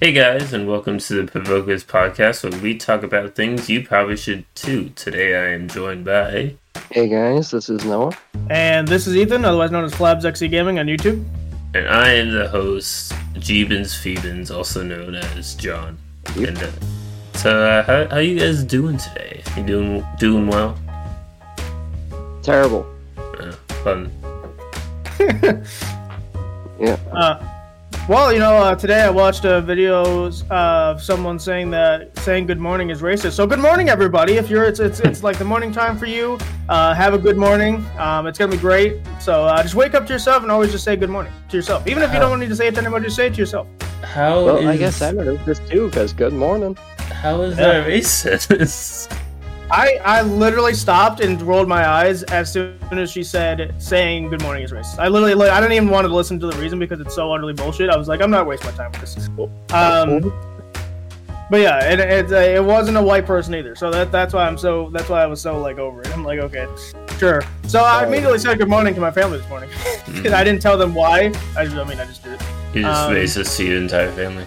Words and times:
Hey 0.00 0.12
guys, 0.12 0.52
and 0.52 0.68
welcome 0.68 0.98
to 0.98 1.14
the 1.14 1.26
Provokers 1.28 1.82
podcast 1.82 2.48
where 2.48 2.62
we 2.62 2.78
talk 2.78 3.02
about 3.02 3.34
things 3.34 3.68
you 3.68 3.84
probably 3.84 4.16
should 4.16 4.44
too. 4.54 4.90
Today 4.90 5.34
I 5.34 5.54
am 5.54 5.66
joined 5.66 6.04
by. 6.04 6.54
Hey 6.92 7.08
guys, 7.08 7.50
this 7.50 7.68
is 7.68 7.84
Noah. 7.84 8.12
And 8.48 8.86
this 8.86 9.08
is 9.08 9.16
Ethan, 9.16 9.44
otherwise 9.44 9.72
known 9.72 9.82
as 9.82 9.92
Flabs 9.92 10.24
XC 10.24 10.46
Gaming 10.46 10.78
on 10.78 10.86
YouTube. 10.86 11.26
And 11.74 11.88
I 11.88 12.12
am 12.12 12.30
the 12.30 12.48
host, 12.48 13.10
Jeebins 13.34 13.92
Phoebins, 13.98 14.54
also 14.54 14.84
known 14.84 15.16
as 15.16 15.56
John. 15.56 15.98
Yep. 16.36 16.48
And 16.48 16.58
uh, 16.58 16.70
so, 17.34 17.60
uh, 17.60 17.82
how 17.82 18.08
how 18.08 18.18
you 18.18 18.38
guys 18.38 18.62
doing 18.62 18.98
today? 18.98 19.42
You 19.56 19.64
doing 19.64 20.06
doing 20.20 20.46
well? 20.46 20.78
Terrible. 22.44 22.86
Uh, 23.16 23.50
fun. 23.82 24.12
Yeah. 26.80 26.96
Uh, 27.10 27.57
well, 28.08 28.32
you 28.32 28.38
know, 28.38 28.56
uh, 28.56 28.74
today 28.74 29.02
I 29.02 29.10
watched 29.10 29.44
a 29.44 29.60
video 29.60 30.30
of 30.50 31.02
someone 31.02 31.38
saying 31.38 31.70
that 31.72 32.16
saying 32.20 32.46
good 32.46 32.58
morning 32.58 32.88
is 32.88 33.02
racist. 33.02 33.32
So 33.32 33.46
good 33.46 33.58
morning, 33.58 33.90
everybody. 33.90 34.34
If 34.34 34.48
you're, 34.48 34.64
it's 34.64 34.80
it's, 34.80 35.00
it's 35.00 35.22
like 35.22 35.36
the 35.38 35.44
morning 35.44 35.72
time 35.72 35.98
for 35.98 36.06
you. 36.06 36.38
Uh, 36.70 36.94
have 36.94 37.12
a 37.12 37.18
good 37.18 37.36
morning. 37.36 37.84
Um, 37.98 38.26
it's 38.26 38.38
gonna 38.38 38.50
be 38.50 38.56
great. 38.58 39.00
So 39.20 39.44
uh, 39.44 39.62
just 39.62 39.74
wake 39.74 39.94
up 39.94 40.06
to 40.06 40.12
yourself 40.14 40.42
and 40.42 40.50
always 40.50 40.72
just 40.72 40.84
say 40.84 40.96
good 40.96 41.10
morning 41.10 41.32
to 41.50 41.56
yourself. 41.56 41.86
Even 41.86 42.02
if 42.02 42.12
you 42.14 42.18
don't 42.18 42.40
need 42.40 42.48
to 42.48 42.56
say 42.56 42.68
it 42.68 42.74
to 42.76 42.80
anybody, 42.80 43.04
just 43.04 43.16
say 43.16 43.26
it 43.26 43.34
to 43.34 43.40
yourself. 43.40 43.66
How 44.02 44.42
Well, 44.44 44.66
I 44.68 44.76
guess 44.78 45.02
I'm 45.02 45.16
racist 45.16 45.68
too, 45.68 45.88
because 45.88 46.14
good 46.14 46.32
morning. 46.32 46.76
How 47.12 47.42
is 47.42 47.58
Yeah. 47.58 47.80
that 47.80 47.88
racist? 47.88 49.14
I, 49.70 49.98
I 50.02 50.22
literally 50.22 50.72
stopped 50.72 51.20
and 51.20 51.40
rolled 51.42 51.68
my 51.68 51.86
eyes 51.86 52.22
as 52.24 52.50
soon 52.50 52.78
as 52.90 53.10
she 53.10 53.22
said 53.22 53.74
saying 53.78 54.30
good 54.30 54.42
morning 54.42 54.62
is 54.62 54.72
racist. 54.72 54.98
I 54.98 55.08
literally 55.08 55.48
I 55.48 55.60
didn't 55.60 55.74
even 55.74 55.90
want 55.90 56.06
to 56.06 56.14
listen 56.14 56.40
to 56.40 56.46
the 56.46 56.56
reason 56.58 56.78
because 56.78 57.00
it's 57.00 57.14
so 57.14 57.30
utterly 57.32 57.52
bullshit. 57.52 57.90
I 57.90 57.96
was 57.96 58.08
like, 58.08 58.22
I'm 58.22 58.30
not 58.30 58.46
wasting 58.46 58.70
my 58.70 58.76
time 58.76 58.92
with 58.92 59.00
this. 59.02 59.28
Um, 59.74 60.32
but 61.50 61.60
yeah, 61.60 61.84
it, 61.92 62.00
it, 62.00 62.32
uh, 62.32 62.36
it 62.36 62.64
wasn't 62.64 62.96
a 62.96 63.02
white 63.02 63.24
person 63.26 63.54
either, 63.54 63.74
so 63.74 63.90
that 63.90 64.10
that's 64.12 64.34
why 64.34 64.46
I'm 64.46 64.56
so 64.58 64.90
that's 64.90 65.08
why 65.08 65.22
I 65.22 65.26
was 65.26 65.40
so 65.40 65.58
like 65.60 65.78
over 65.78 66.00
it. 66.00 66.10
I'm 66.16 66.24
like, 66.24 66.38
okay, 66.40 66.66
sure. 67.18 67.42
So 67.66 67.82
I 67.82 68.06
immediately 68.06 68.38
said 68.38 68.58
good 68.58 68.68
morning 68.68 68.94
to 68.94 69.00
my 69.00 69.10
family 69.10 69.38
this 69.38 69.48
morning. 69.48 69.70
I 70.32 70.44
didn't 70.44 70.60
tell 70.60 70.78
them 70.78 70.94
why. 70.94 71.32
I, 71.56 71.64
just, 71.64 71.76
I 71.76 71.84
mean, 71.84 71.98
I 72.00 72.04
just 72.06 72.22
did 72.24 72.34
it. 72.34 72.42
You're 72.74 72.84
just 72.84 73.02
Um, 73.02 73.14
racist 73.14 73.56
to 73.58 73.64
your 73.64 73.76
entire 73.78 74.10
family. 74.12 74.46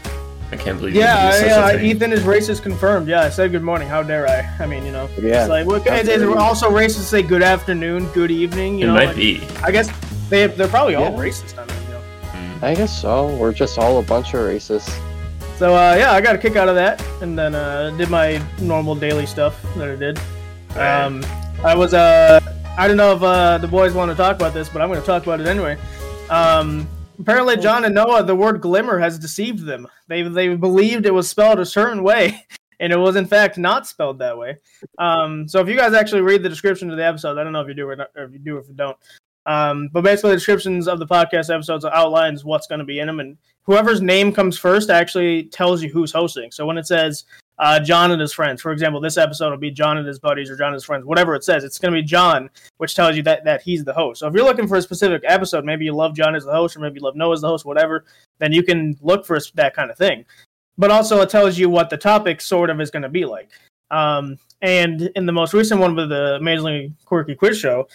I 0.52 0.58
can't 0.58 0.78
believe 0.78 0.96
you 0.96 1.02
Yeah, 1.02 1.32
do 1.32 1.38
such 1.38 1.48
yeah. 1.48 1.70
a 1.70 1.78
thing. 1.78 1.86
Ethan 1.86 2.14
is 2.14 2.22
racist 2.24 2.62
confirmed. 2.62 3.08
Yeah, 3.08 3.22
I 3.22 3.30
said 3.30 3.52
good 3.52 3.64
morning. 3.64 3.88
How 3.88 4.04
dare 4.04 4.28
I? 4.28 4.64
I 4.64 4.66
mean, 4.66 4.86
you 4.86 4.92
know, 4.92 5.08
Yeah. 5.22 5.42
it's 5.42 5.50
like 5.50 5.66
what, 5.66 5.86
it's, 5.88 6.10
it's 6.10 6.24
also 6.24 6.70
racist 6.70 6.96
to 6.98 7.04
say 7.04 7.22
good 7.22 7.42
afternoon, 7.42 8.08
good 8.08 8.32
evening. 8.32 8.78
You 8.78 8.86
it 8.86 8.88
know, 8.88 8.94
might 8.96 9.08
like, 9.08 9.16
be. 9.16 9.42
I 9.64 9.72
guess 9.72 9.90
they 10.30 10.48
they're 10.48 10.68
probably 10.68 10.96
all 10.96 11.12
Yeah. 11.12 11.18
racist. 11.18 11.58
I 11.58 11.66
mean, 11.66 11.84
you 11.88 11.94
know. 11.94 12.02
Mm. 12.60 12.64
I 12.64 12.76
guess 12.76 13.02
so. 13.02 13.28
We're 13.38 13.54
just 13.54 13.78
all 13.80 14.00
a 14.00 14.04
bunch 14.04 14.34
of 14.34 14.42
racists. 14.42 14.94
So 15.58 15.74
uh, 15.74 15.96
yeah, 15.98 16.12
I 16.12 16.22
got 16.22 16.36
a 16.36 16.38
kick 16.38 16.56
out 16.56 16.68
of 16.68 16.76
that, 16.76 17.02
and 17.22 17.38
then 17.38 17.56
uh, 17.56 17.92
did 17.92 18.10
my 18.10 18.42
normal 18.60 18.96
daily 18.96 19.26
stuff 19.28 19.62
that 19.78 19.90
I 19.90 19.96
did. 19.96 20.20
Um, 20.76 21.24
I 21.64 21.76
was 21.76 21.94
uh, 21.94 22.40
I 22.78 22.88
don't 22.88 22.98
know 22.98 23.16
if 23.16 23.22
uh, 23.24 23.58
the 23.58 23.68
boys 23.68 23.94
want 23.94 24.10
to 24.12 24.16
talk 24.18 24.36
about 24.36 24.54
this, 24.54 24.68
but 24.70 24.82
I'm 24.82 24.90
going 24.90 25.00
to 25.00 25.06
talk 25.06 25.24
about 25.24 25.40
it 25.40 25.48
anyway. 25.48 25.78
Um, 26.30 26.88
apparently, 27.22 27.58
John 27.58 27.86
and 27.86 27.96
Noah, 27.96 28.24
the 28.24 28.36
word 28.36 28.62
glimmer 28.62 29.00
has 29.00 29.20
deceived 29.20 29.66
them. 29.66 29.88
They 30.08 30.24
they 30.24 30.56
believed 30.56 31.06
it 31.06 31.14
was 31.14 31.30
spelled 31.30 31.60
a 31.60 31.66
certain 31.66 32.04
way, 32.04 32.46
and 32.80 32.92
it 32.92 32.98
was 32.98 33.16
in 33.16 33.26
fact 33.26 33.58
not 33.58 33.88
spelled 33.88 34.20
that 34.20 34.38
way. 34.38 34.58
Um, 34.98 35.48
so 35.48 35.60
if 35.60 35.70
you 35.70 35.76
guys 35.76 35.94
actually 35.94 36.22
read 36.22 36.44
the 36.44 36.50
description 36.50 36.90
of 36.92 36.98
the 36.98 37.06
episode, 37.06 37.38
I 37.38 37.44
don't 37.44 37.54
know 37.54 37.62
if 37.62 37.68
you 37.68 37.74
do 37.74 37.88
or, 37.88 37.96
not, 37.96 38.10
or 38.16 38.24
if 38.24 38.34
you 38.34 38.40
do 38.40 38.58
or 38.58 38.60
if 38.60 38.68
you 38.68 38.74
don't. 38.74 38.98
Um, 39.46 39.90
but 39.92 40.04
basically, 40.04 40.32
the 40.32 40.38
descriptions 40.38 40.88
of 40.88 41.00
the 41.00 41.08
podcast 41.08 41.54
episodes 41.54 41.86
outlines 41.86 42.44
what's 42.44 42.68
going 42.68 42.80
to 42.80 42.86
be 42.86 43.00
in 43.00 43.08
them, 43.08 43.20
and 43.20 43.38
whoever's 43.64 44.02
name 44.02 44.32
comes 44.32 44.58
first 44.58 44.90
actually 44.90 45.46
tells 45.46 45.82
you 45.82 45.90
who's 45.90 46.12
hosting. 46.12 46.52
So 46.52 46.66
when 46.66 46.78
it 46.78 46.88
says 46.88 47.26
uh, 47.60 47.80
John 47.80 48.12
and 48.12 48.20
his 48.20 48.34
friends, 48.34 48.62
for 48.62 48.72
example, 48.72 49.00
this 49.00 49.18
episode 49.18 49.52
will 49.52 49.58
be 49.58 49.72
John 49.72 49.98
and 49.98 50.08
his 50.08 50.20
buddies 50.20 50.50
or 50.50 50.58
John 50.58 50.70
and 50.70 50.76
his 50.76 50.84
friends, 50.84 51.06
whatever 51.06 51.36
it 51.36 51.44
says, 51.44 51.64
it's 51.64 51.78
going 51.78 51.94
to 51.94 52.02
be 52.02 52.06
John, 52.06 52.50
which 52.78 52.96
tells 52.96 53.16
you 53.16 53.24
that 53.24 53.44
that 53.46 53.62
he's 53.62 53.84
the 53.84 53.94
host. 53.94 54.20
So 54.20 54.28
if 54.28 54.34
you're 54.34 54.46
looking 54.46 54.68
for 54.68 54.78
a 54.78 54.82
specific 54.82 55.24
episode, 55.26 55.66
maybe 55.66 55.86
you 55.86 55.94
love 55.94 56.16
John 56.16 56.36
as 56.36 56.46
the 56.46 56.52
host, 56.52 56.76
or 56.76 56.80
maybe 56.80 56.96
you 56.96 57.06
love 57.06 57.16
Noah 57.16 57.34
as 57.34 57.42
the 57.42 57.48
host, 57.48 57.66
whatever, 57.66 58.06
then 58.40 58.52
you 58.52 58.64
can 58.64 58.98
look 59.02 59.26
for 59.26 59.40
that 59.56 59.76
kind 59.76 59.92
of 59.92 59.98
thing. 59.98 60.26
But 60.78 60.90
also, 60.90 61.22
it 61.22 61.30
tells 61.30 61.58
you 61.58 61.70
what 61.70 61.90
the 61.90 61.98
topic 61.98 62.42
sort 62.42 62.70
of 62.70 62.82
is 62.82 62.90
going 62.90 63.04
to 63.04 63.10
be 63.10 63.26
like. 63.26 63.50
Um, 63.92 64.38
and 64.62 65.02
in 65.16 65.26
the 65.26 65.32
most 65.32 65.54
recent 65.54 65.80
one 65.80 65.96
with 65.96 66.10
the 66.10 66.36
Amazingly 66.36 66.94
Quirky 67.06 67.36
Quiz 67.36 67.60
Show, 67.60 67.88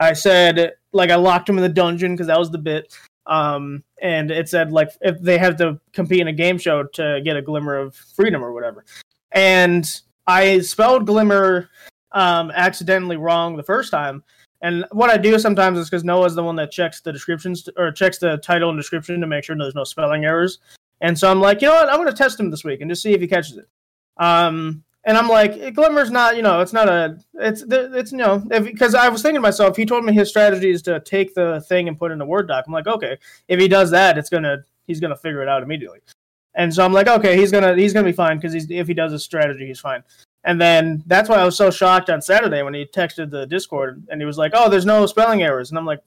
I 0.00 0.12
said 0.12 0.74
like 0.92 1.10
I 1.10 1.16
locked 1.16 1.48
him 1.48 1.58
in 1.58 1.62
the 1.62 1.68
dungeon 1.68 2.14
because 2.14 2.28
that 2.28 2.38
was 2.38 2.50
the 2.50 2.58
bit. 2.58 2.96
Um, 3.26 3.82
and 4.02 4.30
it 4.30 4.48
said 4.48 4.70
like 4.70 4.90
if 5.00 5.20
they 5.20 5.38
have 5.38 5.56
to 5.56 5.80
compete 5.92 6.20
in 6.20 6.28
a 6.28 6.32
game 6.32 6.58
show 6.58 6.82
to 6.82 7.20
get 7.24 7.36
a 7.36 7.42
glimmer 7.42 7.76
of 7.76 7.94
freedom 7.94 8.44
or 8.44 8.52
whatever. 8.52 8.84
And 9.32 9.88
I 10.26 10.60
spelled 10.60 11.06
glimmer 11.06 11.70
um, 12.12 12.50
accidentally 12.54 13.16
wrong 13.16 13.56
the 13.56 13.62
first 13.62 13.90
time. 13.90 14.22
And 14.62 14.86
what 14.92 15.10
I 15.10 15.18
do 15.18 15.38
sometimes 15.38 15.78
is 15.78 15.90
because 15.90 16.04
Noah's 16.04 16.34
the 16.34 16.42
one 16.42 16.56
that 16.56 16.70
checks 16.70 17.00
the 17.00 17.12
descriptions 17.12 17.68
or 17.76 17.92
checks 17.92 18.18
the 18.18 18.38
title 18.38 18.70
and 18.70 18.78
description 18.78 19.20
to 19.20 19.26
make 19.26 19.44
sure 19.44 19.56
there's 19.56 19.74
no 19.74 19.84
spelling 19.84 20.24
errors. 20.24 20.58
And 21.00 21.18
so 21.18 21.30
I'm 21.30 21.40
like, 21.40 21.60
you 21.60 21.68
know 21.68 21.74
what? 21.74 21.90
I'm 21.90 21.96
going 21.96 22.08
to 22.08 22.14
test 22.14 22.40
him 22.40 22.50
this 22.50 22.64
week 22.64 22.80
and 22.80 22.90
just 22.90 23.02
see 23.02 23.12
if 23.12 23.20
he 23.20 23.26
catches 23.26 23.58
it. 23.58 23.68
Um, 24.16 24.84
and 25.06 25.18
I'm 25.18 25.28
like, 25.28 25.74
Glimmer's 25.74 26.10
not, 26.10 26.36
you 26.36 26.42
know, 26.42 26.60
it's 26.60 26.72
not 26.72 26.88
a, 26.88 27.18
it's, 27.34 27.64
it's, 27.68 28.12
you 28.12 28.18
know, 28.18 28.38
because 28.38 28.94
I 28.94 29.08
was 29.08 29.20
thinking 29.20 29.36
to 29.36 29.40
myself, 29.40 29.76
he 29.76 29.84
told 29.84 30.04
me 30.04 30.12
his 30.12 30.30
strategy 30.30 30.70
is 30.70 30.82
to 30.82 31.00
take 31.00 31.34
the 31.34 31.60
thing 31.68 31.88
and 31.88 31.98
put 31.98 32.10
it 32.10 32.14
in 32.14 32.20
a 32.20 32.26
Word 32.26 32.48
doc. 32.48 32.64
I'm 32.66 32.72
like, 32.72 32.86
okay, 32.86 33.18
if 33.48 33.60
he 33.60 33.68
does 33.68 33.90
that, 33.90 34.16
it's 34.16 34.30
gonna, 34.30 34.64
he's 34.86 35.00
gonna 35.00 35.16
figure 35.16 35.42
it 35.42 35.48
out 35.48 35.62
immediately. 35.62 36.00
And 36.54 36.72
so 36.72 36.84
I'm 36.84 36.92
like, 36.92 37.08
okay, 37.08 37.36
he's 37.36 37.50
gonna, 37.50 37.76
he's 37.76 37.92
gonna 37.92 38.06
be 38.06 38.12
fine 38.12 38.38
because 38.38 38.52
he's, 38.52 38.70
if 38.70 38.86
he 38.86 38.94
does 38.94 39.12
his 39.12 39.24
strategy, 39.24 39.66
he's 39.66 39.80
fine. 39.80 40.02
And 40.44 40.60
then 40.60 41.02
that's 41.06 41.28
why 41.28 41.36
I 41.36 41.44
was 41.44 41.56
so 41.56 41.70
shocked 41.70 42.10
on 42.10 42.22
Saturday 42.22 42.62
when 42.62 42.74
he 42.74 42.86
texted 42.86 43.30
the 43.30 43.46
Discord 43.46 44.06
and 44.10 44.20
he 44.20 44.26
was 44.26 44.38
like, 44.38 44.52
oh, 44.54 44.70
there's 44.70 44.86
no 44.86 45.06
spelling 45.06 45.42
errors. 45.42 45.70
And 45.70 45.78
I'm 45.78 45.86
like, 45.86 46.00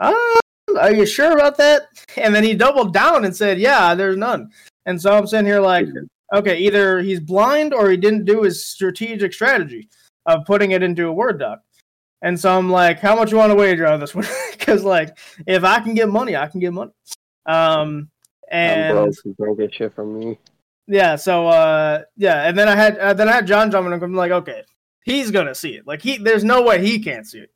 ah, 0.00 0.38
are 0.78 0.92
you 0.92 1.06
sure 1.06 1.32
about 1.32 1.56
that? 1.58 1.82
And 2.16 2.34
then 2.34 2.44
he 2.44 2.54
doubled 2.54 2.92
down 2.92 3.24
and 3.24 3.34
said, 3.34 3.58
yeah, 3.58 3.94
there's 3.94 4.16
none. 4.16 4.50
And 4.86 5.00
so 5.00 5.12
I'm 5.12 5.26
sitting 5.26 5.46
here 5.46 5.60
like, 5.60 5.86
okay, 6.34 6.58
either 6.58 7.00
he's 7.00 7.20
blind 7.20 7.72
or 7.74 7.90
he 7.90 7.96
didn't 7.96 8.24
do 8.24 8.42
his 8.42 8.64
strategic 8.64 9.32
strategy 9.32 9.88
of 10.26 10.44
putting 10.44 10.72
it 10.72 10.82
into 10.82 11.08
a 11.08 11.12
Word 11.12 11.38
doc. 11.38 11.60
And 12.22 12.38
so 12.38 12.56
I'm 12.56 12.70
like, 12.70 12.98
how 12.98 13.14
much 13.14 13.30
you 13.30 13.38
want 13.38 13.50
to 13.50 13.56
wager 13.56 13.86
on 13.86 14.00
this 14.00 14.14
one? 14.14 14.26
Because 14.58 14.84
like, 14.84 15.16
if 15.46 15.64
I 15.64 15.80
can 15.80 15.94
get 15.94 16.10
money, 16.10 16.36
I 16.36 16.46
can 16.46 16.60
get 16.60 16.74
money. 16.74 16.90
Um, 17.46 18.10
I'm 18.52 18.58
and 18.58 18.94
broke. 18.94 19.36
Don't 19.38 19.58
get 19.58 19.74
shit 19.74 19.94
from 19.94 20.18
me. 20.18 20.38
yeah, 20.86 21.16
so 21.16 21.48
uh, 21.48 22.02
yeah, 22.18 22.46
and 22.46 22.58
then 22.58 22.68
I 22.68 22.76
had 22.76 22.98
uh, 22.98 23.14
then 23.14 23.30
I 23.30 23.32
had 23.32 23.46
John 23.46 23.70
jumping. 23.70 23.94
and 23.94 24.02
I'm 24.02 24.14
like, 24.14 24.30
okay, 24.30 24.64
he's 25.04 25.30
gonna 25.30 25.54
see 25.54 25.70
it. 25.70 25.86
Like 25.86 26.02
he, 26.02 26.18
there's 26.18 26.44
no 26.44 26.60
way 26.60 26.84
he 26.84 26.98
can't 26.98 27.26
see 27.26 27.38
it. 27.38 27.50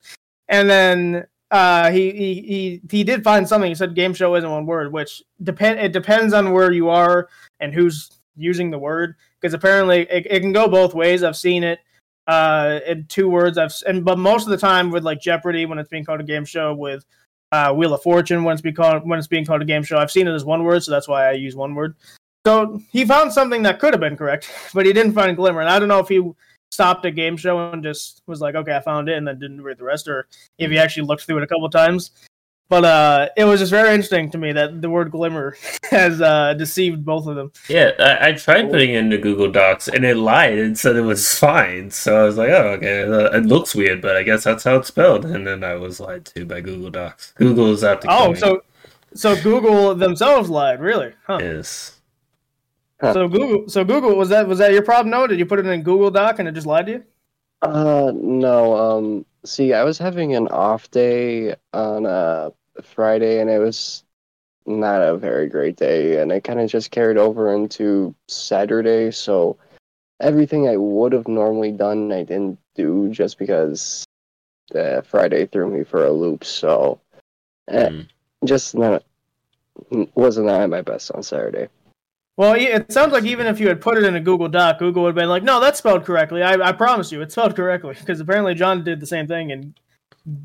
And 0.49 0.71
then 0.71 1.27
uh, 1.51 1.91
he 1.91 2.13
he 2.13 2.35
he 2.35 2.81
he 2.91 3.05
did 3.05 3.23
find 3.23 3.47
something. 3.47 3.71
He 3.71 3.75
said 3.75 3.95
game 3.95 4.15
show 4.15 4.35
isn't 4.37 4.51
one 4.51 4.65
word, 4.65 4.91
which 4.91 5.23
depend 5.43 5.81
it 5.81 5.93
depends 5.93 6.33
on 6.33 6.53
where 6.53 6.73
you 6.73 6.89
are 6.89 7.29
and 7.61 7.75
who's 7.75 8.22
using 8.37 8.71
the 8.71 8.79
word 8.79 9.15
because 9.41 9.55
apparently 9.55 10.03
it, 10.03 10.27
it 10.29 10.41
can 10.41 10.53
go 10.53 10.69
both 10.69 10.95
ways. 10.95 11.23
I've 11.23 11.37
seen 11.37 11.65
it 11.65 11.81
uh 12.27 12.81
in 12.87 13.07
two 13.07 13.29
words. 13.29 13.59
I've 13.59 13.75
and 13.87 14.05
but 14.05 14.19
most 14.19 14.45
of 14.45 14.51
the 14.51 14.57
time 14.57 14.91
with 14.91 15.05
like 15.05 15.21
Jeopardy 15.21 15.67
when 15.67 15.79
it's 15.79 15.89
being 15.89 16.05
called 16.05 16.21
a 16.21 16.25
game 16.25 16.45
show 16.45 16.75
with 16.75 17.05
uh, 17.53 17.73
Wheel 17.73 17.95
of 17.95 18.03
Fortune 18.03 18.45
when 18.45 18.55
it's 18.55 18.63
being 18.63 18.75
called 18.75 19.07
when 19.07 19.19
it's 19.19 19.29
being 19.29 19.45
called 19.45 19.63
a 19.63 19.67
game 19.67 19.83
show. 19.83 19.99
I've 19.99 20.11
seen 20.11 20.27
it 20.27 20.33
as 20.33 20.45
one 20.45 20.65
word, 20.65 20.83
so 20.83 20.91
that's 20.91 21.07
why 21.07 21.29
I 21.29 21.33
use 21.33 21.55
one 21.55 21.75
word. 21.75 21.95
So 22.47 22.81
he 22.91 23.05
found 23.05 23.33
something 23.33 23.63
that 23.63 23.79
could 23.79 23.93
have 23.93 24.01
been 24.01 24.17
correct, 24.17 24.51
but 24.75 24.87
he 24.87 24.93
didn't 24.93 25.13
find 25.13 25.37
glimmer. 25.37 25.61
And 25.61 25.71
I 25.71 25.79
don't 25.79 25.89
know 25.89 26.01
if 26.01 26.09
he 26.09 26.29
stopped 26.71 27.05
a 27.05 27.11
game 27.11 27.37
show 27.37 27.71
and 27.71 27.83
just 27.83 28.23
was 28.27 28.41
like, 28.41 28.55
"Okay, 28.55 28.75
I 28.75 28.81
found 28.81 29.09
it," 29.09 29.19
and 29.19 29.29
then 29.29 29.39
didn't 29.39 29.63
read 29.63 29.79
the 29.79 29.85
rest, 29.85 30.09
or 30.09 30.27
if 30.59 30.71
he 30.71 30.79
actually 30.79 31.07
looked 31.07 31.25
through 31.25 31.39
it 31.39 31.45
a 31.45 31.47
couple 31.47 31.69
times. 31.69 32.11
But 32.73 32.87
uh, 32.87 33.29
it 33.37 33.45
was 33.45 33.61
just 33.61 33.71
very 33.71 33.91
interesting 33.91 34.31
to 34.31 34.39
me 34.39 34.53
that 34.53 34.81
the 34.81 34.89
word 34.89 35.11
glimmer 35.11 35.59
has 35.91 36.23
uh, 36.23 36.55
deceived 36.55 37.05
both 37.05 37.27
of 37.27 37.37
them. 37.37 37.53
Yeah, 37.69 37.91
I, 37.99 38.29
I 38.29 38.33
tried 38.33 38.71
putting 38.71 38.95
it 38.95 38.97
into 38.97 39.19
Google 39.19 39.53
Docs 39.53 39.89
and 39.89 40.07
it 40.07 40.17
lied 40.17 40.59
and 40.59 40.79
said 40.79 40.97
it 40.97 41.03
was 41.03 41.39
fine. 41.39 41.91
So 41.91 42.19
I 42.19 42.25
was 42.25 42.39
like, 42.39 42.49
oh, 42.49 42.69
okay, 42.69 43.03
uh, 43.03 43.37
it 43.37 43.45
looks 43.45 43.75
weird, 43.75 44.01
but 44.01 44.17
I 44.17 44.23
guess 44.23 44.45
that's 44.45 44.65
how 44.65 44.77
it's 44.77 44.89
spelled. 44.89 45.27
And 45.27 45.47
then 45.47 45.63
I 45.63 45.75
was 45.75 46.01
lied 46.01 46.25
to 46.25 46.47
by 46.47 46.63
Google 46.63 46.89
Docs. 46.89 47.33
Google 47.33 47.75
is 47.75 47.85
out 47.85 48.01
to 48.01 48.07
kill 48.07 48.17
Oh, 48.17 48.33
so 48.33 48.63
so 49.13 49.37
Google 49.43 49.95
themselves 49.95 50.49
lied, 50.49 50.81
really? 50.81 51.13
Huh? 51.27 51.41
Yes. 51.43 52.01
So 53.03 53.29
Google, 53.29 53.69
so 53.69 53.85
Google 53.85 54.17
was 54.17 54.31
that 54.31 54.49
was 54.49 54.61
that 54.61 54.73
your 54.73 54.81
problem? 54.81 55.11
No, 55.11 55.27
did 55.27 55.39
you 55.39 55.45
put 55.45 55.59
it 55.59 55.67
in 55.67 55.83
Google 55.83 56.11
Doc 56.11 56.39
and 56.39 56.49
it 56.49 56.53
just 56.53 56.67
lied 56.67 56.87
to 56.87 56.93
you? 56.93 57.05
Uh, 57.61 58.13
no. 58.15 58.75
Um, 58.75 59.27
see, 59.45 59.75
I 59.75 59.85
was 59.85 59.99
having 59.99 60.35
an 60.35 60.49
off 60.49 60.91
day 60.91 61.55
on 61.75 62.07
uh 62.07 62.49
Friday, 62.83 63.41
and 63.41 63.51
it 63.51 63.59
was 63.59 64.05
not 64.67 65.03
a 65.03 65.17
very 65.17 65.49
great 65.49 65.77
day, 65.77 66.21
and 66.21 66.31
it 66.33 66.45
kind 66.45 66.61
of 66.61 66.71
just 66.71 66.91
carried 66.91 67.17
over 67.17 67.53
into 67.55 68.15
Saturday. 68.29 69.11
So 69.11 69.59
everything 70.21 70.69
I 70.69 70.77
would 70.77 71.13
have 71.13 71.29
normally 71.29 71.73
done, 71.73 72.13
I 72.13 72.23
didn't 72.23 72.59
do 72.75 73.11
just 73.11 73.39
because 73.39 74.05
uh, 74.75 75.03
Friday 75.03 75.47
threw 75.47 75.69
me 75.71 75.85
for 75.85 76.05
a 76.07 76.13
loop. 76.13 76.45
So 76.45 77.01
eh, 77.69 77.89
Mm. 77.89 78.07
just 78.45 78.75
not 78.75 79.03
wasn't 80.15 80.49
at 80.49 80.69
my 80.69 80.83
best 80.83 81.11
on 81.13 81.23
Saturday. 81.23 81.69
Well, 82.37 82.55
it 82.55 82.91
sounds 82.93 83.13
like 83.13 83.25
even 83.25 83.47
if 83.47 83.61
you 83.61 83.69
had 83.69 83.81
put 83.81 83.99
it 83.99 84.05
in 84.05 84.17
a 84.17 84.21
Google 84.21 84.49
Doc, 84.49 84.79
Google 84.79 85.03
would 85.03 85.11
have 85.11 85.15
been 85.15 85.29
like, 85.29 85.43
"No, 85.43 85.61
that's 85.61 85.79
spelled 85.79 86.05
correctly. 86.05 86.43
I, 86.43 86.55
I 86.55 86.73
promise 86.73 87.13
you, 87.13 87.21
it's 87.21 87.35
spelled 87.35 87.57
correctly." 87.57 87.95
Because 88.01 88.21
apparently 88.21 88.55
John 88.55 88.85
did 88.85 89.01
the 89.01 89.07
same 89.07 89.27
thing 89.27 89.53
and 89.53 89.75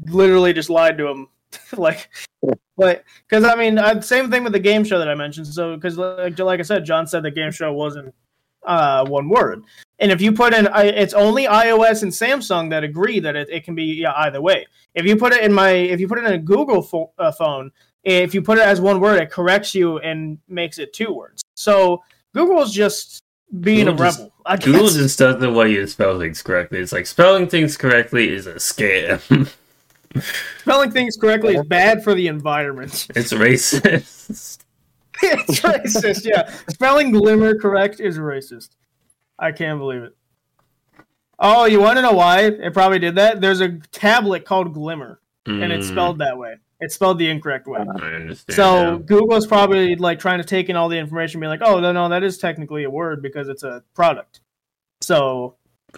literally 0.05 0.53
just 0.53 0.69
lied 0.69 0.97
to 0.97 1.07
him, 1.07 1.27
like, 1.77 2.09
but 2.75 3.03
because 3.27 3.43
I 3.43 3.55
mean, 3.55 3.77
uh, 3.77 4.01
same 4.01 4.29
thing 4.29 4.43
with 4.43 4.53
the 4.53 4.59
game 4.59 4.83
show 4.83 4.99
that 4.99 5.09
I 5.09 5.15
mentioned. 5.15 5.47
So 5.47 5.75
because 5.75 5.97
like, 5.97 6.37
like 6.39 6.59
I 6.59 6.63
said, 6.63 6.85
John 6.85 7.07
said 7.07 7.23
the 7.23 7.31
game 7.31 7.51
show 7.51 7.73
wasn't 7.73 8.13
uh, 8.65 9.05
one 9.05 9.29
word, 9.29 9.63
and 9.99 10.11
if 10.11 10.21
you 10.21 10.31
put 10.31 10.53
in, 10.53 10.67
it's 10.73 11.13
only 11.13 11.45
iOS 11.45 12.03
and 12.03 12.11
Samsung 12.11 12.69
that 12.69 12.83
agree 12.83 13.19
that 13.19 13.35
it, 13.35 13.49
it 13.49 13.63
can 13.63 13.75
be 13.75 13.83
yeah, 13.83 14.13
either 14.17 14.41
way. 14.41 14.67
If 14.93 15.05
you 15.05 15.15
put 15.15 15.33
it 15.33 15.43
in 15.43 15.53
my, 15.53 15.69
if 15.69 15.99
you 15.99 16.07
put 16.07 16.19
it 16.19 16.25
in 16.25 16.33
a 16.33 16.37
Google 16.37 16.81
pho- 16.81 17.11
uh, 17.17 17.31
phone, 17.31 17.71
if 18.03 18.33
you 18.33 18.41
put 18.41 18.57
it 18.57 18.63
as 18.63 18.79
one 18.79 18.99
word, 18.99 19.21
it 19.21 19.31
corrects 19.31 19.73
you 19.75 19.99
and 19.99 20.37
makes 20.47 20.79
it 20.79 20.93
two 20.93 21.13
words. 21.13 21.43
So 21.55 22.03
Google's 22.33 22.73
just 22.73 23.21
being 23.61 23.85
Google 23.85 23.93
a 23.93 24.05
just- 24.05 24.19
rebel. 24.19 24.33
I 24.45 24.55
Google 24.57 24.87
just 24.87 25.19
doesn't 25.19 25.53
want 25.53 25.71
you 25.71 25.81
to 25.81 25.87
spell 25.87 26.17
things 26.19 26.41
correctly. 26.41 26.79
It's 26.79 26.93
like 26.93 27.05
spelling 27.05 27.47
things 27.47 27.75
correctly 27.75 28.29
is 28.29 28.47
a 28.47 28.55
scam. 28.55 29.51
spelling 30.59 30.91
things 30.91 31.17
correctly 31.17 31.55
is 31.55 31.65
bad 31.65 32.03
for 32.03 32.13
the 32.13 32.27
environment. 32.27 33.07
it's 33.15 33.33
racist. 33.33 34.59
it's 35.23 35.59
racist. 35.61 36.25
Yeah, 36.25 36.51
spelling 36.69 37.11
glimmer 37.11 37.57
correct 37.57 37.99
is 37.99 38.17
racist. 38.17 38.69
I 39.39 39.51
can't 39.51 39.79
believe 39.79 40.03
it. 40.03 40.15
Oh, 41.39 41.65
you 41.65 41.79
want 41.79 41.97
to 41.97 42.01
know 42.01 42.13
why 42.13 42.41
it 42.41 42.73
probably 42.73 42.99
did 42.99 43.15
that? 43.15 43.41
There's 43.41 43.61
a 43.61 43.77
tablet 43.91 44.45
called 44.45 44.73
Glimmer, 44.73 45.19
and 45.45 45.71
it's 45.71 45.87
Mm, 45.87 45.91
spelled 45.91 46.19
that 46.19 46.37
way. 46.37 46.55
It's 46.79 46.95
spelled 46.95 47.19
the 47.19 47.29
incorrect 47.29 47.67
way. 47.67 47.79
I 47.79 48.07
understand. 48.13 48.55
So 48.55 48.91
now. 48.91 48.97
Google's 48.97 49.45
probably 49.47 49.95
like 49.95 50.19
trying 50.19 50.39
to 50.39 50.43
take 50.43 50.69
in 50.69 50.75
all 50.75 50.89
the 50.89 50.97
information, 50.97 51.37
and 51.37 51.43
be 51.43 51.47
like, 51.47 51.61
"Oh, 51.67 51.79
no, 51.79 51.91
no, 51.91 52.09
that 52.09 52.23
is 52.23 52.37
technically 52.37 52.83
a 52.83 52.89
word 52.89 53.21
because 53.21 53.49
it's 53.49 53.63
a 53.63 53.83
product." 53.95 54.41
So 55.01 55.55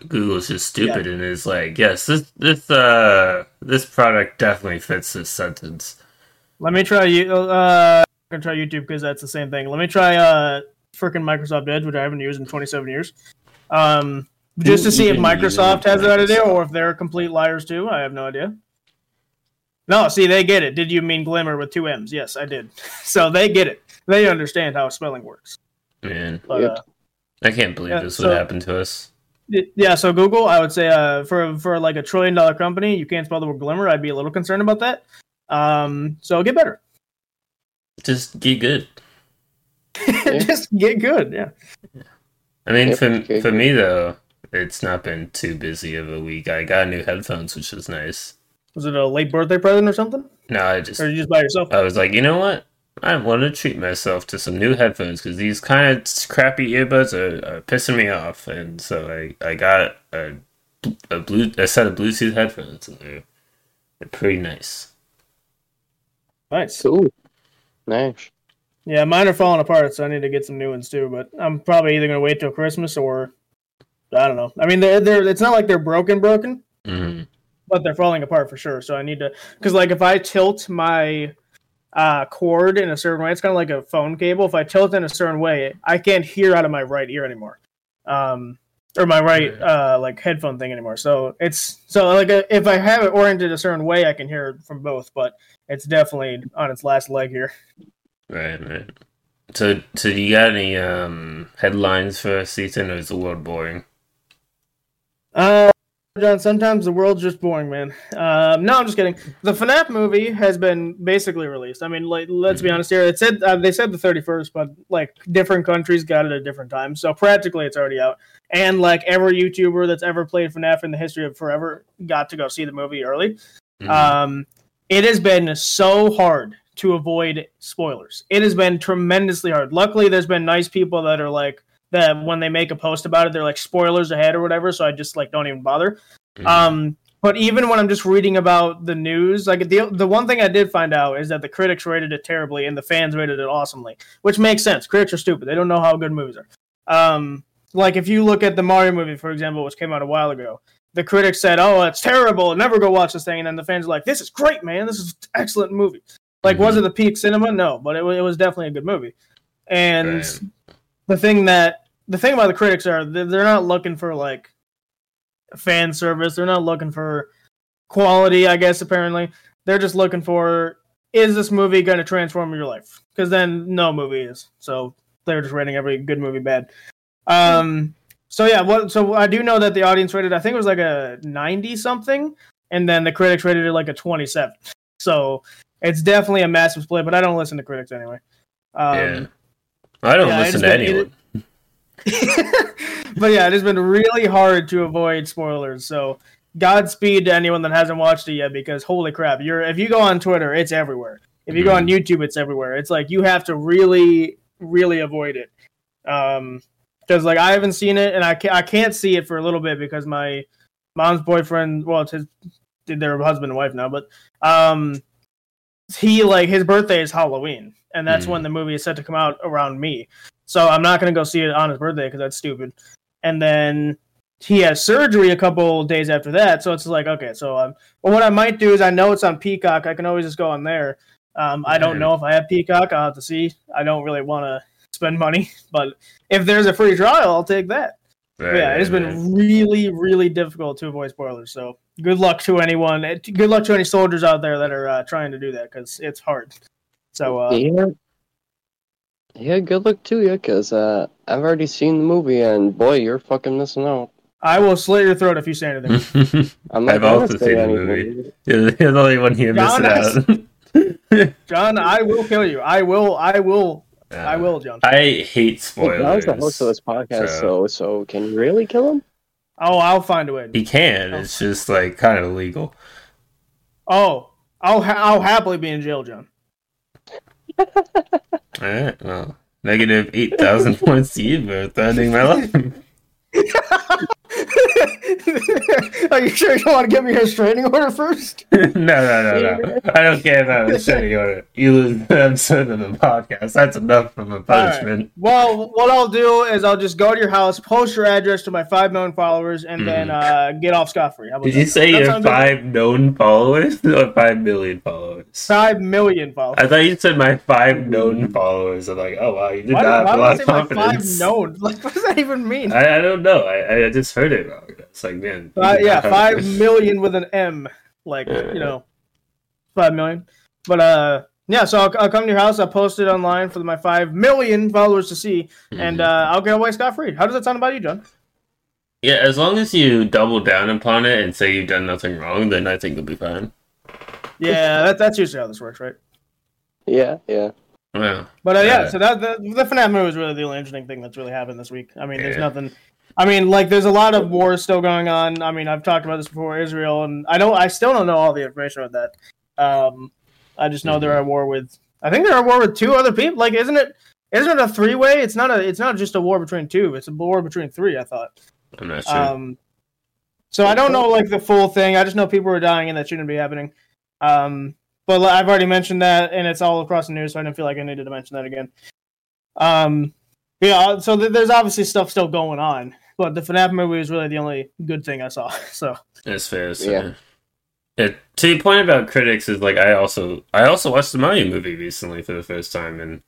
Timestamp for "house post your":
297.30-298.06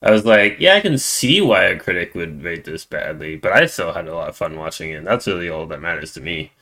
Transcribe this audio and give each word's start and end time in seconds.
I 0.00 0.12
was 0.12 0.24
like, 0.24 0.58
yeah, 0.60 0.76
I 0.76 0.80
can 0.80 0.96
see 0.96 1.40
why 1.40 1.64
a 1.64 1.78
critic 1.78 2.14
would 2.14 2.42
rate 2.44 2.64
this 2.64 2.84
badly, 2.84 3.34
but 3.34 3.52
I 3.52 3.66
still 3.66 3.92
had 3.92 4.06
a 4.06 4.14
lot 4.14 4.28
of 4.28 4.36
fun 4.36 4.56
watching 4.56 4.90
it. 4.90 5.04
That's 5.04 5.26
really 5.26 5.48
all 5.48 5.66
that 5.66 5.80
matters 5.80 6.12
to 6.14 6.20
me. 6.20 6.52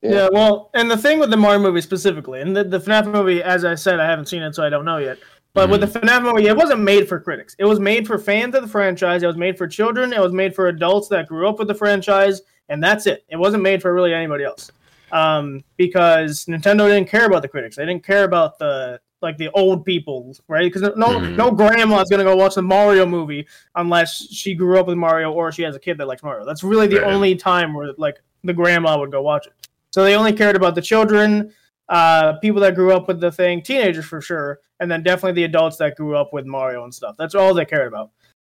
yeah. 0.00 0.10
Yeah. 0.10 0.28
well, 0.32 0.70
and 0.72 0.90
the 0.90 0.96
thing 0.96 1.18
with 1.18 1.30
the 1.30 1.36
Mario 1.36 1.60
movie 1.60 1.82
specifically, 1.82 2.40
and 2.40 2.56
the, 2.56 2.64
the 2.64 2.80
FNAF 2.80 3.12
movie, 3.12 3.42
as 3.42 3.64
I 3.64 3.74
said, 3.74 4.00
I 4.00 4.06
haven't 4.06 4.26
seen 4.28 4.42
it, 4.42 4.54
so 4.54 4.64
I 4.64 4.70
don't 4.70 4.84
know 4.86 4.98
yet. 4.98 5.18
But 5.56 5.70
with 5.70 5.80
the 5.80 5.86
FNAF 6.00 6.22
movie, 6.22 6.48
it 6.48 6.54
wasn't 6.56 6.82
made 6.82 7.08
for 7.08 7.18
critics. 7.18 7.56
It 7.58 7.64
was 7.64 7.80
made 7.80 8.06
for 8.06 8.18
fans 8.18 8.54
of 8.54 8.60
the 8.60 8.68
franchise. 8.68 9.22
It 9.22 9.26
was 9.26 9.38
made 9.38 9.56
for 9.56 9.66
children. 9.66 10.12
It 10.12 10.20
was 10.20 10.30
made 10.32 10.54
for 10.54 10.68
adults 10.68 11.08
that 11.08 11.26
grew 11.28 11.48
up 11.48 11.58
with 11.58 11.66
the 11.66 11.74
franchise, 11.74 12.42
and 12.68 12.84
that's 12.84 13.06
it. 13.06 13.24
It 13.30 13.36
wasn't 13.36 13.62
made 13.62 13.80
for 13.80 13.94
really 13.94 14.12
anybody 14.12 14.44
else. 14.44 14.70
Um, 15.12 15.64
because 15.78 16.44
Nintendo 16.44 16.86
didn't 16.88 17.08
care 17.08 17.24
about 17.24 17.40
the 17.40 17.48
critics. 17.48 17.74
They 17.76 17.86
didn't 17.86 18.04
care 18.04 18.24
about 18.24 18.58
the 18.58 19.00
like 19.22 19.38
the 19.38 19.48
old 19.54 19.82
people, 19.86 20.36
right? 20.46 20.70
Because 20.70 20.82
no 20.94 21.06
Mhm. 21.08 21.36
no 21.36 21.50
grandma's 21.50 22.10
gonna 22.10 22.22
go 22.22 22.36
watch 22.36 22.56
the 22.56 22.60
Mario 22.62 23.06
movie 23.06 23.46
unless 23.76 24.28
she 24.30 24.54
grew 24.54 24.78
up 24.78 24.88
with 24.88 24.98
Mario 24.98 25.32
or 25.32 25.50
she 25.50 25.62
has 25.62 25.74
a 25.74 25.78
kid 25.80 25.96
that 25.96 26.06
likes 26.06 26.22
Mario. 26.22 26.44
That's 26.44 26.62
really 26.62 26.86
the 26.86 27.00
Right. 27.00 27.14
only 27.14 27.34
time 27.34 27.72
where 27.72 27.92
like 27.96 28.20
the 28.44 28.52
grandma 28.52 28.98
would 29.00 29.10
go 29.10 29.22
watch 29.22 29.46
it. 29.46 29.54
So 29.90 30.04
they 30.04 30.16
only 30.16 30.34
cared 30.34 30.54
about 30.54 30.74
the 30.74 30.82
children, 30.82 31.50
uh, 31.88 32.34
people 32.40 32.60
that 32.60 32.74
grew 32.74 32.92
up 32.92 33.08
with 33.08 33.20
the 33.20 33.30
thing, 33.30 33.62
teenagers 33.62 34.04
for 34.04 34.20
sure, 34.20 34.60
and 34.80 34.90
then 34.90 35.02
definitely 35.02 35.32
the 35.32 35.44
adults 35.44 35.76
that 35.76 35.96
grew 35.96 36.16
up 36.16 36.32
with 36.32 36.46
Mario 36.46 36.84
and 36.84 36.94
stuff. 36.94 37.16
That's 37.18 37.34
all 37.34 37.54
they 37.54 37.64
cared 37.64 37.88
about. 37.88 38.10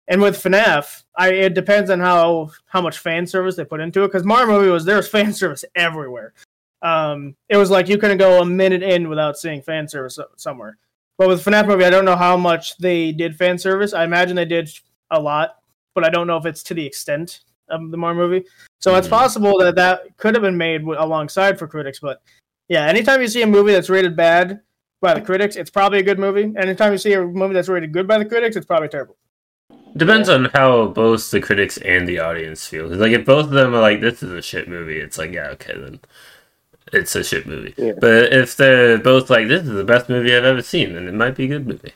And 0.07 0.21
with 0.21 0.35
FNAF, 0.41 1.03
I 1.17 1.29
it 1.31 1.53
depends 1.53 1.89
on 1.89 1.99
how 1.99 2.51
how 2.67 2.81
much 2.81 2.99
fan 2.99 3.25
service 3.25 3.55
they 3.55 3.63
put 3.65 3.79
into 3.79 4.03
it. 4.03 4.07
Because 4.07 4.25
Mario 4.25 4.47
movie 4.59 4.69
was 4.69 4.85
there 4.85 4.97
was 4.97 5.07
fan 5.07 5.33
service 5.41 5.63
everywhere. 5.75 6.33
Um, 6.81 7.35
it 7.47 7.55
was 7.55 7.71
like 7.71 7.87
you 7.87 7.97
couldn't 7.97 8.17
go 8.17 8.41
a 8.41 8.45
minute 8.45 8.83
in 8.83 9.07
without 9.07 9.37
seeing 9.37 9.61
fan 9.61 9.87
service 9.87 10.19
somewhere. 10.35 10.77
But 11.17 11.29
with 11.29 11.43
FNAF 11.45 11.67
movie, 11.67 11.85
I 11.85 11.89
don't 11.89 12.05
know 12.05 12.17
how 12.17 12.35
much 12.35 12.75
they 12.77 13.11
did 13.13 13.37
fan 13.37 13.57
service. 13.57 13.93
I 13.93 14.03
imagine 14.03 14.35
they 14.35 14.45
did 14.45 14.69
a 15.11 15.19
lot, 15.19 15.59
but 15.95 16.03
I 16.03 16.09
don't 16.09 16.27
know 16.27 16.37
if 16.37 16.45
it's 16.45 16.63
to 16.63 16.73
the 16.73 16.85
extent 16.85 17.41
of 17.69 17.89
the 17.89 17.97
Mario 17.97 18.27
movie. 18.27 18.45
So 18.81 18.95
it's 18.95 19.07
Mhm. 19.07 19.11
possible 19.11 19.57
that 19.59 19.75
that 19.75 20.17
could 20.17 20.35
have 20.35 20.41
been 20.41 20.57
made 20.57 20.81
alongside 20.81 21.57
for 21.57 21.67
critics. 21.67 21.99
But 22.01 22.21
yeah, 22.67 22.85
anytime 22.85 23.21
you 23.21 23.27
see 23.27 23.41
a 23.41 23.47
movie 23.47 23.73
that's 23.73 23.89
rated 23.89 24.15
bad 24.15 24.61
by 25.01 25.13
the 25.13 25.21
critics, 25.21 25.55
it's 25.55 25.69
probably 25.69 25.99
a 25.99 26.03
good 26.03 26.19
movie. 26.19 26.53
Anytime 26.57 26.91
you 26.91 26.97
see 26.97 27.13
a 27.13 27.23
movie 27.23 27.53
that's 27.53 27.67
rated 27.67 27.91
good 27.91 28.07
by 28.07 28.17
the 28.17 28.25
critics, 28.25 28.55
it's 28.55 28.65
probably 28.65 28.87
terrible. 28.87 29.17
Depends 29.95 30.27
on 30.27 30.45
how 30.45 30.87
both 30.87 31.29
the 31.29 31.39
critics 31.39 31.77
and 31.77 32.07
the 32.07 32.19
audience 32.19 32.65
feel. 32.65 32.87
like 32.87 33.11
if 33.11 33.25
both 33.25 33.45
of 33.45 33.51
them 33.51 33.75
are 33.75 33.81
like, 33.81 34.01
"This 34.01 34.23
is 34.23 34.31
a 34.31 34.41
shit 34.41 34.67
movie," 34.67 34.97
it's 34.97 35.17
like, 35.17 35.31
yeah, 35.31 35.49
okay, 35.49 35.73
then 35.77 35.99
it's 36.91 37.15
a 37.15 37.23
shit 37.23 37.45
movie. 37.45 37.75
Yeah. 37.77 37.93
But 37.99 38.33
if 38.33 38.57
they're 38.57 38.97
both 38.97 39.29
like, 39.29 39.47
"This 39.47 39.63
is 39.63 39.73
the 39.73 39.83
best 39.83 40.09
movie 40.09 40.35
I've 40.35 40.45
ever 40.45 40.63
seen," 40.63 40.93
then 40.93 41.07
it 41.07 41.13
might 41.13 41.35
be 41.35 41.45
a 41.45 41.47
good 41.47 41.67
movie. 41.67 41.93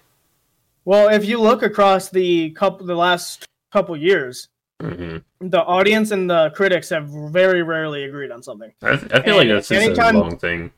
Well, 0.86 1.10
if 1.10 1.26
you 1.26 1.42
look 1.42 1.64
across 1.64 2.10
the 2.10 2.52
couple, 2.52 2.86
the 2.86 2.96
last 2.96 3.46
couple 3.72 3.98
years, 3.98 4.48
hmm 4.82 5.18
the 5.40 5.64
audience 5.64 6.12
and 6.12 6.30
the 6.30 6.50
critics 6.52 6.90
have 6.90 7.08
very 7.10 7.62
rarely 7.64 8.04
agreed 8.06 8.32
on 8.32 8.42
something. 8.42 8.72
I, 8.82 8.96
th- 8.96 9.12
I 9.14 9.22
feel 9.22 9.36
like 9.38 9.48
that's 9.48 9.68
just 9.70 9.82
anytime- 9.86 10.16
a 10.16 10.20
long 10.20 10.38
thing. 10.38 10.72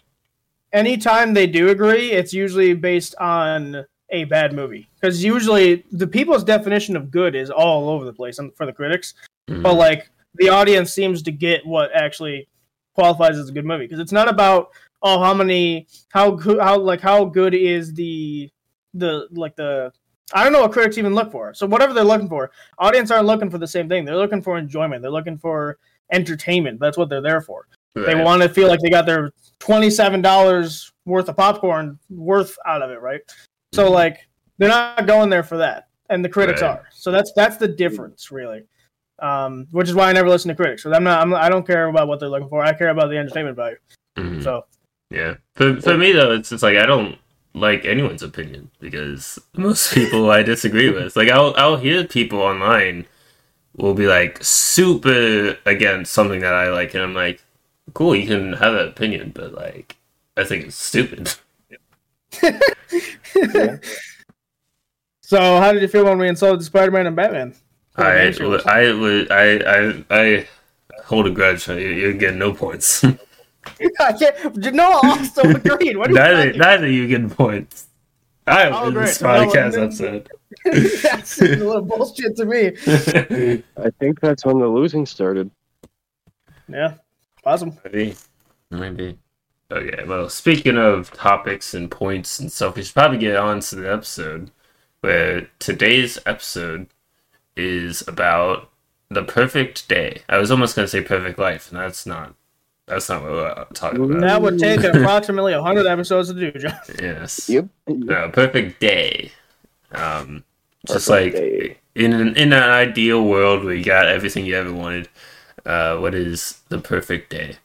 anytime 0.74 1.34
they 1.34 1.48
do 1.48 1.70
agree, 1.70 2.12
it's 2.12 2.34
usually 2.34 2.74
based 2.74 3.16
on 3.16 3.86
a 4.10 4.24
bad 4.26 4.54
movie. 4.54 4.90
Because 5.00 5.24
usually 5.24 5.86
the 5.92 6.08
people's 6.08 6.44
definition 6.44 6.96
of 6.98 7.10
good 7.12 7.36
is 7.36 7.50
all 7.50 7.90
over 7.90 8.04
the 8.06 8.14
place 8.14 8.40
for 8.56 8.66
the 8.66 8.74
critics, 8.74 9.14
Mhm. 9.50 9.64
but 9.64 9.76
like 9.76 10.10
the 10.36 10.50
audience 10.50 10.92
seems 10.92 11.22
to 11.24 11.32
get 11.32 11.66
what 11.66 11.90
actually 11.94 12.48
qualifies 12.96 13.38
as 13.38 13.50
a 13.50 13.54
good 13.54 13.66
movie. 13.66 13.86
Because 13.86 14.00
it's 14.00 14.12
not 14.12 14.28
about 14.30 14.72
oh 15.02 15.20
how 15.24 15.34
many 15.34 15.88
how 16.10 16.32
good 16.32 16.60
how 16.60 16.78
like 16.78 17.00
how 17.02 17.24
good 17.26 17.54
is 17.54 17.94
the 17.94 18.50
the 18.94 19.28
like 19.32 19.56
the 19.56 19.94
I 20.34 20.44
don't 20.44 20.54
know 20.54 20.62
what 20.62 20.72
critics 20.72 20.98
even 20.98 21.16
look 21.16 21.32
for. 21.32 21.54
So 21.54 21.66
whatever 21.66 21.94
they're 21.94 22.04
looking 22.04 22.30
for, 22.30 22.52
audience 22.78 23.12
aren't 23.12 23.26
looking 23.26 23.50
for 23.50 23.58
the 23.58 23.68
same 23.68 23.90
thing. 23.90 24.06
They're 24.06 24.16
looking 24.18 24.42
for 24.42 24.58
enjoyment. 24.58 25.02
They're 25.02 25.12
looking 25.12 25.38
for 25.38 25.78
entertainment. 26.12 26.80
That's 26.80 26.98
what 26.98 27.10
they're 27.10 27.22
there 27.22 27.42
for. 27.42 27.68
They 27.96 28.16
want 28.16 28.42
to 28.44 28.50
feel 28.50 28.68
like 28.68 28.80
they 28.80 28.90
got 28.90 29.06
their 29.06 29.32
twenty-seven 29.60 30.22
dollars 30.22 30.92
worth 31.06 31.28
of 31.28 31.36
popcorn 31.36 32.00
worth 32.10 32.56
out 32.66 32.82
of 32.82 32.92
it, 32.92 33.02
right? 33.02 33.22
So 33.74 33.88
Mhm. 33.88 33.92
like 33.92 34.30
they're 34.58 34.70
not 34.70 35.06
going 35.06 35.30
there 35.30 35.44
for 35.44 35.58
that, 35.58 35.88
and 36.10 36.24
the 36.24 36.30
critics 36.30 36.62
Right. 36.62 36.72
are. 36.72 36.88
So 36.94 37.12
that's 37.12 37.34
that's 37.34 37.58
the 37.58 37.68
difference, 37.68 38.32
really. 38.32 38.64
Um, 39.22 39.68
which 39.72 39.90
is 39.90 39.96
why 39.96 40.10
I 40.10 40.14
never 40.14 40.30
listen 40.30 40.48
to 40.50 40.56
critics. 40.56 40.84
Because 40.84 40.96
I'm 40.96 41.04
not, 41.04 41.22
I'm, 41.22 41.34
I 41.34 41.50
don't 41.50 41.68
care 41.68 41.88
about 41.88 42.08
what 42.08 42.22
they're 42.22 42.30
looking 42.30 42.48
for. 42.48 42.64
I 42.64 42.72
care 42.72 42.90
about 42.90 43.10
the 43.10 43.18
entertainment 43.18 43.58
value. 43.58 43.78
Mhm. 44.18 44.44
So 44.44 44.66
Yeah. 45.10 45.34
For 45.56 45.82
for 45.82 45.98
me 45.98 46.12
though, 46.14 46.32
it's 46.32 46.50
just 46.52 46.64
like 46.64 46.78
I 46.78 46.86
don't 46.86 47.18
like 47.54 47.84
anyone's 47.86 48.24
opinion 48.24 48.70
because 48.80 49.40
most 49.56 49.94
people 49.94 50.30
I 50.32 50.44
disagree 50.44 50.90
with. 50.92 51.16
Like 51.16 51.30
I'll 51.30 51.54
I'll 51.58 51.78
hear 51.78 52.04
people 52.06 52.40
online 52.40 53.06
will 53.76 53.94
be 53.94 54.08
like 54.08 54.44
super 54.44 55.58
against 55.66 56.14
something 56.14 56.42
that 56.42 56.54
I 56.54 56.70
like, 56.70 56.94
and 56.94 57.04
I'm 57.04 57.14
like, 57.14 57.42
cool, 57.94 58.16
you 58.16 58.28
can 58.28 58.54
have 58.54 58.74
that 58.74 58.88
opinion, 58.90 59.32
but 59.34 59.54
like 59.54 59.96
I 60.38 60.44
think 60.44 60.66
it's 60.66 60.76
stupid. 60.76 61.34
So, 65.22 65.38
how 65.60 65.72
did 65.74 65.82
you 65.84 65.88
feel 65.88 66.06
when 66.06 66.18
we 66.18 66.28
insulted 66.28 66.64
Spider-Man 66.66 67.06
and 67.06 67.16
Batman? 67.16 67.54
I 67.96 68.32
I 68.66 68.80
I 69.30 69.60
I 69.78 70.04
I 70.10 70.48
hold 71.06 71.28
a 71.28 71.30
grudge. 71.30 71.68
You- 71.68 71.76
You're 71.76 72.14
getting 72.14 72.40
no 72.40 72.52
points. 72.54 73.06
I 74.00 74.14
can't. 74.14 74.56
No, 74.74 75.00
also 75.04 75.42
agreed. 75.50 75.98
What 75.98 76.10
are 76.10 76.12
you 76.12 76.16
neither 76.20 76.46
talking 76.48 76.60
neither 76.60 76.88
you 76.90 77.08
get 77.08 77.30
points. 77.36 77.88
I 78.48 78.70
Oh, 78.70 78.86
win 78.86 78.96
this 78.96 79.18
great. 79.20 79.40
No, 79.42 79.48
podcast 79.52 79.74
no. 79.76 79.84
episode. 79.84 80.30
That's 81.04 81.42
a 81.42 81.46
little 81.56 81.82
bullshit 81.84 82.36
to 82.38 82.46
me. 82.46 82.68
I 83.78 83.90
think 84.00 84.20
that's 84.20 84.44
when 84.46 84.60
the 84.60 84.68
losing 84.68 85.06
started. 85.06 85.52
Yeah, 86.68 86.96
awesome. 87.46 87.78
Maybe. 87.86 88.16
Maybe. 88.72 89.18
Okay, 89.72 90.04
well, 90.06 90.28
speaking 90.30 90.78
of 90.78 91.12
topics 91.14 91.76
and 91.76 91.90
points 91.92 92.40
and 92.40 92.52
stuff, 92.52 92.76
we 92.76 92.82
should 92.84 92.96
probably 92.96 93.20
get 93.20 93.36
on 93.36 93.60
to 93.62 93.76
the 93.76 93.92
episode. 93.94 94.50
Where 95.02 95.48
today's 95.60 96.18
episode 96.26 96.88
is 97.56 98.06
about 98.08 98.70
the 99.10 99.24
perfect 99.24 99.88
day. 99.88 100.24
I 100.28 100.40
was 100.40 100.50
almost 100.52 100.76
gonna 100.76 100.88
say 100.88 101.02
perfect 101.02 101.38
life, 101.38 101.72
and 101.72 101.80
that's 101.80 102.06
not 102.08 102.34
that's 102.90 103.08
not 103.10 103.22
what 103.22 103.32
we're 103.32 103.66
talking 103.74 104.04
about. 104.04 104.22
That 104.22 104.42
would 104.42 104.60
take 104.60 104.84
approximately 104.84 105.54
100 105.54 105.86
episodes 105.88 106.34
to 106.34 106.40
do, 106.52 106.52
John. 106.60 106.74
Yes. 107.02 107.48
Yep. 107.50 107.68
No, 107.88 108.30
perfect 108.30 108.80
day. 108.80 109.32
Um 109.94 110.44
just 110.88 111.10
like 111.10 111.34
day. 111.34 111.78
in 111.96 112.14
an 112.14 112.36
in 112.36 112.54
an 112.54 112.64
ideal 112.64 113.24
world 113.24 113.64
where 113.64 113.74
you 113.74 113.84
got 113.84 114.08
everything 114.08 114.46
you 114.46 114.56
ever 114.56 114.72
wanted, 114.74 115.10
uh, 115.66 115.98
what 115.98 116.16
is 116.16 116.62
the 116.70 116.80
perfect 116.80 117.30
day? 117.30 117.56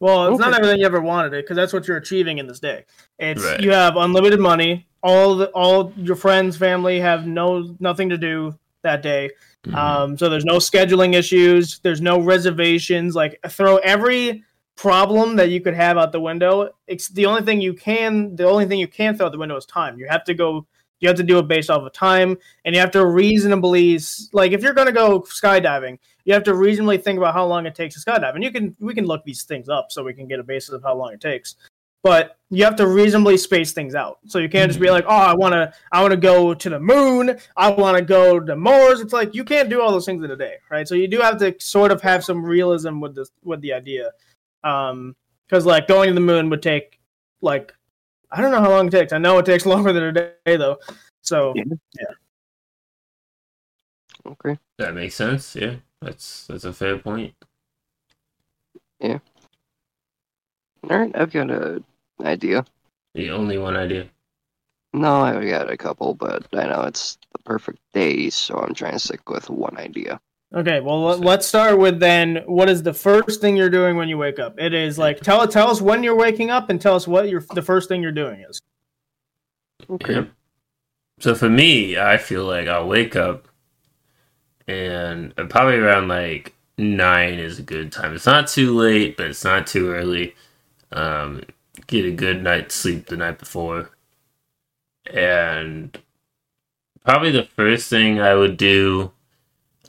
Well, 0.00 0.32
it's 0.32 0.40
not 0.40 0.54
everything 0.54 0.80
you 0.80 0.86
ever 0.86 1.00
wanted 1.00 1.32
it 1.34 1.44
because 1.44 1.56
that's 1.56 1.72
what 1.72 1.86
you're 1.88 1.96
achieving 1.96 2.38
in 2.38 2.46
this 2.46 2.60
day. 2.60 2.84
It's 3.18 3.42
Right. 3.44 3.60
you 3.60 3.70
have 3.72 3.96
unlimited 3.96 4.40
money. 4.40 4.86
All 5.02 5.36
the, 5.36 5.46
all 5.50 5.92
your 5.96 6.16
friends, 6.16 6.56
family 6.56 7.00
have 7.00 7.26
no 7.26 7.76
nothing 7.78 8.08
to 8.10 8.18
do 8.18 8.58
that 8.84 9.02
day. 9.02 9.30
Mhm. 9.66 9.74
Um, 9.74 10.18
so 10.18 10.28
there's 10.28 10.44
no 10.44 10.56
scheduling 10.56 11.14
issues. 11.14 11.80
There's 11.80 12.00
no 12.00 12.20
reservations. 12.20 13.14
Like 13.14 13.38
throw 13.48 13.78
every 13.78 14.44
problem 14.76 15.36
that 15.36 15.50
you 15.50 15.60
could 15.60 15.74
have 15.74 15.98
out 15.98 16.12
the 16.12 16.20
window. 16.20 16.70
It's 16.86 17.08
the 17.08 17.26
only 17.26 17.42
thing 17.42 17.60
you 17.60 17.74
can. 17.74 18.34
The 18.36 18.48
only 18.48 18.66
thing 18.66 18.78
you 18.78 18.88
can 18.88 19.16
throw 19.16 19.26
out 19.26 19.32
the 19.32 19.38
window 19.38 19.56
is 19.56 19.66
time. 19.66 19.98
You 19.98 20.06
have 20.08 20.24
to 20.24 20.34
go. 20.34 20.66
You 21.00 21.08
have 21.08 21.16
to 21.18 21.22
do 21.22 21.38
it 21.38 21.48
based 21.48 21.68
off 21.70 21.82
of 21.82 21.92
time, 21.92 22.38
and 22.64 22.74
you 22.74 22.80
have 22.80 22.92
to 22.92 23.04
reasonably 23.04 23.98
like 24.32 24.52
if 24.52 24.62
you're 24.62 24.72
going 24.72 24.86
to 24.86 24.92
go 24.92 25.20
skydiving, 25.20 25.98
you 26.24 26.32
have 26.32 26.44
to 26.44 26.54
reasonably 26.54 26.96
think 26.98 27.18
about 27.18 27.34
how 27.34 27.46
long 27.46 27.66
it 27.66 27.74
takes 27.74 27.94
to 27.94 28.10
skydive. 28.10 28.34
And 28.34 28.42
you 28.42 28.50
can 28.50 28.74
we 28.80 28.94
can 28.94 29.04
look 29.04 29.22
these 29.24 29.42
things 29.42 29.68
up 29.68 29.90
so 29.90 30.02
we 30.02 30.14
can 30.14 30.26
get 30.26 30.40
a 30.40 30.44
basis 30.44 30.70
of 30.70 30.82
how 30.82 30.94
long 30.94 31.12
it 31.12 31.20
takes. 31.20 31.56
But 32.04 32.36
you 32.50 32.64
have 32.64 32.76
to 32.76 32.86
reasonably 32.86 33.38
space 33.38 33.72
things 33.72 33.94
out. 33.94 34.18
So 34.26 34.38
you 34.38 34.48
can't 34.50 34.70
just 34.70 34.78
be 34.78 34.90
like, 34.90 35.06
"Oh, 35.08 35.16
I 35.16 35.34
want 35.34 35.54
to 35.54 35.72
I 35.90 36.02
want 36.02 36.12
to 36.12 36.18
go 36.18 36.52
to 36.52 36.70
the 36.70 36.78
moon. 36.78 37.36
I 37.56 37.70
want 37.70 37.96
to 37.96 38.04
go 38.04 38.38
to 38.38 38.54
Mars." 38.54 39.00
It's 39.00 39.14
like 39.14 39.34
you 39.34 39.42
can't 39.42 39.70
do 39.70 39.80
all 39.80 39.90
those 39.90 40.04
things 40.04 40.22
in 40.22 40.30
a 40.30 40.36
day, 40.36 40.56
right? 40.70 40.86
So 40.86 40.94
you 40.94 41.08
do 41.08 41.18
have 41.20 41.38
to 41.38 41.54
sort 41.58 41.90
of 41.90 42.02
have 42.02 42.22
some 42.22 42.44
realism 42.44 43.00
with 43.00 43.14
this 43.14 43.30
with 43.42 43.62
the 43.62 43.72
idea. 43.72 44.12
Um 44.62 45.16
cuz 45.48 45.64
like 45.64 45.88
going 45.88 46.08
to 46.08 46.14
the 46.14 46.20
moon 46.20 46.50
would 46.50 46.62
take 46.62 47.00
like 47.40 47.74
I 48.30 48.42
don't 48.42 48.50
know 48.50 48.60
how 48.60 48.70
long 48.70 48.88
it 48.88 48.90
takes. 48.90 49.14
I 49.14 49.18
know 49.18 49.38
it 49.38 49.46
takes 49.46 49.64
longer 49.74 49.92
than 49.94 50.02
a 50.02 50.12
day 50.12 50.56
though. 50.56 50.78
So 51.22 51.54
Yeah. 51.56 51.64
Okay. 54.26 54.58
That 54.76 54.94
makes 54.94 55.14
sense. 55.14 55.56
Yeah, 55.56 55.76
that's 56.02 56.46
that's 56.48 56.64
a 56.64 56.72
fair 56.74 56.98
point. 56.98 57.34
Yeah. 59.00 59.18
All 60.90 60.98
right, 60.98 61.12
I've 61.14 61.32
got 61.32 61.50
a 61.50 61.82
idea. 62.22 62.64
The 63.14 63.30
only 63.30 63.58
one 63.58 63.76
idea. 63.76 64.08
No, 64.92 65.22
I've 65.22 65.48
got 65.48 65.70
a 65.70 65.76
couple, 65.76 66.14
but 66.14 66.46
I 66.52 66.66
know 66.66 66.82
it's 66.82 67.18
the 67.32 67.38
perfect 67.40 67.78
day, 67.92 68.30
so 68.30 68.56
I'm 68.56 68.74
trying 68.74 68.92
to 68.92 68.98
stick 68.98 69.28
with 69.28 69.50
one 69.50 69.76
idea. 69.76 70.20
Okay, 70.54 70.78
well 70.80 71.02
let- 71.02 71.20
let's 71.20 71.46
start 71.46 71.78
with 71.78 71.98
then 71.98 72.42
what 72.46 72.68
is 72.68 72.84
the 72.84 72.94
first 72.94 73.40
thing 73.40 73.56
you're 73.56 73.70
doing 73.70 73.96
when 73.96 74.08
you 74.08 74.16
wake 74.16 74.38
up? 74.38 74.54
It 74.58 74.72
is 74.72 74.98
like 74.98 75.18
tell 75.20 75.46
tell 75.48 75.68
us 75.68 75.80
when 75.80 76.04
you're 76.04 76.14
waking 76.14 76.50
up 76.50 76.70
and 76.70 76.80
tell 76.80 76.94
us 76.94 77.08
what 77.08 77.28
your 77.28 77.40
the 77.54 77.62
first 77.62 77.88
thing 77.88 78.02
you're 78.02 78.12
doing 78.12 78.40
is. 78.48 78.60
Okay. 79.90 80.14
Yeah. 80.14 80.24
So 81.18 81.34
for 81.34 81.48
me, 81.48 81.98
I 81.98 82.18
feel 82.18 82.44
like 82.44 82.68
I'll 82.68 82.86
wake 82.86 83.16
up 83.16 83.48
and 84.68 85.34
uh, 85.38 85.46
probably 85.46 85.76
around 85.76 86.08
like 86.08 86.54
nine 86.78 87.38
is 87.40 87.58
a 87.58 87.62
good 87.62 87.90
time. 87.90 88.14
It's 88.14 88.26
not 88.26 88.46
too 88.48 88.74
late, 88.76 89.16
but 89.16 89.26
it's 89.26 89.44
not 89.44 89.66
too 89.66 89.90
early. 89.90 90.34
Um, 90.92 91.42
get 91.86 92.04
a 92.04 92.12
good 92.12 92.42
night's 92.42 92.74
sleep 92.74 93.06
the 93.06 93.16
night 93.16 93.38
before, 93.38 93.90
and 95.12 95.96
probably 97.04 97.30
the 97.30 97.44
first 97.44 97.88
thing 97.90 98.20
I 98.20 98.34
would 98.34 98.56
do, 98.56 99.12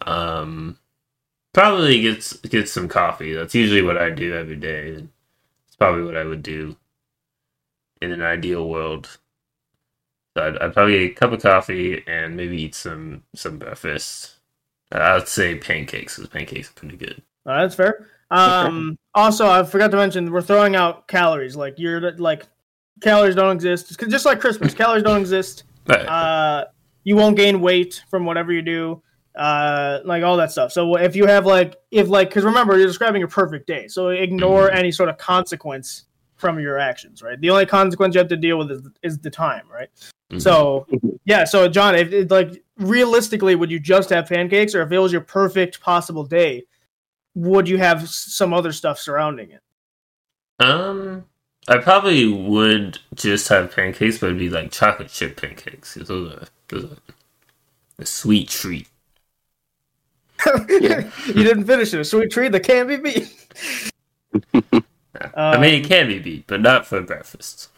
um, 0.05 0.77
probably 1.53 2.01
get 2.01 2.33
get 2.49 2.69
some 2.69 2.87
coffee. 2.87 3.33
That's 3.33 3.55
usually 3.55 3.81
what 3.81 3.97
I 3.97 4.09
do 4.09 4.33
every 4.35 4.57
day. 4.57 5.03
It's 5.67 5.75
probably 5.77 6.03
what 6.03 6.17
I 6.17 6.23
would 6.23 6.43
do 6.43 6.75
in 8.01 8.11
an 8.11 8.21
ideal 8.21 8.67
world. 8.69 9.17
So 10.35 10.45
I'd, 10.47 10.57
I'd 10.57 10.73
probably 10.73 11.07
get 11.07 11.11
a 11.11 11.19
cup 11.19 11.31
of 11.31 11.41
coffee 11.41 12.03
and 12.07 12.35
maybe 12.35 12.61
eat 12.61 12.75
some 12.75 13.23
some 13.33 13.57
breakfast. 13.57 14.33
I'd 14.91 15.27
say 15.27 15.57
pancakes 15.57 16.17
because 16.17 16.29
pancakes 16.29 16.69
are 16.69 16.73
pretty 16.73 16.97
good. 16.97 17.21
Uh, 17.45 17.61
that's 17.61 17.75
fair. 17.75 18.07
Um, 18.31 18.97
also, 19.13 19.47
I 19.47 19.63
forgot 19.63 19.91
to 19.91 19.97
mention 19.97 20.31
we're 20.31 20.41
throwing 20.41 20.75
out 20.75 21.07
calories. 21.07 21.55
Like 21.55 21.75
you're 21.77 22.11
like 22.17 22.45
calories 23.01 23.35
don't 23.35 23.53
exist. 23.53 23.97
Just 24.09 24.25
like 24.25 24.39
Christmas, 24.39 24.73
calories 24.75 25.03
don't 25.03 25.19
exist. 25.19 25.63
Uh, 25.87 26.65
you 27.03 27.15
won't 27.15 27.37
gain 27.37 27.61
weight 27.61 28.03
from 28.09 28.25
whatever 28.25 28.51
you 28.51 28.61
do. 28.61 29.01
Uh, 29.35 29.99
like 30.05 30.23
all 30.23 30.37
that 30.37 30.51
stuff. 30.51 30.71
So 30.71 30.95
if 30.95 31.15
you 31.15 31.25
have 31.25 31.45
like 31.45 31.75
if 31.91 32.07
like 32.07 32.29
because 32.29 32.45
remember 32.45 32.77
you're 32.77 32.87
describing 32.87 33.19
your 33.19 33.27
perfect 33.27 33.67
day, 33.67 33.87
so 33.87 34.09
ignore 34.09 34.71
any 34.71 34.91
sort 34.91 35.09
of 35.09 35.17
consequence 35.17 36.05
from 36.35 36.59
your 36.59 36.79
actions. 36.79 37.21
Right. 37.21 37.39
The 37.39 37.49
only 37.49 37.65
consequence 37.65 38.15
you 38.15 38.19
have 38.19 38.29
to 38.29 38.37
deal 38.37 38.57
with 38.57 38.71
is, 38.71 38.81
is 39.03 39.19
the 39.19 39.29
time. 39.29 39.63
Right. 39.71 39.89
Mhm. 40.31 40.41
So 40.41 40.87
yeah, 41.25 41.43
so 41.43 41.67
John, 41.67 41.95
if 41.95 42.13
it, 42.13 42.31
like 42.31 42.63
realistically, 42.77 43.55
would 43.55 43.69
you 43.69 43.79
just 43.79 44.09
have 44.09 44.27
pancakes, 44.27 44.73
or 44.73 44.81
if 44.81 44.91
it 44.91 44.99
was 44.99 45.11
your 45.11 45.21
perfect 45.21 45.81
possible 45.81 46.23
day, 46.23 46.63
would 47.35 47.67
you 47.69 47.77
have 47.77 48.09
some 48.09 48.53
other 48.53 48.71
stuff 48.71 48.99
surrounding 48.99 49.51
it? 49.51 49.61
um, 50.59 51.25
I 51.67 51.77
probably 51.79 52.27
would 52.27 52.99
just 53.13 53.47
have 53.49 53.75
pancakes, 53.75 54.19
but 54.19 54.27
it'd 54.27 54.39
be 54.39 54.49
like 54.49 54.71
chocolate 54.71 55.09
chip 55.09 55.37
pancakes. 55.39 55.95
Those 55.95 56.33
are 56.33 56.47
those 56.69 56.85
are 56.85 56.97
a 57.99 58.05
sweet 58.05 58.49
treat. 58.49 58.87
Yeah. 60.79 61.09
you 61.27 61.43
didn't 61.43 61.65
finish 61.65 61.93
it. 61.93 61.99
A 61.99 62.05
sweet 62.05 62.31
treat 62.31 62.51
that 62.51 62.61
can't 62.63 62.87
be 62.87 62.97
beat. 62.97 63.33
I 65.51 65.57
mean, 65.57 65.73
Um, 65.73 65.73
it 65.75 65.85
can 65.87 66.07
be 66.07 66.19
beat, 66.19 66.47
but 66.47 66.61
not 66.61 66.85
for 66.85 67.01
breakfast. 67.01 67.69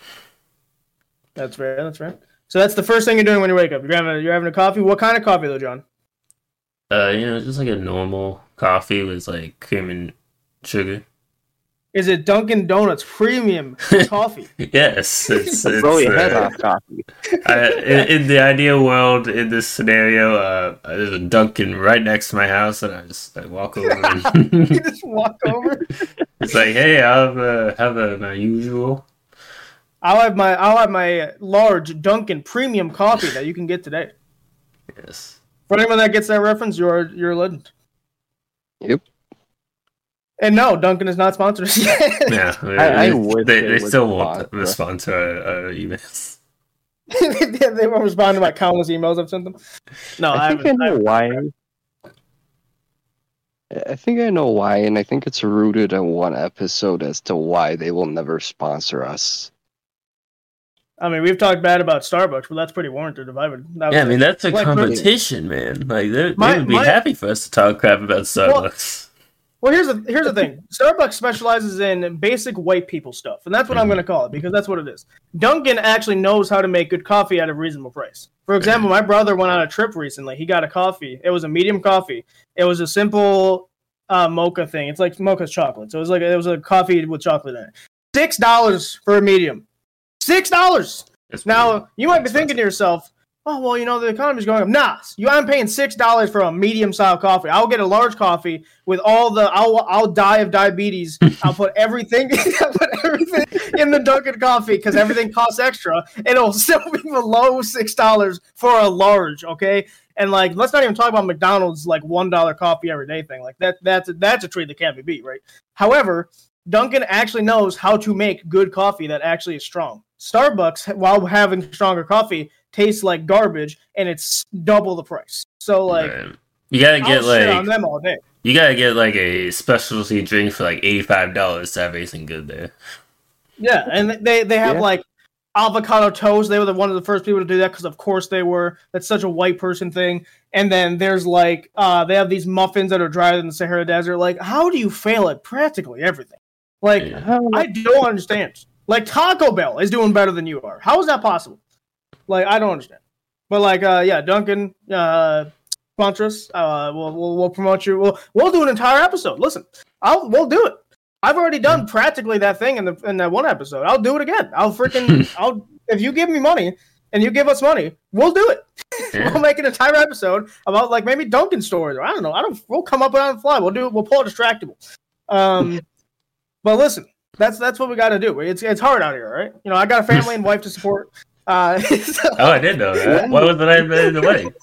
That's 1.36 1.56
fair. 1.56 1.84
That's 1.84 1.98
fair. 1.98 2.20
So 2.48 2.60
that's 2.60 2.76
the 2.76 2.84
first 2.84 3.06
thing 3.06 3.18
you're 3.18 3.24
doing 3.26 3.42
when 3.42 3.50
you 3.50 3.56
wake 3.56 3.72
up. 3.72 3.84
You're 3.84 3.96
having 3.96 4.12
a, 4.16 4.20
you're 4.20 4.34
having 4.34 4.48
a 4.48 4.52
coffee. 4.52 4.82
What 4.82 5.00
kind 5.00 5.18
of 5.18 5.24
coffee 5.24 5.48
though, 5.48 5.60
John? 5.60 5.84
Uh, 6.90 7.10
you 7.10 7.26
know, 7.26 7.40
just 7.40 7.60
like 7.60 7.68
a 7.68 7.76
normal 7.76 8.42
coffee 8.56 9.04
with 9.04 9.28
like 9.28 9.60
cream 9.60 9.90
and 9.90 10.14
sugar. 10.64 11.04
Is 11.94 12.08
it 12.08 12.26
Dunkin' 12.26 12.68
Donuts 12.68 13.04
premium 13.08 13.76
coffee? 14.08 14.48
Yes, 14.58 15.32
it's, 15.32 15.66
it's 15.66 15.82
Blow 15.82 15.98
your 15.98 16.16
head 16.16 16.32
uh, 16.32 16.42
off 16.42 16.58
coffee. 16.60 17.04
I, 17.48 17.72
in, 17.72 18.08
in 18.08 18.28
the 18.28 18.40
ideal 18.40 18.84
world, 18.84 19.28
in 19.28 19.50
this 19.50 19.68
scenario, 19.68 20.36
uh, 20.36 20.78
there's 20.86 21.14
a 21.14 21.20
Dunkin' 21.20 21.76
right 21.76 22.04
next 22.04 22.30
to 22.30 22.36
my 22.36 22.48
house, 22.48 22.84
and 22.84 22.94
I 22.94 23.02
just 23.08 23.36
I 23.36 23.48
walk 23.48 23.78
over. 23.78 23.90
And 24.36 24.70
you 24.70 24.80
just 24.80 25.04
walk 25.04 25.38
over. 25.48 25.82
it's 26.40 26.54
like, 26.54 26.74
hey, 26.74 27.02
I'll 27.02 27.28
have, 27.28 27.38
uh, 27.40 27.76
have 27.78 27.98
uh, 27.98 28.18
my 28.18 28.34
usual. 28.34 29.08
I'll 30.02 30.22
have 30.22 30.36
my 30.36 30.54
I'll 30.56 30.78
have 30.78 30.92
my 30.92 31.32
large 31.40 32.00
Dunkin' 32.00 32.44
premium 32.44 32.92
coffee 32.92 33.30
that 33.30 33.48
you 33.48 33.56
can 33.56 33.66
get 33.66 33.84
today. 33.84 34.12
Yes. 34.96 35.37
For 35.68 35.78
anyone 35.80 35.98
that 35.98 36.14
gets 36.14 36.28
that 36.28 36.42
reference, 36.42 36.78
you're 36.78 37.10
you're 37.10 37.32
a 37.32 37.36
legend. 37.36 37.72
Yep. 38.82 39.02
And 40.42 40.56
no, 40.56 40.76
Dunkin' 40.78 41.08
is 41.08 41.18
not 41.18 41.34
sponsored 41.34 41.76
yet. 41.78 42.24
Yeah. 42.30 42.56
I- 42.62 43.06
I 43.06 43.10
they, 43.10 43.44
they 43.44 43.62
they 43.68 43.80
still 43.80 44.08
won't 44.08 44.52
respond 44.54 45.00
to 45.02 45.14
our, 45.14 45.42
our 45.44 45.68
uh, 45.68 45.72
uh, 45.72 45.74
emails. 45.74 46.38
yeah, 47.62 47.70
they 47.70 47.88
won't 47.88 48.04
respond 48.04 48.36
to 48.36 48.42
my 48.42 48.52
countless 48.52 48.90
emails 48.90 49.20
I've 49.20 49.30
sent 49.30 49.46
them. 49.46 49.56
No, 50.20 50.32
I, 50.34 50.50
I 50.50 50.56
think 50.56 50.66
I 50.68 50.72
know 50.74 50.96
I- 50.96 51.00
why. 51.00 51.32
I 53.86 53.96
think 53.98 54.22
I 54.22 54.30
know 54.30 54.48
why, 54.48 54.78
and 54.78 54.98
I 54.98 55.04
think 55.04 55.28
it's 55.28 55.44
rooted 55.44 55.92
in 55.92 56.06
one 56.08 56.34
episode 56.34 57.04
as 57.04 57.20
to 57.22 57.36
why 57.36 57.76
they 57.76 57.92
will 57.92 58.06
never 58.06 58.40
sponsor 58.40 59.04
us. 59.04 59.52
I 61.00 61.10
mean, 61.10 61.22
we've 61.22 61.38
talked 61.38 61.62
bad 61.62 61.80
about 61.80 62.02
Starbucks, 62.02 62.50
but 62.50 62.56
that's 62.56 62.72
pretty 62.72 62.90
warranted. 62.90 63.30
If 63.30 63.38
I 63.38 63.48
would, 63.48 63.66
that 63.76 63.94
Yeah, 63.94 64.02
I 64.02 64.06
mean 64.06 64.20
that's 64.20 64.44
a 64.46 64.52
competition, 64.52 65.48
man. 65.48 65.88
Like 65.88 66.12
they 66.12 66.34
My- 66.36 66.54
they 66.54 66.60
would 66.60 66.68
be 66.68 66.74
my- 66.76 66.86
happy 66.86 67.14
for 67.14 67.30
us 67.30 67.44
to 67.46 67.52
talk 67.52 67.80
crap 67.80 68.02
about 68.02 68.22
Starbucks. 68.22 69.10
Well, 69.60 69.74
here's 69.74 69.88
the 69.88 70.04
here's 70.08 70.28
the 70.28 70.34
thing. 70.34 70.64
Starbucks 70.72 71.14
specializes 71.14 71.80
in 71.80 72.18
basic 72.18 72.56
white 72.58 72.88
people 72.88 73.12
stuff, 73.12 73.40
and 73.46 73.54
that's 73.54 73.68
what 73.68 73.78
I'm 73.78 73.88
going 73.88 73.98
to 73.98 74.04
call 74.04 74.26
it 74.26 74.32
because 74.32 74.52
that's 74.52 74.68
what 74.68 74.78
it 74.78 74.88
is. 74.88 75.08
Dunkin' 75.36 75.80
actually 75.80 76.16
knows 76.16 76.48
how 76.48 76.62
to 76.62 76.68
make 76.68 76.92
good 76.92 77.04
coffee 77.04 77.40
at 77.40 77.50
a 77.50 77.54
reasonable 77.54 77.90
price. 77.90 78.30
For 78.46 78.56
example, 78.56 78.88
my 78.88 79.02
brother 79.02 79.36
went 79.36 79.52
on 79.52 79.62
a 79.62 79.68
trip 79.68 79.96
recently. 79.96 80.36
He 80.36 80.46
got 80.46 80.64
a 80.64 80.68
coffee. 80.68 81.20
It 81.24 81.32
was 81.32 81.44
a 81.44 81.50
medium 81.50 81.82
coffee. 81.82 82.24
It 82.56 82.64
was 82.66 82.80
a 82.82 82.88
simple 82.88 83.70
uh, 84.10 84.30
mocha 84.30 84.68
thing. 84.68 84.90
It's 84.90 85.00
like 85.00 85.20
mocha's 85.20 85.52
chocolate, 85.52 85.92
so 85.92 85.98
it 85.98 86.02
was 86.02 86.10
like 86.10 86.22
it 86.22 86.38
was 86.38 86.48
a 86.48 86.60
coffee 86.60 87.04
with 87.06 87.22
chocolate 87.22 87.56
in 87.56 87.64
it. 87.64 87.74
Six 88.16 88.38
dollars 88.38 89.00
for 89.04 89.18
a 89.18 89.22
medium. 89.22 89.67
Six 90.28 90.50
dollars. 90.50 91.06
Now 91.46 91.88
you 91.96 92.10
might 92.10 92.18
be 92.20 92.24
expensive. 92.24 92.34
thinking 92.34 92.58
to 92.58 92.64
yourself, 92.64 93.14
"Oh 93.46 93.62
well, 93.62 93.78
you 93.78 93.86
know 93.86 93.98
the 93.98 94.08
economy's 94.08 94.44
going 94.44 94.62
up." 94.62 94.68
Nah, 94.68 94.98
you 95.16 95.30
I'm 95.30 95.48
paying 95.48 95.68
six 95.68 95.96
dollars 95.96 96.30
for 96.30 96.42
a 96.42 96.52
medium 96.52 96.92
style 96.92 97.18
coffee. 97.18 97.48
I'll 97.48 97.66
get 97.66 97.80
a 97.80 97.86
large 97.86 98.18
coffee 98.18 98.66
with 98.86 99.00
all 99.06 99.30
the. 99.32 99.50
I'll 99.54 99.86
I'll 99.88 100.12
die 100.12 100.40
of 100.40 100.52
diabetes. 100.52 101.18
I'll 101.44 101.54
put 101.54 101.72
everything. 101.78 102.30
I'll 102.62 102.74
put 102.74 102.90
everything 103.06 103.46
in 103.78 103.90
the 103.90 104.00
Dunkin' 104.00 104.38
coffee 104.38 104.76
because 104.76 104.98
everything 104.98 105.32
costs 105.32 105.62
extra. 105.62 106.04
and 106.18 106.28
It'll 106.28 106.52
still 106.68 106.82
be 106.92 107.02
below 107.04 107.62
six 107.62 107.94
dollars 107.94 108.42
for 108.56 108.78
a 108.82 108.90
large. 108.90 109.46
Okay. 109.46 109.88
And 110.18 110.30
like, 110.30 110.56
let's 110.56 110.74
not 110.74 110.84
even 110.84 110.94
talk 110.94 111.08
about 111.08 111.26
McDonald's 111.26 111.88
like 111.88 112.04
one 112.04 112.30
dollar 112.30 112.54
coffee 112.54 112.90
every 112.90 113.08
day 113.08 113.24
thing. 113.24 113.42
Like 113.42 113.56
that, 113.60 113.78
that's 113.82 114.10
that's 114.18 114.44
a 114.44 114.50
treat 114.50 114.68
that 114.68 114.78
can't 114.78 114.98
be 114.98 115.04
beat, 115.04 115.24
right? 115.24 115.40
However, 115.74 116.30
Dunkin' 116.70 117.04
actually 117.08 117.44
knows 117.44 117.76
how 117.78 117.96
to 117.98 118.14
make 118.14 118.48
good 118.50 118.72
coffee 118.72 119.08
that 119.08 119.22
actually 119.22 119.56
is 119.56 119.64
strong. 119.66 120.04
Starbucks, 120.20 120.96
while 120.96 121.26
having 121.26 121.62
stronger 121.72 122.04
coffee, 122.04 122.50
tastes 122.72 123.04
like 123.04 123.26
garbage, 123.26 123.78
and 123.96 124.10
it's 124.10 124.44
double 124.64 124.96
the 124.96 125.04
price. 125.04 125.46
So 125.60 125.86
like, 125.86 126.12
Right. 126.12 126.36
you 126.70 126.82
gotta 126.82 126.98
I'll 126.98 127.08
get 127.08 127.24
shit 127.24 127.50
on 127.50 127.58
like 127.58 127.66
them 127.68 127.86
all 127.86 128.00
day. 128.00 128.18
you 128.44 128.54
gotta 128.54 128.76
get 128.76 128.96
like 128.96 129.16
a 129.16 129.52
specialty 129.52 130.22
drink 130.22 130.54
for 130.54 130.64
like 130.64 130.80
eighty 130.80 131.02
five 131.02 131.34
dollars 131.34 131.72
to 131.74 131.82
have 131.82 131.96
anything 131.96 132.26
good 132.26 132.48
there. 132.48 132.72
Yeah, 133.58 133.88
and 133.92 134.10
they 134.26 134.44
they 134.44 134.58
have 134.58 134.76
Yeah. 134.76 134.82
like 134.82 135.04
avocado 135.56 136.10
toast. 136.10 136.50
They 136.50 136.60
were 136.60 136.66
the 136.66 136.74
one 136.74 136.90
of 136.90 136.96
the 136.96 137.02
first 137.02 137.26
people 137.26 137.40
to 137.40 137.46
do 137.46 137.58
that 137.60 137.72
because 137.72 137.86
of 137.86 137.98
course 137.98 138.28
they 138.28 138.44
were. 138.44 138.78
That's 138.92 139.08
such 139.08 139.24
a 139.24 139.30
white 139.30 139.58
person 139.58 139.92
thing. 139.92 140.26
And 140.54 140.72
then 140.72 140.98
there's 140.98 141.26
like 141.26 141.72
uh 141.76 142.06
they 142.06 142.16
have 142.16 142.30
these 142.30 142.46
muffins 142.48 142.90
that 142.92 143.02
are 143.02 143.10
drier 143.10 143.38
than 143.38 143.48
the 143.48 143.54
Sahara 143.54 143.86
Desert. 143.86 144.18
Like, 144.18 144.40
how 144.42 144.70
do 144.70 144.78
you 144.78 144.90
fail 144.90 145.30
at 145.30 145.44
practically 145.44 146.02
everything? 146.02 146.40
Like, 146.82 147.06
Yeah. 147.06 147.20
How- 147.20 147.50
I 147.54 147.68
don't 147.68 148.06
understand. 148.08 148.66
Like 148.88 149.06
Taco 149.06 149.52
Bell 149.52 149.80
is 149.80 149.90
doing 149.90 150.14
better 150.14 150.32
than 150.32 150.48
you 150.48 150.62
are. 150.62 150.80
How 150.80 151.00
is 151.00 151.08
that 151.08 151.22
possible? 151.22 151.60
Like 152.28 152.46
I 152.48 152.58
don't 152.60 152.72
understand. 152.72 153.02
But 153.50 153.62
like 153.62 153.84
uh 153.84 154.04
yeah, 154.06 154.22
Dunkin' 154.22 154.74
uh 154.92 155.46
sponsor 155.98 156.26
us. 156.26 156.50
Uh 156.54 156.92
we'll, 156.94 157.12
we'll 157.14 157.38
we'll 157.38 157.50
promote 157.50 157.86
you. 157.86 157.98
We'll 158.00 158.18
we'll 158.34 158.52
do 158.52 158.64
an 158.64 158.70
entire 158.70 159.02
episode. 159.02 159.40
Listen, 159.40 159.66
I'll 160.02 160.30
we'll 160.30 160.46
do 160.48 160.66
it. 160.66 160.74
I've 161.24 161.36
already 161.36 161.60
done 161.60 161.88
practically 161.88 162.38
that 162.38 162.60
thing 162.60 162.78
in 162.78 162.86
the 162.86 162.94
in 163.06 163.18
that 163.18 163.32
one 163.32 163.46
episode. 163.46 163.84
I'll 163.84 164.02
do 164.02 164.16
it 164.16 164.22
again. 164.22 164.52
I'll 164.56 164.74
freaking 164.74 165.30
I'll 165.40 165.68
if 165.90 166.00
you 166.00 166.12
give 166.14 166.30
me 166.30 166.40
money 166.40 166.78
and 167.12 167.22
you 167.24 167.32
give 167.32 167.48
us 167.50 167.62
money, 167.62 167.94
we'll 168.12 168.34
do 168.34 168.50
it. 168.52 168.64
Yeah. 169.14 169.32
We'll 169.32 169.42
make 169.42 169.58
an 169.60 169.66
entire 169.66 169.96
episode 169.96 170.50
about 170.66 170.92
like 170.92 171.06
maybe 171.06 171.24
Dunkin' 171.26 171.62
stories 171.62 171.98
or 171.98 172.02
I 172.04 172.12
don't 172.12 172.24
know. 172.24 172.34
I 172.34 172.42
don't 172.42 172.60
we'll 172.68 172.82
come 172.84 173.02
up 173.02 173.14
with 173.14 173.22
it 173.22 173.26
on 173.26 173.36
the 173.36 173.42
fly. 173.42 173.60
We'll 173.60 173.72
do 173.72 173.90
we'll 173.90 174.04
pull 174.04 174.22
a 174.22 174.26
distractible. 174.26 174.76
Um 175.30 175.82
but 176.68 176.78
listen, 176.78 177.06
that's 177.38 177.58
that's 177.58 177.80
what 177.80 177.88
we 177.88 177.96
got 177.96 178.10
to 178.10 178.20
do. 178.20 178.38
It's 178.42 178.62
it's 178.62 178.82
hard 178.82 179.02
out 179.02 179.14
here, 179.14 179.32
right? 179.34 179.54
You 179.64 179.72
know, 179.72 179.78
I 179.78 179.86
got 179.86 180.02
a 180.02 180.04
family 180.04 180.36
and 180.36 180.44
wife 180.44 180.60
to 180.64 180.70
support. 180.70 181.10
Uh, 181.48 181.80
so- 181.80 182.30
Oh, 182.40 182.52
I 182.52 182.60
did 182.60 182.78
know 182.78 182.94
that. 182.94 183.30
What 183.30 183.44
was 183.46 183.56
the 183.56 183.66
name 183.66 183.90
of 183.90 184.14
the 184.14 184.22
wedding? 184.22 184.54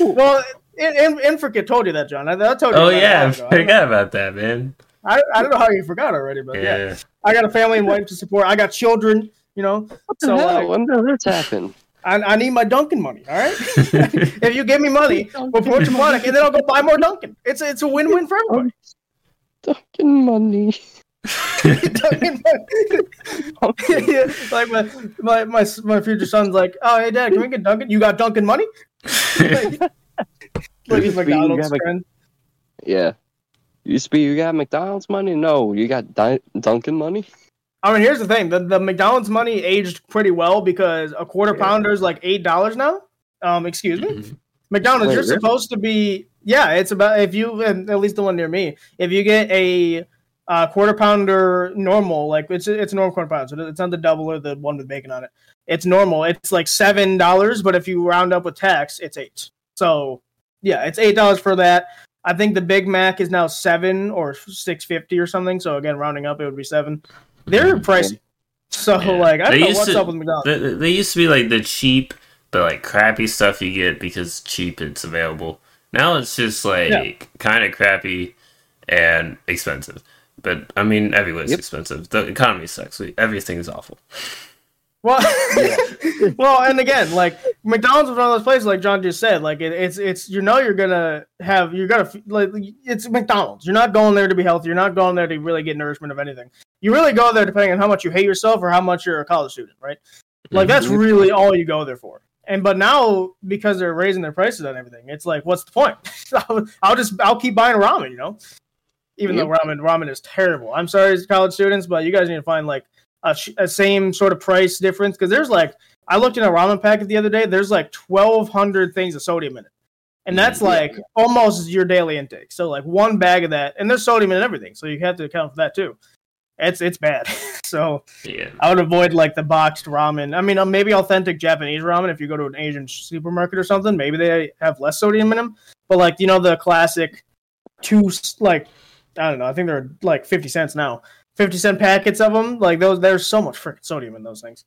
well, 0.16 0.42
in, 0.76 0.96
in, 0.96 1.20
Intricate 1.20 1.68
told 1.68 1.86
you 1.86 1.92
that, 1.92 2.08
John. 2.08 2.28
I, 2.28 2.32
I 2.32 2.56
told 2.56 2.74
you. 2.74 2.80
Oh 2.80 2.88
yeah, 2.88 3.22
I 3.22 3.26
while 3.26 3.30
ago. 3.30 3.46
I, 3.46 3.50
don't 3.50 3.50
know, 3.50 3.56
forgot 3.58 3.84
about 3.84 4.12
that, 4.12 4.34
man. 4.34 4.74
I, 5.04 5.22
I 5.32 5.42
don't 5.42 5.52
know 5.52 5.58
how 5.58 5.70
you 5.70 5.84
forgot 5.84 6.12
already, 6.12 6.42
but 6.42 6.56
yeah. 6.56 6.76
Yeah. 6.76 6.96
I 7.22 7.32
got 7.32 7.44
a 7.44 7.50
family 7.50 7.78
and 7.78 7.86
wife 7.86 8.06
to 8.06 8.16
support. 8.16 8.48
I 8.48 8.56
got 8.56 8.72
children, 8.72 9.30
you 9.54 9.62
know. 9.62 9.82
what 10.06 10.18
the 10.18 10.26
So 10.26 10.36
hell? 10.36 10.54
like, 10.54 10.68
when 10.68 10.86
did 10.86 11.06
this 11.06 11.24
happen? 11.24 11.72
I, 12.02 12.16
I 12.16 12.34
need 12.34 12.50
my 12.50 12.64
Dunkin' 12.64 13.00
money. 13.00 13.22
All 13.28 13.38
right. 13.38 13.54
if 13.76 14.56
you 14.56 14.64
give 14.64 14.80
me 14.80 14.88
money, 14.88 15.30
we'll 15.36 15.62
promote 15.62 15.82
your 15.82 15.94
product, 15.94 16.26
and 16.26 16.34
then 16.34 16.42
I'll 16.42 16.50
go 16.50 16.62
buy 16.66 16.82
more 16.82 16.98
Dunkin'. 16.98 17.36
It's 17.44 17.60
a, 17.60 17.70
it's 17.70 17.82
a 17.82 17.88
win-win 17.88 18.26
for 18.26 18.38
everybody. 18.38 18.74
Dunkin' 19.62 20.24
money. 20.24 20.74
Dunkin' 21.62 22.42
money. 22.44 24.06
yeah, 24.06 24.32
like 24.52 24.68
my, 24.70 24.88
my 25.20 25.44
my 25.44 25.66
my 25.84 26.00
future 26.00 26.26
son's 26.26 26.54
like, 26.54 26.76
oh 26.82 26.98
hey 27.00 27.10
dad, 27.10 27.32
can 27.32 27.40
we 27.40 27.48
get 27.48 27.62
Dunkin'? 27.62 27.90
You 27.90 27.98
got 27.98 28.18
Dunkin' 28.18 28.44
money? 28.46 28.64
like, 29.40 29.80
like 30.88 31.02
he's 31.02 31.14
You 31.14 31.24
McDonald's 31.24 31.70
Mc- 31.70 31.82
friend. 31.82 32.04
Yeah. 32.86 33.12
Used 33.84 34.04
to 34.04 34.10
be 34.10 34.20
you 34.20 34.36
got 34.36 34.54
McDonald's 34.54 35.08
money? 35.08 35.34
No, 35.34 35.72
you 35.72 35.88
got 35.88 36.14
Dun- 36.14 36.40
Dunkin' 36.60 36.94
money? 36.94 37.24
I 37.82 37.92
mean, 37.92 38.02
here's 38.02 38.18
the 38.18 38.26
thing: 38.26 38.48
the, 38.48 38.60
the 38.60 38.80
McDonald's 38.80 39.30
money 39.30 39.62
aged 39.62 40.06
pretty 40.08 40.30
well 40.30 40.60
because 40.60 41.14
a 41.18 41.24
quarter 41.26 41.54
Yeah. 41.56 41.64
pounder 41.64 41.90
is 41.90 42.00
like 42.00 42.18
eight 42.22 42.42
dollars 42.42 42.76
now. 42.76 43.02
Um, 43.42 43.66
excuse 43.66 44.00
me, 44.00 44.32
McDonald's. 44.70 45.08
Wait, 45.08 45.14
you're 45.14 45.22
really? 45.22 45.34
supposed 45.34 45.70
to 45.70 45.76
be 45.78 46.26
yeah. 46.42 46.72
It's 46.72 46.90
about 46.90 47.20
if 47.20 47.34
you 47.34 47.62
and 47.62 47.88
at 47.90 47.98
least 47.98 48.16
the 48.16 48.22
one 48.22 48.36
near 48.36 48.48
me. 48.48 48.76
If 48.98 49.12
you 49.12 49.22
get 49.22 49.50
a 49.50 50.04
uh, 50.48 50.66
quarter 50.66 50.94
pounder 50.94 51.72
normal, 51.76 52.26
like 52.28 52.46
it's 52.50 52.66
it's 52.68 52.92
a 52.92 52.96
normal 52.96 53.12
quarter 53.12 53.28
pounder, 53.28 53.48
so 53.48 53.66
it's 53.68 53.78
not 53.78 53.90
the 53.90 53.96
double 53.96 54.26
or 54.30 54.38
the 54.40 54.56
one 54.56 54.76
with 54.76 54.88
bacon 54.88 55.10
on 55.10 55.24
it. 55.24 55.30
It's 55.66 55.84
normal. 55.86 56.24
It's 56.24 56.50
like 56.52 56.66
seven 56.66 57.16
dollars, 57.18 57.62
but 57.62 57.74
if 57.74 57.86
you 57.86 58.06
round 58.06 58.32
up 58.32 58.44
with 58.44 58.54
tax, 58.54 58.98
it's 59.00 59.16
eight. 59.16 59.50
So 59.76 60.22
yeah, 60.62 60.84
it's 60.84 60.98
eight 60.98 61.14
dollars 61.14 61.38
for 61.38 61.54
that. 61.56 61.88
I 62.24 62.34
think 62.34 62.54
the 62.54 62.60
Big 62.60 62.88
Mac 62.88 63.20
is 63.20 63.30
now 63.30 63.46
seven 63.46 64.10
or 64.10 64.34
six 64.34 64.84
fifty 64.84 65.18
or 65.18 65.26
something. 65.26 65.60
So 65.60 65.76
again, 65.76 65.96
rounding 65.96 66.26
up, 66.26 66.40
it 66.40 66.44
would 66.46 66.56
be 66.56 66.64
seven. 66.64 67.02
They're 67.44 67.76
pricey. 67.76 68.18
So 68.70 69.00
Yeah. 69.00 69.12
like, 69.12 69.40
I 69.40 69.50
don't 69.50 69.60
know 69.60 69.66
what's 69.68 69.86
to- 69.92 70.00
up 70.00 70.06
with 70.08 70.16
McDonald's. 70.16 70.44
They, 70.46 70.74
they 70.74 70.90
used 70.90 71.12
to 71.12 71.18
be 71.18 71.28
like 71.28 71.48
the 71.48 71.60
cheap 71.60 72.12
but 72.50 72.62
like 72.62 72.82
crappy 72.82 73.26
stuff 73.26 73.60
you 73.60 73.72
get 73.72 74.00
because 74.00 74.40
cheap 74.40 74.80
it's 74.80 75.04
available. 75.04 75.60
Now 75.92 76.16
it's 76.16 76.34
just 76.36 76.64
like 76.64 76.90
Yeah. 76.90 77.12
kind 77.38 77.62
of 77.64 77.72
crappy 77.72 78.34
and 78.88 79.36
expensive. 79.46 80.02
But 80.42 80.70
I 80.76 80.82
mean, 80.82 81.14
everywhere's 81.14 81.50
Yep. 81.50 81.58
expensive. 81.58 82.08
The 82.10 82.26
economy 82.26 82.66
sucks. 82.66 83.00
Everything 83.16 83.58
is 83.58 83.68
awful. 83.68 83.98
Well, 85.02 85.20
well, 86.38 86.62
and 86.62 86.80
again, 86.80 87.12
like 87.14 87.38
McDonald's 87.64 88.10
was 88.10 88.18
one 88.18 88.26
of 88.26 88.32
those 88.32 88.42
places, 88.42 88.66
like 88.66 88.80
John 88.80 89.00
just 89.02 89.20
said, 89.20 89.42
like 89.42 89.60
it, 89.60 89.72
it's 89.72 89.96
it's 89.98 90.28
you 90.28 90.42
know 90.42 90.58
you're 90.58 90.74
gonna 90.74 91.24
have 91.40 91.72
you're 91.72 91.86
gonna 91.86 92.10
like 92.26 92.50
it's 92.84 93.08
McDonald's. 93.08 93.64
You're 93.64 93.74
not 93.74 93.92
going 93.92 94.14
there 94.16 94.26
to 94.26 94.34
be 94.34 94.42
healthy. 94.42 94.66
You're 94.66 94.74
not 94.74 94.94
going 94.96 95.14
there 95.14 95.28
to 95.28 95.38
really 95.38 95.62
get 95.62 95.76
nourishment 95.76 96.12
of 96.12 96.18
anything. 96.18 96.50
You 96.80 96.92
really 96.92 97.12
go 97.12 97.32
there 97.32 97.46
depending 97.46 97.72
on 97.72 97.78
how 97.78 97.86
much 97.86 98.04
you 98.04 98.10
hate 98.10 98.24
yourself 98.24 98.60
or 98.60 98.70
how 98.70 98.80
much 98.80 99.06
you're 99.06 99.20
a 99.20 99.24
college 99.24 99.52
student, 99.52 99.76
right? 99.80 99.98
Like 100.50 100.66
that's 100.66 100.86
Mhm. 100.86 100.98
really 100.98 101.30
all 101.30 101.54
you 101.54 101.64
go 101.64 101.84
there 101.84 101.96
for. 101.96 102.22
And 102.48 102.62
but 102.64 102.76
now 102.76 103.34
because 103.46 103.78
they're 103.78 103.94
raising 103.94 104.22
their 104.22 104.32
prices 104.32 104.64
on 104.64 104.76
everything, 104.76 105.08
it's 105.08 105.26
like, 105.26 105.44
what's 105.46 105.62
the 105.64 105.70
point? 105.72 105.96
I'll, 106.48 106.66
I'll 106.82 106.96
just 106.96 107.14
I'll 107.20 107.38
keep 107.38 107.54
buying 107.54 107.76
ramen, 107.76 108.10
you 108.10 108.16
know. 108.16 108.36
Even 109.18 109.36
though 109.36 109.46
ramen 109.48 109.78
ramen 109.80 110.08
is 110.08 110.20
terrible. 110.20 110.72
I'm 110.74 110.88
sorry, 110.88 111.24
college 111.26 111.52
students, 111.52 111.86
but 111.86 112.04
you 112.04 112.12
guys 112.12 112.28
need 112.28 112.36
to 112.36 112.42
find 112.42 112.66
like 112.66 112.84
a, 113.24 113.34
sh- 113.34 113.50
a 113.58 113.66
same 113.66 114.12
sort 114.12 114.32
of 114.32 114.40
price 114.40 114.78
difference 114.78 115.16
because 115.16 115.30
there's 115.30 115.50
like 115.50 115.74
I 116.06 116.16
looked 116.16 116.36
in 116.36 116.44
a 116.44 116.48
ramen 116.50 116.80
packet 116.80 117.08
the 117.08 117.16
other 117.16 117.28
day. 117.28 117.44
There's 117.46 117.70
like 117.70 117.92
1,200 118.06 118.94
things 118.94 119.14
of 119.14 119.22
sodium 119.22 119.56
in 119.58 119.64
it, 119.64 119.70
and 120.26 120.38
that's 120.38 120.60
Mhm. 120.60 120.66
like 120.66 120.96
almost 121.16 121.68
your 121.68 121.84
daily 121.84 122.16
intake. 122.16 122.52
So 122.52 122.70
like 122.70 122.84
one 122.84 123.18
bag 123.18 123.44
of 123.44 123.50
that, 123.50 123.74
and 123.78 123.90
there's 123.90 124.04
sodium 124.04 124.32
in 124.32 124.42
everything, 124.42 124.74
so 124.74 124.86
you 124.86 124.98
have 125.00 125.16
to 125.16 125.24
account 125.24 125.52
for 125.52 125.56
that 125.56 125.74
too. 125.74 125.96
It's 126.58 126.80
it's 126.80 126.98
bad. 126.98 127.26
so 127.64 128.04
Yeah. 128.24 128.50
I 128.60 128.70
would 128.70 128.78
avoid 128.80 129.12
like 129.12 129.34
the 129.34 129.42
boxed 129.42 129.84
ramen. 129.86 130.34
I 130.36 130.40
mean, 130.40 130.58
uh, 130.58 130.64
maybe 130.64 130.94
authentic 130.94 131.38
Japanese 131.38 131.82
ramen 131.82 132.10
if 132.10 132.20
you 132.20 132.26
go 132.28 132.36
to 132.36 132.46
an 132.46 132.56
Asian 132.56 132.86
supermarket 132.88 133.58
or 133.58 133.64
something. 133.64 133.96
Maybe 133.96 134.16
they 134.16 134.52
have 134.60 134.80
less 134.80 134.98
sodium 134.98 135.30
in 135.32 135.36
them. 135.38 135.56
But 135.88 135.98
like 135.98 136.16
you 136.20 136.26
know 136.26 136.38
the 136.38 136.56
classic 136.56 137.24
two 137.82 138.10
like 138.40 138.66
I 139.18 139.30
don't 139.30 139.38
know. 139.38 139.46
I 139.46 139.52
think 139.52 139.66
they're 139.66 139.90
like 140.02 140.24
fifty 140.24 140.48
cents 140.48 140.74
now. 140.74 141.02
Fifty 141.36 141.58
cent 141.58 141.78
packets 141.78 142.20
of 142.20 142.32
them. 142.32 142.58
Like 142.58 142.78
those, 142.78 143.00
there's 143.00 143.26
so 143.26 143.42
much 143.42 143.58
freaking 143.58 143.84
sodium 143.84 144.16
in 144.16 144.22
those 144.22 144.40
things. 144.40 144.64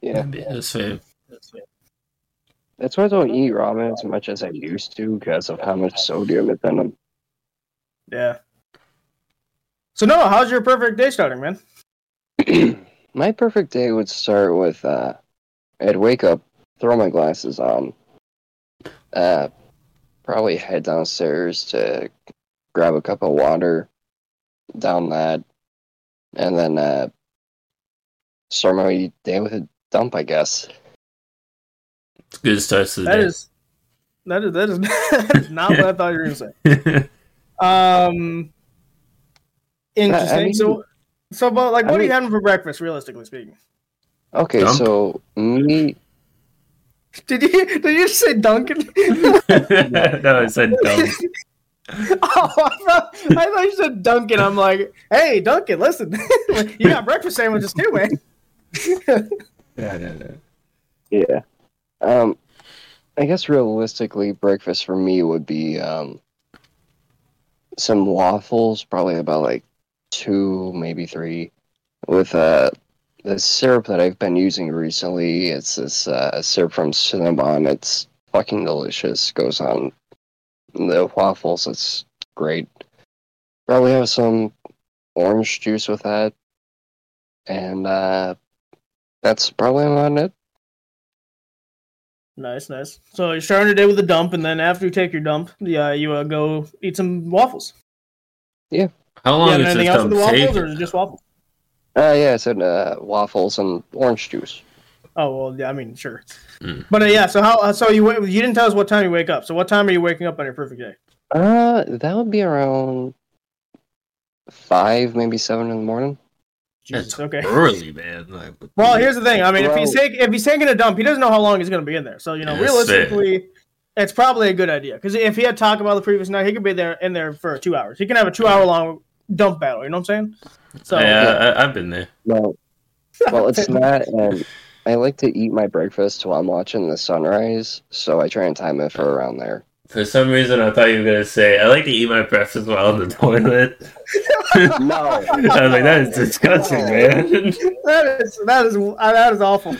Yeah. 0.00 0.22
That's 0.22 0.70
fair. 0.70 1.00
That's 2.78 2.96
why 2.96 3.04
I 3.04 3.08
don't 3.08 3.30
eat 3.30 3.52
ramen 3.52 3.92
as 3.92 4.04
much 4.04 4.28
as 4.28 4.42
I 4.42 4.50
used 4.50 4.96
to 4.96 5.18
because 5.18 5.48
of 5.48 5.60
how 5.60 5.76
much 5.76 5.98
sodium 5.98 6.50
is 6.50 6.58
in 6.62 6.76
them. 6.76 6.96
Yeah. 8.12 8.38
So 9.94 10.04
no, 10.04 10.28
how's 10.28 10.50
your 10.50 10.60
perfect 10.60 10.98
day 10.98 11.10
starting, 11.10 11.40
man? 11.40 11.58
my 13.14 13.32
perfect 13.32 13.72
day 13.72 13.92
would 13.92 14.10
start 14.10 14.54
with 14.56 14.84
uh, 14.84 15.14
I'd 15.80 15.96
wake 15.96 16.22
up, 16.22 16.42
throw 16.78 16.96
my 16.96 17.08
glasses 17.08 17.58
on, 17.58 17.94
uh, 19.14 19.48
probably 20.22 20.56
head 20.56 20.82
downstairs 20.82 21.64
to 21.64 22.10
grab 22.76 22.92
a 22.94 23.00
cup 23.00 23.22
of 23.22 23.30
water, 23.32 23.88
down 24.78 25.08
that, 25.08 25.42
and 26.36 26.58
then 26.58 26.76
uh, 26.76 27.08
start 28.50 28.76
my 28.76 29.10
day 29.24 29.40
with 29.40 29.54
a 29.54 29.66
dump, 29.90 30.14
I 30.14 30.22
guess. 30.22 30.68
It's 32.18 32.36
good 32.36 32.60
start 32.60 32.86
to 32.88 33.00
the 33.00 33.06
That 33.06 33.16
day. 33.16 33.22
is 33.24 33.48
that 34.26 34.44
is 34.44 34.52
that 34.52 34.68
is, 34.68 34.78
that 35.10 35.36
is 35.36 35.50
not 35.50 35.70
what 35.70 35.80
I 35.86 35.92
thought 35.94 36.12
you 36.12 36.18
were 36.18 36.24
gonna 36.24 36.34
say. 36.36 37.08
Um, 37.58 38.52
interesting. 39.94 40.44
mean- 40.44 40.52
so, 40.52 40.84
so, 41.32 41.50
but 41.50 41.72
like, 41.72 41.86
I 41.86 41.90
what 41.90 41.98
are 42.02 42.04
you 42.04 42.10
having 42.12 42.28
for 42.28 42.42
breakfast, 42.42 42.82
realistically 42.82 43.24
speaking? 43.24 43.56
Okay, 44.34 44.60
Dump? 44.60 44.76
so 44.76 45.22
me, 45.36 45.96
Did 47.26 47.42
you 47.44 47.78
did 47.80 47.96
you 47.96 48.08
say 48.08 48.34
Dunkin'? 48.34 48.90
no, 50.20 50.40
I 50.42 50.46
said 50.48 50.74
dumb. 50.82 51.08
oh, 51.92 52.52
I 52.56 52.76
thought, 52.84 53.16
I 53.30 53.44
thought 53.46 53.62
you 53.62 53.76
said 53.76 54.02
Dunkin'. 54.02 54.40
I'm 54.40 54.56
like, 54.56 54.92
hey, 55.10 55.40
Dunkin', 55.40 55.78
listen, 55.78 56.12
you 56.78 56.88
got 56.88 57.04
breakfast 57.04 57.36
sandwiches 57.36 57.72
too, 57.72 57.92
man. 57.92 59.28
Yeah, 59.78 59.98
yeah, 59.98 60.12
yeah. 61.10 61.24
yeah. 61.28 61.40
Um, 62.00 62.38
I 63.18 63.26
guess 63.26 63.50
realistically, 63.50 64.32
breakfast 64.32 64.86
for 64.86 64.96
me 64.96 65.22
would 65.22 65.44
be 65.44 65.78
um 65.78 66.18
some 67.76 68.06
waffles, 68.06 68.84
probably 68.84 69.16
about 69.16 69.42
like 69.42 69.64
two, 70.10 70.72
maybe 70.72 71.04
three, 71.04 71.52
with 72.08 72.34
uh 72.34 72.70
the 73.22 73.38
syrup 73.38 73.86
that 73.88 74.00
I've 74.00 74.18
been 74.18 74.36
using 74.36 74.72
recently. 74.72 75.48
It's 75.48 75.74
this 75.76 76.08
uh, 76.08 76.40
syrup 76.40 76.72
from 76.72 76.92
Cinnabon. 76.92 77.68
It's 77.68 78.06
fucking 78.32 78.64
delicious. 78.64 79.30
Goes 79.32 79.60
on 79.60 79.92
the 80.76 81.10
waffles. 81.16 81.66
It's 81.66 82.04
great. 82.34 82.68
Probably 83.66 83.92
have 83.92 84.08
some 84.08 84.52
orange 85.14 85.60
juice 85.60 85.88
with 85.88 86.02
that, 86.02 86.34
and 87.46 87.86
uh, 87.86 88.34
that's 89.22 89.50
probably 89.50 89.84
about 89.84 90.18
it. 90.18 90.32
Nice, 92.36 92.68
nice. 92.68 93.00
So 93.14 93.32
you're 93.32 93.40
starting 93.40 93.68
your 93.68 93.74
day 93.74 93.86
with 93.86 93.98
a 93.98 94.02
dump, 94.02 94.34
and 94.34 94.44
then 94.44 94.60
after 94.60 94.84
you 94.84 94.90
take 94.90 95.12
your 95.12 95.22
dump, 95.22 95.50
yeah, 95.58 95.92
you 95.92 96.12
uh, 96.12 96.22
go 96.22 96.66
eat 96.82 96.96
some 96.96 97.30
waffles. 97.30 97.72
Yeah. 98.70 98.88
How 99.24 99.36
long 99.36 99.48
yeah, 99.48 99.54
is 99.54 99.60
anything 99.66 99.78
this 99.78 99.88
else 99.88 100.04
with 100.04 100.10
dump 100.10 100.10
the 100.10 100.20
waffles, 100.20 100.40
taking? 100.40 100.58
or 100.58 100.66
is 100.66 100.72
it 100.74 100.78
just 100.78 100.92
waffles? 100.92 101.20
Uh, 101.96 102.14
yeah, 102.14 102.34
I 102.34 102.36
said 102.36 102.60
uh, 102.60 102.96
waffles 103.00 103.58
and 103.58 103.82
orange 103.94 104.28
juice. 104.28 104.60
Oh 105.16 105.36
well, 105.36 105.58
yeah. 105.58 105.68
I 105.68 105.72
mean, 105.72 105.94
sure. 105.94 106.22
Mm. 106.62 106.84
But 106.90 107.02
uh, 107.02 107.06
yeah. 107.06 107.26
So 107.26 107.42
how? 107.42 107.58
uh, 107.58 107.72
So 107.72 107.88
you 107.90 108.10
you 108.26 108.40
didn't 108.42 108.54
tell 108.54 108.66
us 108.66 108.74
what 108.74 108.86
time 108.88 109.04
you 109.04 109.10
wake 109.10 109.30
up. 109.30 109.44
So 109.44 109.54
what 109.54 109.68
time 109.68 109.88
are 109.88 109.92
you 109.92 110.00
waking 110.00 110.26
up 110.26 110.38
on 110.38 110.44
your 110.44 110.54
perfect 110.54 110.80
day? 110.80 110.94
Uh, 111.34 111.84
that 111.88 112.14
would 112.16 112.30
be 112.30 112.42
around 112.42 113.14
five, 114.50 115.14
maybe 115.16 115.38
seven 115.38 115.70
in 115.70 115.76
the 115.78 115.82
morning. 115.82 116.18
Jesus. 116.84 117.14
That's 117.16 117.20
Okay. 117.20 117.42
early, 117.44 117.92
man. 117.92 118.26
Like, 118.28 118.54
Well, 118.76 118.96
here's 118.96 119.16
the 119.16 119.22
thing. 119.24 119.42
I 119.42 119.50
mean, 119.50 119.64
if 119.64 119.74
he's 119.74 119.92
taking 119.92 120.20
if 120.20 120.30
he's 120.32 120.44
taking 120.44 120.68
a 120.68 120.74
dump, 120.74 120.98
he 120.98 121.02
doesn't 121.04 121.20
know 121.20 121.30
how 121.30 121.40
long 121.40 121.58
he's 121.58 121.68
going 121.68 121.82
to 121.82 121.86
be 121.86 121.96
in 121.96 122.04
there. 122.04 122.18
So 122.20 122.34
you 122.34 122.44
know, 122.44 122.54
Yeah, 122.54 122.60
that's 122.62 122.86
fair. 122.88 122.98
realistically, 123.06 123.48
it's 123.96 124.12
probably 124.12 124.50
a 124.50 124.52
good 124.52 124.70
idea 124.70 124.94
because 124.94 125.14
if 125.14 125.34
he 125.34 125.42
had 125.42 125.56
talked 125.56 125.80
about 125.80 125.94
the 125.96 126.02
previous 126.02 126.28
night, 126.28 126.46
he 126.46 126.52
could 126.52 126.62
be 126.62 126.72
there 126.74 126.92
in 127.02 127.12
there 127.12 127.32
for 127.32 127.58
two 127.58 127.74
hours. 127.74 127.98
He 127.98 128.06
can 128.06 128.16
have 128.16 128.26
a 128.28 128.30
two 128.30 128.46
hour 128.46 128.64
long 128.64 129.00
dump 129.34 129.58
battle. 129.60 129.82
You 129.82 129.90
know 129.90 129.98
what 129.98 130.10
I'm 130.10 130.26
saying? 130.26 130.82
So 130.84 130.98
yeah, 131.00 131.54
I, 131.56 131.64
I've 131.64 131.74
been 131.74 131.90
there. 131.90 132.06
Well, 132.24 132.54
well, 133.32 133.48
it's 133.48 133.68
not. 133.68 134.06
And 134.06 134.44
I 134.86 134.94
like 134.94 135.16
to 135.18 135.36
eat 135.36 135.52
my 135.52 135.66
breakfast 135.66 136.24
while 136.24 136.38
I'm 136.38 136.46
watching 136.46 136.88
the 136.88 136.96
sunrise, 136.96 137.82
so 137.90 138.20
I 138.20 138.28
try 138.28 138.44
and 138.46 138.56
time 138.56 138.80
it 138.80 138.92
for 138.92 139.02
around 139.02 139.38
there. 139.38 139.64
For 139.88 140.04
some 140.04 140.30
reason, 140.30 140.60
I 140.60 140.70
thought 140.70 140.90
you 140.90 140.98
were 140.98 141.04
gonna 141.04 141.24
say 141.24 141.58
I 141.58 141.66
like 141.66 141.84
to 141.84 141.90
eat 141.90 142.08
my 142.08 142.22
breakfast 142.22 142.68
while 142.68 142.86
on 142.86 143.00
the 143.00 143.08
toilet. 143.08 143.82
No. 144.80 144.94
I 144.94 145.40
was 145.40 145.44
like, 145.44 145.82
that 145.82 146.00
is 146.02 146.14
disgusting, 146.14 146.78
man. 146.78 147.30
that 147.84 148.20
is 148.22 148.40
that 148.46 148.64
is 148.64 148.76
uh, 148.76 149.12
that 149.12 149.32
is 149.34 149.42
awful. 149.42 149.76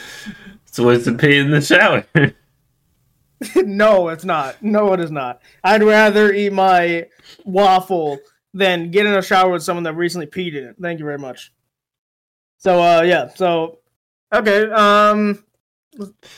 so 0.67 0.85
what's 0.85 1.07
the 1.07 1.15
pee 1.15 1.39
in 1.39 1.51
the 1.51 1.63
shower? 1.63 2.05
no, 3.65 4.09
it's 4.09 4.25
not. 4.25 4.63
No, 4.63 4.93
it 4.93 5.01
is 5.01 5.11
not. 5.11 5.41
I'd 5.65 5.83
rather 5.83 6.31
eat 6.33 6.53
my 6.53 7.07
waffle 7.47 8.19
than 8.53 8.91
get 8.91 9.07
in 9.07 9.15
a 9.15 9.23
shower 9.23 9.53
with 9.53 9.63
someone 9.63 9.85
that 9.85 9.95
recently 9.95 10.27
peed 10.27 10.55
in 10.55 10.65
it. 10.65 10.77
Thank 10.81 10.99
you 10.99 11.07
very 11.07 11.19
much. 11.19 11.53
So, 12.59 12.83
uh, 12.83 13.03
yeah. 13.03 13.29
So, 13.35 13.79
okay. 14.33 14.71
Um, 14.71 15.45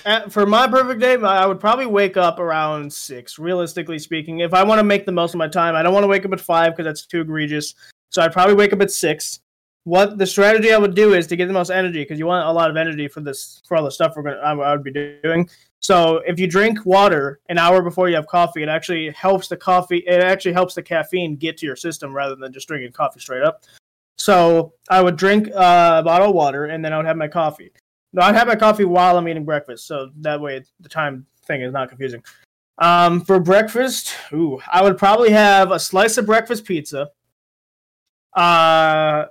at- 0.04 0.32
for 0.32 0.46
my 0.46 0.68
perfect 0.68 1.00
day, 1.00 1.16
I 1.16 1.46
would 1.46 1.60
probably 1.60 1.86
wake 1.86 2.16
up 2.16 2.38
around 2.38 2.92
six. 2.92 3.38
Realistically 3.38 3.98
speaking, 3.98 4.40
if 4.40 4.54
I 4.54 4.62
want 4.62 4.78
to 4.78 4.84
make 4.84 5.06
the 5.06 5.12
most 5.12 5.34
of 5.34 5.38
my 5.38 5.48
time, 5.48 5.74
I 5.74 5.82
don't 5.82 5.94
want 5.94 6.04
to 6.04 6.08
wake 6.08 6.24
up 6.24 6.32
at 6.32 6.40
five 6.40 6.72
because 6.72 6.84
that's 6.84 7.06
too 7.06 7.20
egregious. 7.20 7.74
So 8.10 8.22
I'd 8.22 8.32
probably 8.32 8.54
wake 8.54 8.72
up 8.72 8.80
at 8.80 8.90
six. 8.90 9.40
What 9.84 10.18
the 10.18 10.26
strategy 10.26 10.72
I 10.72 10.78
would 10.78 10.94
do 10.94 11.14
is 11.14 11.26
to 11.28 11.36
get 11.36 11.46
the 11.46 11.54
most 11.54 11.70
energy 11.70 12.02
because 12.02 12.18
you 12.18 12.26
want 12.26 12.46
a 12.46 12.52
lot 12.52 12.68
of 12.68 12.76
energy 12.76 13.08
for 13.08 13.20
this 13.20 13.62
for 13.66 13.76
all 13.76 13.84
the 13.84 13.90
stuff 13.90 14.14
we're 14.16 14.22
gonna 14.22 14.36
I, 14.36 14.52
I 14.52 14.72
would 14.72 14.84
be 14.84 14.92
doing. 15.22 15.48
So 15.80 16.20
if 16.26 16.38
you 16.38 16.46
drink 16.46 16.84
water 16.84 17.40
an 17.48 17.56
hour 17.56 17.82
before 17.82 18.08
you 18.08 18.16
have 18.16 18.26
coffee, 18.26 18.62
it 18.62 18.68
actually 18.68 19.10
helps 19.10 19.48
the 19.48 19.56
coffee. 19.56 19.98
It 19.98 20.22
actually 20.22 20.52
helps 20.52 20.74
the 20.74 20.82
caffeine 20.82 21.36
get 21.36 21.56
to 21.58 21.66
your 21.66 21.76
system 21.76 22.12
rather 22.12 22.34
than 22.34 22.52
just 22.52 22.68
drinking 22.68 22.92
coffee 22.92 23.20
straight 23.20 23.42
up. 23.42 23.64
So 24.18 24.74
I 24.90 25.00
would 25.00 25.16
drink 25.16 25.48
a 25.48 26.02
bottle 26.04 26.28
of 26.28 26.34
water 26.34 26.66
and 26.66 26.84
then 26.84 26.92
I 26.92 26.96
would 26.96 27.06
have 27.06 27.16
my 27.16 27.28
coffee. 27.28 27.72
No, 28.12 28.22
I'd 28.22 28.34
have 28.34 28.48
my 28.48 28.56
coffee 28.56 28.84
while 28.84 29.16
I'm 29.16 29.28
eating 29.28 29.44
breakfast, 29.44 29.86
so 29.86 30.10
that 30.20 30.40
way 30.40 30.62
the 30.80 30.88
time 30.88 31.26
thing 31.46 31.62
is 31.62 31.72
not 31.72 31.88
confusing. 31.88 32.22
Um, 32.78 33.20
for 33.20 33.38
breakfast, 33.38 34.14
ooh, 34.32 34.60
I 34.72 34.82
would 34.82 34.96
probably 34.96 35.30
have 35.30 35.72
a 35.72 35.78
slice 35.78 36.16
of 36.16 36.26
breakfast 36.26 36.64
pizza. 36.64 37.10
Uh, 38.34 39.26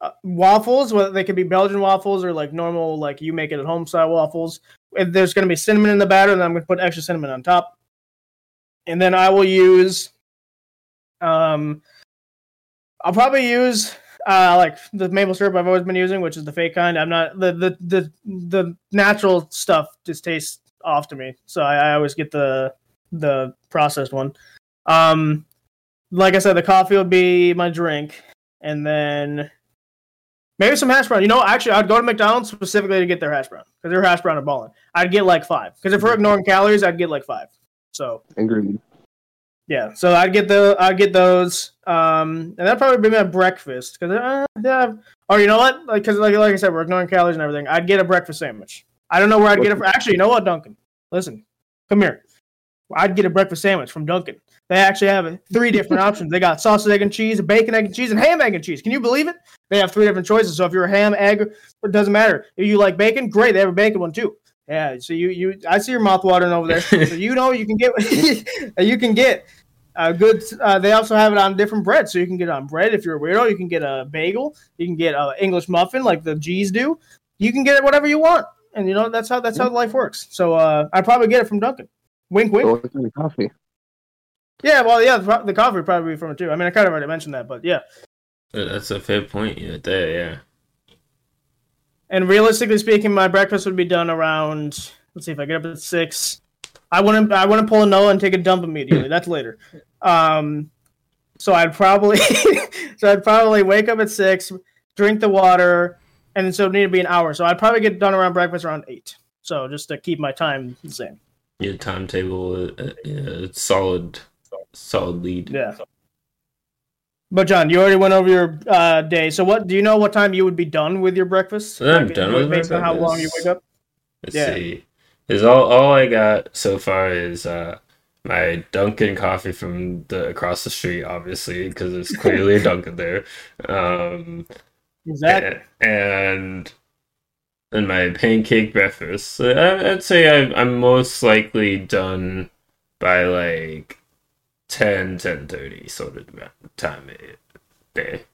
uh, 0.00 0.10
waffles, 0.22 0.92
whether 0.92 1.10
they 1.10 1.24
could 1.24 1.36
be 1.36 1.42
Belgian 1.42 1.80
waffles 1.80 2.24
or 2.24 2.32
like 2.32 2.52
normal, 2.52 2.98
like 2.98 3.20
you 3.20 3.32
make 3.32 3.52
it 3.52 3.58
at 3.58 3.66
home 3.66 3.86
style 3.86 4.10
waffles 4.10 4.60
if 4.96 5.12
there's 5.12 5.34
going 5.34 5.44
to 5.44 5.48
be 5.48 5.56
cinnamon 5.56 5.90
in 5.90 5.98
the 5.98 6.06
batter, 6.06 6.34
then 6.34 6.42
I'm 6.42 6.52
going 6.52 6.62
to 6.62 6.66
put 6.66 6.80
extra 6.80 7.02
cinnamon 7.02 7.30
on 7.30 7.42
top. 7.42 7.78
And 8.86 9.00
then 9.00 9.14
I 9.14 9.28
will 9.28 9.44
use, 9.44 10.10
um, 11.20 11.82
I'll 13.04 13.12
probably 13.12 13.48
use 13.48 13.94
uh, 14.26 14.54
like 14.56 14.78
the 14.92 15.08
maple 15.08 15.34
syrup 15.34 15.54
I've 15.54 15.66
always 15.66 15.82
been 15.82 15.96
using, 15.96 16.20
which 16.20 16.36
is 16.36 16.44
the 16.44 16.52
fake 16.52 16.74
kind. 16.74 16.98
I'm 16.98 17.08
not 17.08 17.38
the 17.38 17.52
the 17.52 17.78
the 17.80 18.12
the 18.26 18.76
natural 18.92 19.48
stuff 19.50 19.86
just 20.04 20.24
tastes 20.24 20.60
off 20.84 21.08
to 21.08 21.16
me, 21.16 21.34
so 21.46 21.62
I, 21.62 21.90
I 21.90 21.94
always 21.94 22.14
get 22.14 22.30
the 22.30 22.74
the 23.12 23.54
processed 23.70 24.12
one. 24.12 24.34
Um, 24.86 25.46
like 26.10 26.34
I 26.34 26.38
said, 26.38 26.54
the 26.54 26.62
coffee 26.62 26.96
would 26.96 27.10
be 27.10 27.54
my 27.54 27.70
drink, 27.70 28.22
and 28.60 28.86
then 28.86 29.50
Maybe 30.60 30.76
some 30.76 30.90
hash 30.90 31.08
brown. 31.08 31.22
You 31.22 31.28
know, 31.28 31.42
actually, 31.42 31.72
I'd 31.72 31.88
go 31.88 31.96
to 31.96 32.02
McDonald's 32.02 32.50
specifically 32.50 33.00
to 33.00 33.06
get 33.06 33.18
their 33.18 33.32
hash 33.32 33.48
brown 33.48 33.64
because 33.80 33.94
their 33.94 34.02
hash 34.02 34.20
brown 34.20 34.36
are 34.36 34.42
balling. 34.42 34.70
I'd 34.94 35.10
get 35.10 35.24
like 35.24 35.46
five 35.46 35.74
because 35.76 35.94
if 35.94 36.02
we're 36.02 36.12
ignoring 36.12 36.44
calories, 36.44 36.82
I'd 36.82 36.98
get 36.98 37.08
like 37.08 37.24
five. 37.24 37.48
So 37.92 38.22
Agreed. 38.36 38.78
Yeah, 39.70 39.94
so 39.94 40.16
I'd 40.16 40.32
get 40.32 40.48
the 40.48 40.74
I'd 40.80 40.98
get 40.98 41.12
those, 41.12 41.74
um, 41.86 42.56
and 42.58 42.66
that'd 42.66 42.76
probably 42.76 43.08
be 43.08 43.16
my 43.16 43.22
breakfast 43.22 43.98
because 44.00 44.16
uh, 44.16 44.44
yeah. 44.64 44.94
Or 45.28 45.38
you 45.38 45.46
know 45.46 45.58
what? 45.58 45.86
Like 45.86 46.02
because 46.02 46.18
like 46.18 46.34
like 46.34 46.52
I 46.52 46.56
said, 46.56 46.72
we're 46.72 46.82
ignoring 46.82 47.06
calories 47.06 47.36
and 47.36 47.42
everything. 47.42 47.68
I'd 47.68 47.86
get 47.86 48.00
a 48.00 48.04
breakfast 48.04 48.40
sandwich. 48.40 48.84
I 49.10 49.20
don't 49.20 49.28
know 49.28 49.38
where 49.38 49.46
I'd 49.46 49.62
get 49.62 49.70
it. 49.70 49.78
From. 49.78 49.86
Actually, 49.86 50.14
you 50.14 50.18
know 50.18 50.26
what, 50.26 50.44
Dunkin'? 50.44 50.76
Listen, 51.12 51.44
come 51.88 52.00
here. 52.00 52.24
I'd 52.96 53.14
get 53.14 53.26
a 53.26 53.30
breakfast 53.30 53.62
sandwich 53.62 53.92
from 53.92 54.06
Dunkin'. 54.06 54.40
They 54.68 54.74
actually 54.74 55.06
have 55.06 55.38
three 55.52 55.70
different 55.70 56.02
options. 56.02 56.32
They 56.32 56.40
got 56.40 56.60
sausage, 56.60 56.92
egg, 56.92 57.02
and 57.02 57.12
cheese, 57.12 57.40
bacon, 57.40 57.72
egg, 57.72 57.84
and 57.84 57.94
cheese, 57.94 58.10
and 58.10 58.18
ham, 58.18 58.40
egg, 58.40 58.56
and 58.56 58.64
cheese. 58.64 58.82
Can 58.82 58.90
you 58.90 58.98
believe 58.98 59.28
it? 59.28 59.36
They 59.68 59.78
have 59.78 59.92
three 59.92 60.04
different 60.04 60.26
choices. 60.26 60.56
So 60.56 60.64
if 60.64 60.72
you're 60.72 60.84
a 60.84 60.90
ham, 60.90 61.14
egg, 61.16 61.42
it 61.42 61.92
doesn't 61.92 62.12
matter. 62.12 62.46
If 62.56 62.66
you 62.66 62.76
like 62.76 62.96
bacon, 62.96 63.30
great. 63.30 63.52
They 63.52 63.60
have 63.60 63.68
a 63.68 63.72
bacon 63.72 64.00
one 64.00 64.10
too. 64.10 64.36
Yeah. 64.70 64.98
So 65.00 65.12
you 65.12 65.30
you 65.30 65.60
I 65.68 65.78
see 65.78 65.90
your 65.90 66.00
mouth 66.00 66.22
watering 66.22 66.52
over 66.52 66.68
there. 66.68 66.80
So 66.80 66.96
you 66.96 67.34
know 67.34 67.50
you 67.50 67.66
can 67.66 67.76
get 67.76 67.92
you 68.78 68.96
can 68.98 69.14
get 69.14 69.44
a 69.96 70.12
good. 70.14 70.42
Uh, 70.60 70.78
they 70.78 70.92
also 70.92 71.16
have 71.16 71.32
it 71.32 71.38
on 71.38 71.56
different 71.56 71.84
bread, 71.84 72.08
so 72.08 72.18
you 72.18 72.26
can 72.26 72.36
get 72.36 72.48
it 72.48 72.52
on 72.52 72.66
bread. 72.66 72.94
If 72.94 73.04
you're 73.04 73.16
a 73.16 73.20
weirdo, 73.20 73.50
you 73.50 73.56
can 73.56 73.68
get 73.68 73.82
a 73.82 74.06
bagel. 74.10 74.56
You 74.78 74.86
can 74.86 74.96
get 74.96 75.14
an 75.14 75.34
English 75.40 75.68
muffin 75.68 76.02
like 76.02 76.22
the 76.22 76.34
G's 76.34 76.70
do. 76.70 76.98
You 77.38 77.52
can 77.52 77.64
get 77.64 77.76
it 77.76 77.84
whatever 77.84 78.06
you 78.06 78.18
want, 78.18 78.46
and 78.74 78.88
you 78.88 78.94
know 78.94 79.08
that's 79.08 79.28
how 79.28 79.40
that's 79.40 79.58
how 79.58 79.70
life 79.70 79.92
works. 79.92 80.28
So 80.30 80.54
uh, 80.54 80.88
I'd 80.92 81.04
probably 81.04 81.28
get 81.28 81.42
it 81.42 81.48
from 81.48 81.60
Dunkin'. 81.60 81.88
Wink, 82.30 82.52
wink. 82.52 82.92
Go 82.92 83.10
coffee. 83.10 83.50
Yeah, 84.62 84.82
well, 84.82 85.02
yeah, 85.02 85.16
the, 85.16 85.38
the 85.38 85.54
coffee 85.54 85.76
would 85.76 85.86
probably 85.86 86.12
be 86.12 86.16
from 86.16 86.32
it 86.32 86.38
too. 86.38 86.50
I 86.50 86.56
mean, 86.56 86.68
I 86.68 86.70
kind 86.70 86.86
of 86.86 86.92
already 86.92 87.06
mentioned 87.06 87.34
that, 87.34 87.48
but 87.48 87.64
yeah. 87.64 87.80
That's 88.52 88.90
a 88.90 89.00
fair 89.00 89.22
point 89.22 89.58
right 89.60 89.82
there, 89.82 90.10
yeah. 90.10 90.38
And 92.10 92.28
realistically 92.28 92.78
speaking, 92.78 93.12
my 93.12 93.28
breakfast 93.28 93.64
would 93.66 93.76
be 93.76 93.84
done 93.84 94.10
around. 94.10 94.92
Let's 95.14 95.26
see 95.26 95.32
if 95.32 95.38
I 95.38 95.46
get 95.46 95.64
up 95.64 95.72
at 95.72 95.78
six. 95.78 96.40
I 96.92 97.00
wouldn't. 97.00 97.32
I 97.32 97.46
wouldn't 97.46 97.68
pull 97.68 97.82
a 97.82 97.86
Noah 97.86 98.10
and 98.10 98.20
take 98.20 98.34
a 98.34 98.38
dump 98.38 98.64
immediately. 98.64 99.08
That's 99.08 99.28
later. 99.28 99.58
Um, 100.02 100.70
so 101.38 101.52
I'd 101.52 101.72
probably. 101.72 102.16
so 102.96 103.12
I'd 103.12 103.22
probably 103.22 103.62
wake 103.62 103.88
up 103.88 104.00
at 104.00 104.10
six, 104.10 104.50
drink 104.96 105.20
the 105.20 105.28
water, 105.28 105.98
and 106.34 106.54
so 106.54 106.66
it 106.66 106.72
need 106.72 106.82
to 106.82 106.88
be 106.88 107.00
an 107.00 107.06
hour. 107.06 107.32
So 107.34 107.44
I'd 107.44 107.58
probably 107.58 107.80
get 107.80 107.98
done 107.98 108.14
around 108.14 108.32
breakfast 108.32 108.64
around 108.64 108.84
eight. 108.88 109.16
So 109.42 109.68
just 109.68 109.88
to 109.88 109.98
keep 109.98 110.18
my 110.18 110.32
time 110.32 110.76
the 110.82 110.90
same. 110.90 111.20
Your 111.60 111.76
timetable, 111.76 112.54
uh, 112.56 112.82
uh, 112.82 112.92
yeah, 113.04 113.46
solid, 113.52 114.18
solid 114.72 115.22
lead. 115.22 115.50
Yeah. 115.50 115.76
But 117.30 117.46
John, 117.46 117.70
you 117.70 117.78
already 117.80 117.96
went 117.96 118.12
over 118.12 118.28
your 118.28 118.58
uh, 118.66 119.02
day. 119.02 119.30
So 119.30 119.44
what 119.44 119.68
do 119.68 119.76
you 119.76 119.82
know? 119.82 119.96
What 119.96 120.12
time 120.12 120.34
you 120.34 120.44
would 120.44 120.56
be 120.56 120.64
done 120.64 121.00
with 121.00 121.16
your 121.16 121.26
breakfast? 121.26 121.80
I'm 121.80 122.08
done 122.08 122.32
with 122.32 122.50
based 122.50 122.72
on 122.72 122.82
how 122.82 122.94
long 122.94 123.20
you 123.20 123.30
wake 123.36 123.46
up. 123.46 123.62
Let's 124.24 124.34
Yeah. 124.34 124.54
see. 124.54 124.84
Is 125.30 125.42
all 125.44 125.70
all 125.72 125.92
I 125.94 126.06
got 126.08 126.56
so 126.56 126.78
far 126.78 127.10
is 127.10 127.46
uh 127.46 127.78
my 128.24 128.64
Dunkin' 128.72 129.16
coffee 129.16 129.52
from 129.52 130.04
the 130.08 130.28
across 130.28 130.64
the 130.64 130.70
street, 130.70 131.04
obviously, 131.04 131.68
because 131.68 131.94
it's 131.94 132.16
clearly 132.16 132.56
a 132.56 132.60
Dunkin' 132.64 132.96
there. 132.96 133.24
Um, 133.68 134.46
Exactly. 135.06 135.60
and 135.80 136.72
and 137.72 137.88
my 137.88 138.10
pancake 138.10 138.72
breakfast. 138.72 139.28
So 139.32 139.50
I, 139.52 139.92
I'd 139.92 140.02
say 140.02 140.28
I, 140.28 140.52
I'm 140.60 140.78
most 140.80 141.22
likely 141.22 141.78
done 141.78 142.50
by 142.98 143.24
like 143.24 143.98
10, 144.68 145.18
10.30 145.18 145.88
sort 145.88 146.16
of 146.16 146.28
time 146.76 147.08
of 147.10 147.16
day. 147.94 148.24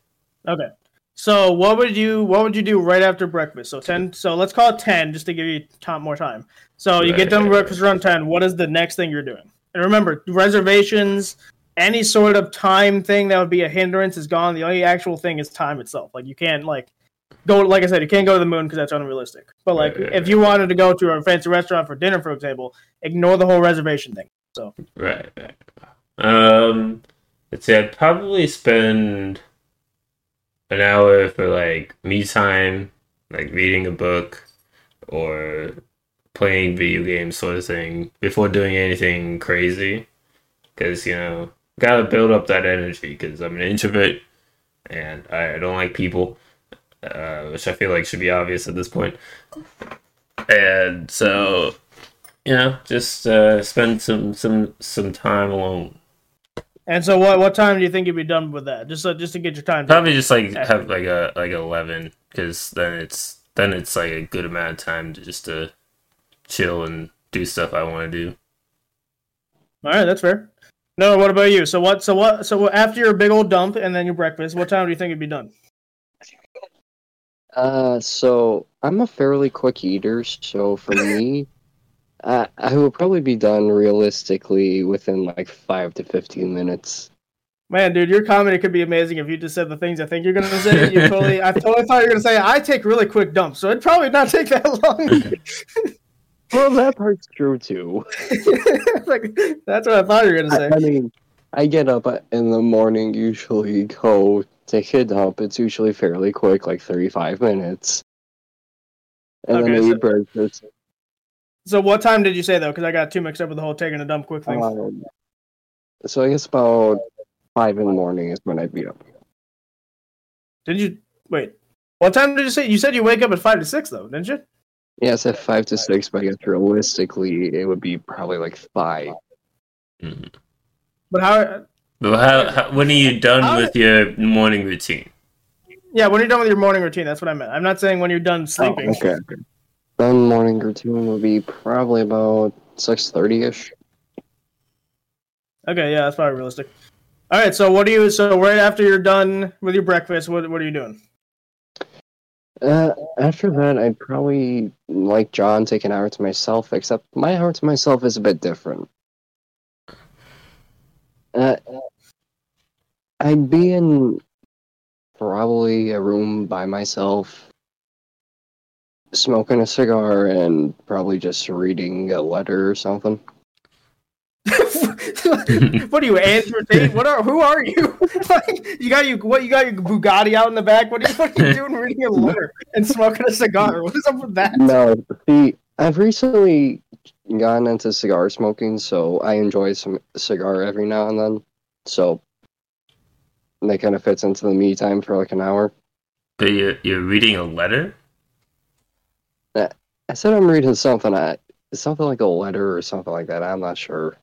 Okay. 0.46 0.76
So 1.16 1.50
what 1.50 1.78
would 1.78 1.96
you 1.96 2.24
what 2.24 2.42
would 2.42 2.54
you 2.54 2.62
do 2.62 2.78
right 2.78 3.02
after 3.02 3.26
breakfast? 3.26 3.70
So 3.70 3.80
ten. 3.80 4.12
So 4.12 4.34
let's 4.34 4.52
call 4.52 4.74
it 4.74 4.78
ten, 4.78 5.12
just 5.12 5.26
to 5.26 5.34
give 5.34 5.46
you 5.46 5.66
time, 5.80 6.02
more 6.02 6.14
time. 6.14 6.46
So 6.76 7.02
you 7.02 7.14
get 7.14 7.30
done 7.30 7.44
with 7.44 7.52
breakfast 7.52 7.80
around 7.80 8.02
ten. 8.02 8.26
What 8.26 8.42
is 8.42 8.54
the 8.54 8.66
next 8.66 8.96
thing 8.96 9.10
you're 9.10 9.22
doing? 9.22 9.50
And 9.74 9.82
remember, 9.82 10.22
reservations, 10.28 11.36
any 11.78 12.02
sort 12.02 12.36
of 12.36 12.50
time 12.50 13.02
thing 13.02 13.28
that 13.28 13.38
would 13.38 13.48
be 13.48 13.62
a 13.62 13.68
hindrance 13.68 14.18
is 14.18 14.26
gone. 14.26 14.54
The 14.54 14.62
only 14.62 14.84
actual 14.84 15.16
thing 15.16 15.38
is 15.38 15.48
time 15.48 15.80
itself. 15.80 16.10
Like 16.14 16.26
you 16.26 16.34
can't 16.34 16.64
like 16.64 16.88
go. 17.46 17.60
Like 17.60 17.82
I 17.82 17.86
said, 17.86 18.02
you 18.02 18.08
can't 18.08 18.26
go 18.26 18.34
to 18.34 18.38
the 18.38 18.44
moon 18.44 18.66
because 18.66 18.76
that's 18.76 18.92
unrealistic. 18.92 19.48
But 19.64 19.74
like 19.74 19.94
Right, 19.94 20.04
right, 20.04 20.12
if 20.12 20.28
you 20.28 20.38
wanted 20.38 20.68
to 20.68 20.74
go 20.74 20.92
to 20.92 21.12
a 21.12 21.22
fancy 21.22 21.48
restaurant 21.48 21.86
for 21.86 21.94
dinner, 21.94 22.20
for 22.22 22.32
example, 22.32 22.74
ignore 23.00 23.38
the 23.38 23.46
whole 23.46 23.60
reservation 23.60 24.14
thing. 24.14 24.28
Right, 24.96 25.30
right. 25.38 25.54
Um, 26.18 27.02
let's 27.50 27.64
see, 27.64 27.74
I'd 27.74 27.96
probably 27.96 28.46
spend 28.46 29.40
an 30.70 30.80
hour 30.80 31.28
for 31.28 31.48
like 31.48 31.94
me 32.02 32.24
time, 32.24 32.90
like 33.30 33.52
reading 33.52 33.86
a 33.86 33.90
book 33.90 34.44
or 35.08 35.72
playing 36.34 36.76
video 36.76 37.02
games, 37.02 37.36
sort 37.36 37.56
of 37.56 37.64
thing, 37.64 38.10
before 38.20 38.48
doing 38.48 38.76
anything 38.76 39.38
crazy. 39.38 40.06
Because, 40.74 41.06
you 41.06 41.16
know, 41.16 41.50
gotta 41.80 42.04
build 42.04 42.30
up 42.30 42.46
that 42.46 42.66
energy 42.66 43.16
because 43.16 43.40
I'm 43.40 43.56
an 43.56 43.62
introvert 43.62 44.20
and 44.90 45.26
I, 45.30 45.58
don't 45.58 45.76
like 45.76 45.94
people, 45.94 46.38
uh, 47.02 47.44
which 47.44 47.66
I 47.66 47.72
feel 47.72 47.90
like 47.90 48.06
should 48.06 48.20
be 48.20 48.30
obvious 48.30 48.68
at 48.68 48.74
this 48.74 48.88
point. 48.88 49.16
And 50.48 51.10
so, 51.10 51.74
you 52.44 52.54
know, 52.54 52.78
just 52.84 53.26
uh, 53.26 53.62
spend 53.62 54.00
some 54.02 54.34
some 54.34 54.74
some 54.78 55.12
time 55.12 55.50
alone. 55.50 55.98
And 56.86 57.04
so 57.04 57.18
what 57.18 57.38
what 57.38 57.54
time 57.54 57.78
do 57.78 57.82
you 57.82 57.90
think 57.90 58.06
you'd 58.06 58.16
be 58.16 58.24
done 58.24 58.52
with 58.52 58.64
that? 58.66 58.86
Just 58.86 59.02
so, 59.02 59.12
just 59.12 59.32
to 59.32 59.38
get 59.38 59.54
your 59.54 59.62
time. 59.62 59.86
Probably 59.86 60.12
just 60.12 60.30
like 60.30 60.52
have 60.54 60.88
like 60.88 61.04
a 61.04 61.32
like 61.34 61.50
eleven, 61.50 62.12
because 62.30 62.70
then 62.70 62.92
it's 62.94 63.40
then 63.56 63.72
it's 63.72 63.96
like 63.96 64.12
a 64.12 64.22
good 64.22 64.44
amount 64.44 64.70
of 64.72 64.76
time 64.78 65.12
to 65.14 65.20
just 65.20 65.44
to 65.46 65.72
chill 66.46 66.84
and 66.84 67.10
do 67.32 67.44
stuff 67.44 67.74
I 67.74 67.82
want 67.82 68.12
to 68.12 68.18
do. 68.18 68.36
All 69.84 69.92
right, 69.92 70.04
that's 70.04 70.20
fair. 70.20 70.50
No, 70.98 71.18
what 71.18 71.30
about 71.30 71.50
you? 71.50 71.66
So 71.66 71.80
what? 71.80 72.04
So 72.04 72.14
what? 72.14 72.46
So 72.46 72.70
after 72.70 73.00
your 73.00 73.14
big 73.14 73.30
old 73.30 73.50
dump 73.50 73.76
and 73.76 73.94
then 73.94 74.06
your 74.06 74.14
breakfast, 74.14 74.54
what 74.56 74.68
time 74.68 74.86
do 74.86 74.90
you 74.90 74.96
think 74.96 75.10
it'd 75.10 75.18
be 75.18 75.26
done? 75.26 75.50
Uh, 77.54 77.98
so 77.98 78.66
I'm 78.82 79.00
a 79.00 79.06
fairly 79.06 79.50
quick 79.50 79.82
eater, 79.82 80.22
so 80.22 80.76
for 80.76 80.94
me, 80.94 81.46
uh, 82.26 82.46
I 82.58 82.74
will 82.76 82.90
probably 82.90 83.20
be 83.22 83.36
done 83.36 83.68
realistically 83.68 84.84
within 84.84 85.24
like 85.24 85.48
five 85.48 85.94
to 85.94 86.04
fifteen 86.04 86.52
minutes. 86.54 87.10
Man, 87.70 87.92
dude, 87.94 88.08
your 88.08 88.24
comedy 88.24 88.58
could 88.58 88.72
be 88.72 88.82
amazing 88.82 89.18
if 89.18 89.28
you 89.28 89.36
just 89.36 89.54
said 89.54 89.68
the 89.68 89.76
things 89.76 90.00
I 90.00 90.06
think 90.06 90.24
you're 90.24 90.34
gonna 90.34 90.46
say. 90.60 90.92
You 90.92 91.08
totally, 91.08 91.42
I 91.42 91.52
totally 91.52 91.84
thought 91.86 91.98
you 92.02 92.04
were 92.04 92.08
gonna 92.08 92.20
say 92.20 92.38
I 92.40 92.60
take 92.60 92.84
really 92.84 93.06
quick 93.06 93.32
dumps, 93.32 93.60
so 93.60 93.70
it'd 93.70 93.82
probably 93.82 94.10
not 94.10 94.28
take 94.28 94.48
that 94.50 94.64
long. 94.82 95.32
Well, 96.52 96.70
that 96.70 96.96
part's 96.96 97.26
true 97.26 97.58
too. 97.58 98.04
like 99.06 99.36
that's 99.66 99.88
what 99.88 99.96
I 99.96 100.02
thought 100.04 100.26
you 100.26 100.30
were 100.30 100.36
gonna 100.42 100.50
say. 100.52 100.70
I 100.72 100.78
mean, 100.78 101.10
I 101.52 101.66
get 101.66 101.88
up 101.88 102.06
in 102.30 102.50
the 102.52 102.62
morning, 102.62 103.14
usually 103.14 103.84
go 103.84 104.44
take 104.66 104.94
a 104.94 105.04
dump. 105.04 105.40
It's 105.40 105.58
usually 105.58 105.92
fairly 105.92 106.30
quick, 106.30 106.68
like 106.68 106.80
35 106.80 107.40
minutes. 107.40 108.04
And 109.48 109.56
then 109.56 109.64
Okay, 109.64 109.76
I 109.76 109.80
so- 109.80 109.94
eat 109.96 110.00
breakfast. 110.00 110.64
So 111.66 111.80
what 111.80 112.00
time 112.00 112.22
did 112.22 112.36
you 112.36 112.42
say 112.42 112.58
though? 112.58 112.70
Because 112.70 112.84
I 112.84 112.92
got 112.92 113.10
too 113.10 113.20
mixed 113.20 113.42
up 113.42 113.48
with 113.48 113.56
the 113.56 113.62
whole 113.62 113.74
taking 113.74 114.00
a 114.00 114.04
dump 114.04 114.26
quick 114.26 114.44
thing. 114.44 114.62
Um, 114.62 115.02
so 116.06 116.22
I 116.22 116.28
guess 116.30 116.46
about 116.46 116.98
5 117.54 117.78
in 117.78 117.86
the 117.86 117.92
morning 117.92 118.30
is 118.30 118.38
when 118.44 118.58
I'd 118.58 118.72
be 118.72 118.86
up. 118.86 119.02
Did 120.64 120.78
you 120.80 120.98
wait? 121.28 121.52
What 121.98 122.14
time 122.14 122.36
did 122.36 122.44
you 122.44 122.50
say? 122.50 122.68
You 122.68 122.78
said 122.78 122.94
you 122.94 123.02
wake 123.02 123.22
up 123.22 123.32
at 123.32 123.38
five 123.38 123.58
to 123.58 123.64
six 123.64 123.90
though, 123.90 124.08
didn't 124.08 124.28
you? 124.28 124.40
Yeah, 125.00 125.12
I 125.12 125.16
said 125.16 125.36
5 125.36 125.66
to 125.66 125.76
6, 125.76 126.08
but 126.08 126.22
I 126.22 126.24
guess 126.24 126.36
realistically, 126.46 127.54
it 127.54 127.66
would 127.66 127.82
be 127.82 127.98
probably 127.98 128.38
like 128.38 128.56
5. 128.56 129.12
But 130.00 131.22
how? 131.22 131.66
But 132.00 132.18
how, 132.18 132.50
how 132.50 132.72
when 132.74 132.88
are 132.88 132.92
you 132.92 133.20
done 133.20 133.42
How- 133.42 133.58
with 133.58 133.76
your 133.76 134.16
morning 134.16 134.64
routine? 134.64 135.10
Yeah, 135.92 136.06
when 136.08 136.20
you're 136.20 136.28
done 136.28 136.40
with 136.40 136.48
your 136.48 136.56
morning 136.58 136.82
routine, 136.82 137.04
that's 137.06 137.20
what 137.22 137.28
I 137.28 137.34
meant. 137.34 137.50
I'm 137.52 137.62
not 137.62 137.78
saying 137.80 138.00
when 138.00 138.10
you're 138.10 138.20
done 138.20 138.46
sleeping. 138.46 138.88
Oh, 139.02 139.08
okay, 139.08 139.16
Then 139.96 140.28
morning 140.28 140.58
routine 140.58 141.06
would 141.06 141.22
be 141.22 141.40
probably 141.40 142.02
about 142.02 142.52
6.30ish. 142.76 143.70
Okay, 145.68 145.92
yeah, 145.92 146.02
that's 146.02 146.16
probably 146.16 146.36
realistic. 146.36 146.68
All 147.30 147.40
right, 147.40 147.54
so 147.54 147.72
what 147.72 147.86
do 147.86 147.92
you? 147.92 148.08
So 148.10 148.38
right 148.38 148.58
after 148.58 148.84
you're 148.84 149.00
done 149.00 149.52
with 149.60 149.74
your 149.74 149.82
breakfast, 149.82 150.28
what 150.28 150.48
what 150.48 150.60
are 150.60 150.64
you 150.64 150.70
doing? 150.70 151.00
Uh, 152.62 152.94
after 153.18 153.50
that, 153.50 153.76
I'd 153.76 153.98
probably, 153.98 154.72
like 154.88 155.32
John, 155.32 155.64
take 155.64 155.84
an 155.84 155.92
hour 155.92 156.08
to 156.08 156.22
myself, 156.22 156.72
except 156.72 157.04
my 157.14 157.36
hour 157.36 157.52
to 157.52 157.64
myself 157.64 158.04
is 158.04 158.16
a 158.16 158.20
bit 158.20 158.40
different. 158.40 158.88
Uh, 161.34 161.56
I'd 163.20 163.50
be 163.50 163.72
in 163.72 164.20
probably 165.18 165.90
a 165.90 166.00
room 166.00 166.46
by 166.46 166.64
myself, 166.64 167.45
smoking 169.16 169.60
a 169.60 169.66
cigar, 169.66 170.26
and 170.26 170.74
probably 170.86 171.18
just 171.18 171.48
reading 171.48 172.12
a 172.12 172.22
letter 172.22 172.70
or 172.70 172.74
something. 172.74 173.20
what 175.90 176.02
are 176.02 176.06
you, 176.06 176.18
Andrew 176.18 176.62
Tate? 176.70 176.92
What 176.92 177.06
are? 177.06 177.22
Who 177.22 177.40
are 177.40 177.64
you? 177.64 177.98
like, 178.30 178.80
you 178.80 178.88
got 178.88 179.06
you 179.06 179.18
what? 179.18 179.42
You 179.42 179.50
got 179.50 179.66
your 179.66 179.74
Bugatti 179.74 180.34
out 180.34 180.48
in 180.48 180.54
the 180.54 180.62
back. 180.62 180.90
What 180.90 181.04
are 181.04 181.08
you, 181.08 181.14
what 181.14 181.40
are 181.40 181.48
you 181.48 181.54
doing? 181.54 181.72
Reading 181.72 182.04
a 182.06 182.10
letter 182.10 182.52
and 182.74 182.86
smoking 182.86 183.26
a 183.26 183.32
cigar. 183.32 183.82
What 183.82 183.96
is 183.96 184.06
up 184.06 184.16
with 184.16 184.34
that? 184.34 184.58
No, 184.58 184.94
see, 185.28 185.56
I've 185.78 185.98
recently 185.98 186.82
gotten 187.38 187.66
into 187.66 187.92
cigar 187.92 188.30
smoking, 188.30 188.78
so 188.78 189.18
I 189.20 189.34
enjoy 189.34 189.72
some 189.72 189.98
cigar 190.16 190.62
every 190.62 190.86
now 190.86 191.08
and 191.08 191.18
then. 191.18 191.42
So 191.86 192.20
that 193.62 193.80
kind 193.80 193.94
of 193.94 194.02
fits 194.02 194.24
into 194.24 194.46
the 194.46 194.54
me 194.54 194.74
time 194.74 195.02
for 195.02 195.16
like 195.16 195.32
an 195.32 195.40
hour. 195.40 195.72
But 196.38 196.52
you're, 196.52 196.76
you're 196.82 197.00
reading 197.00 197.36
a 197.36 197.42
letter? 197.42 197.94
I 200.08 200.14
said 200.14 200.32
I'm 200.34 200.50
reading 200.50 200.74
something. 200.74 201.14
I, 201.14 201.38
something 201.74 202.06
like 202.06 202.20
a 202.20 202.26
letter 202.26 202.76
or 202.76 202.82
something 202.82 203.12
like 203.12 203.26
that. 203.26 203.42
I'm 203.42 203.60
not 203.60 203.76
sure. 203.76 204.16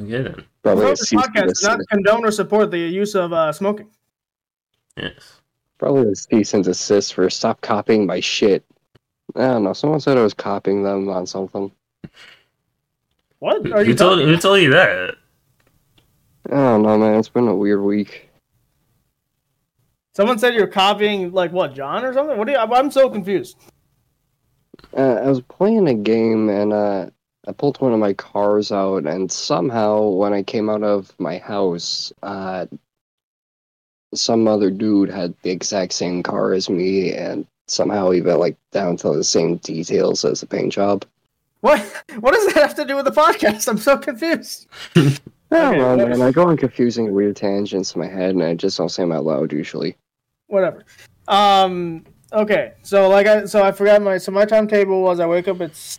Okay 0.00 0.22
then. 0.22 0.44
Probably 0.62 0.86
a 0.86 0.88
This 0.90 1.00
cease 1.08 1.12
and 1.24 1.34
podcast 1.34 1.46
does 1.48 1.62
not 1.62 1.78
desist. 1.78 1.88
condone 1.90 2.24
or 2.24 2.30
support 2.30 2.70
the 2.70 2.78
use 2.78 3.14
of 3.14 3.32
uh, 3.32 3.52
smoking. 3.52 3.88
Yes. 4.96 5.40
Probably 5.78 6.12
a 6.12 6.14
cease 6.14 6.54
and 6.54 6.62
desist 6.62 7.14
for 7.14 7.28
stop 7.30 7.60
copying 7.62 8.06
my 8.06 8.20
shit. 8.20 8.64
I 9.36 9.46
don't 9.46 9.64
know. 9.64 9.72
Someone 9.72 10.00
said 10.00 10.18
I 10.18 10.22
was 10.22 10.34
copying 10.34 10.82
them 10.82 11.08
on 11.08 11.26
something. 11.26 11.72
What 13.38 13.64
Who, 13.66 13.72
are 13.72 13.80
you? 13.80 13.86
who 13.92 13.94
told 13.94 14.18
talking- 14.18 14.28
who 14.28 14.36
told 14.36 14.60
you 14.60 14.70
that? 14.70 15.14
I 16.50 16.54
don't 16.54 16.82
know, 16.82 16.98
man. 16.98 17.14
It's 17.14 17.28
been 17.28 17.48
a 17.48 17.54
weird 17.54 17.80
week. 17.82 18.28
Someone 20.14 20.38
said 20.38 20.54
you're 20.54 20.66
copying 20.66 21.32
like 21.32 21.52
what, 21.52 21.72
John 21.74 22.04
or 22.04 22.12
something? 22.12 22.36
What 22.36 22.46
do 22.46 22.52
you? 22.52 22.58
I'm 22.58 22.72
I'm 22.72 22.90
so 22.90 23.08
confused. 23.08 23.56
Uh, 24.96 25.20
I 25.22 25.28
was 25.28 25.40
playing 25.42 25.88
a 25.88 25.94
game 25.94 26.48
and 26.48 26.72
uh, 26.72 27.10
I 27.46 27.52
pulled 27.52 27.80
one 27.80 27.92
of 27.92 27.98
my 27.98 28.12
cars 28.12 28.70
out, 28.70 29.06
and 29.06 29.30
somehow 29.32 30.08
when 30.08 30.32
I 30.32 30.42
came 30.42 30.68
out 30.68 30.82
of 30.82 31.12
my 31.18 31.38
house, 31.38 32.12
uh, 32.22 32.66
some 34.14 34.46
other 34.46 34.70
dude 34.70 35.10
had 35.10 35.34
the 35.42 35.50
exact 35.50 35.92
same 35.92 36.22
car 36.22 36.52
as 36.52 36.68
me, 36.68 37.14
and 37.14 37.46
somehow 37.66 38.12
even 38.12 38.38
like 38.38 38.56
down 38.72 38.96
to 38.98 39.14
the 39.14 39.24
same 39.24 39.56
details 39.56 40.24
as 40.24 40.40
the 40.40 40.46
paint 40.46 40.72
job. 40.72 41.04
What? 41.60 41.80
What 42.20 42.34
does 42.34 42.52
that 42.52 42.62
have 42.62 42.74
to 42.76 42.84
do 42.84 42.96
with 42.96 43.04
the 43.06 43.10
podcast? 43.10 43.68
I'm 43.68 43.78
so 43.78 43.96
confused. 43.96 44.66
I 44.96 45.18
don't 45.50 45.78
know, 45.78 45.96
man. 45.96 46.22
I 46.22 46.30
go 46.30 46.46
on 46.46 46.56
confusing 46.56 47.12
weird 47.12 47.36
tangents 47.36 47.94
in 47.94 48.00
my 48.00 48.06
head, 48.06 48.30
and 48.34 48.42
I 48.42 48.54
just 48.54 48.76
don't 48.76 48.88
say 48.88 49.02
them 49.02 49.12
out 49.12 49.24
loud 49.24 49.52
usually. 49.52 49.96
Whatever. 50.48 50.84
Um. 51.26 52.04
Okay. 52.32 52.72
So 52.82 53.08
like 53.08 53.26
I 53.26 53.44
so 53.46 53.62
I 53.62 53.72
forgot 53.72 54.02
my 54.02 54.18
so 54.18 54.32
my 54.32 54.44
timetable 54.44 55.02
was 55.02 55.20
I 55.20 55.26
wake 55.26 55.48
up 55.48 55.60
at. 55.60 55.98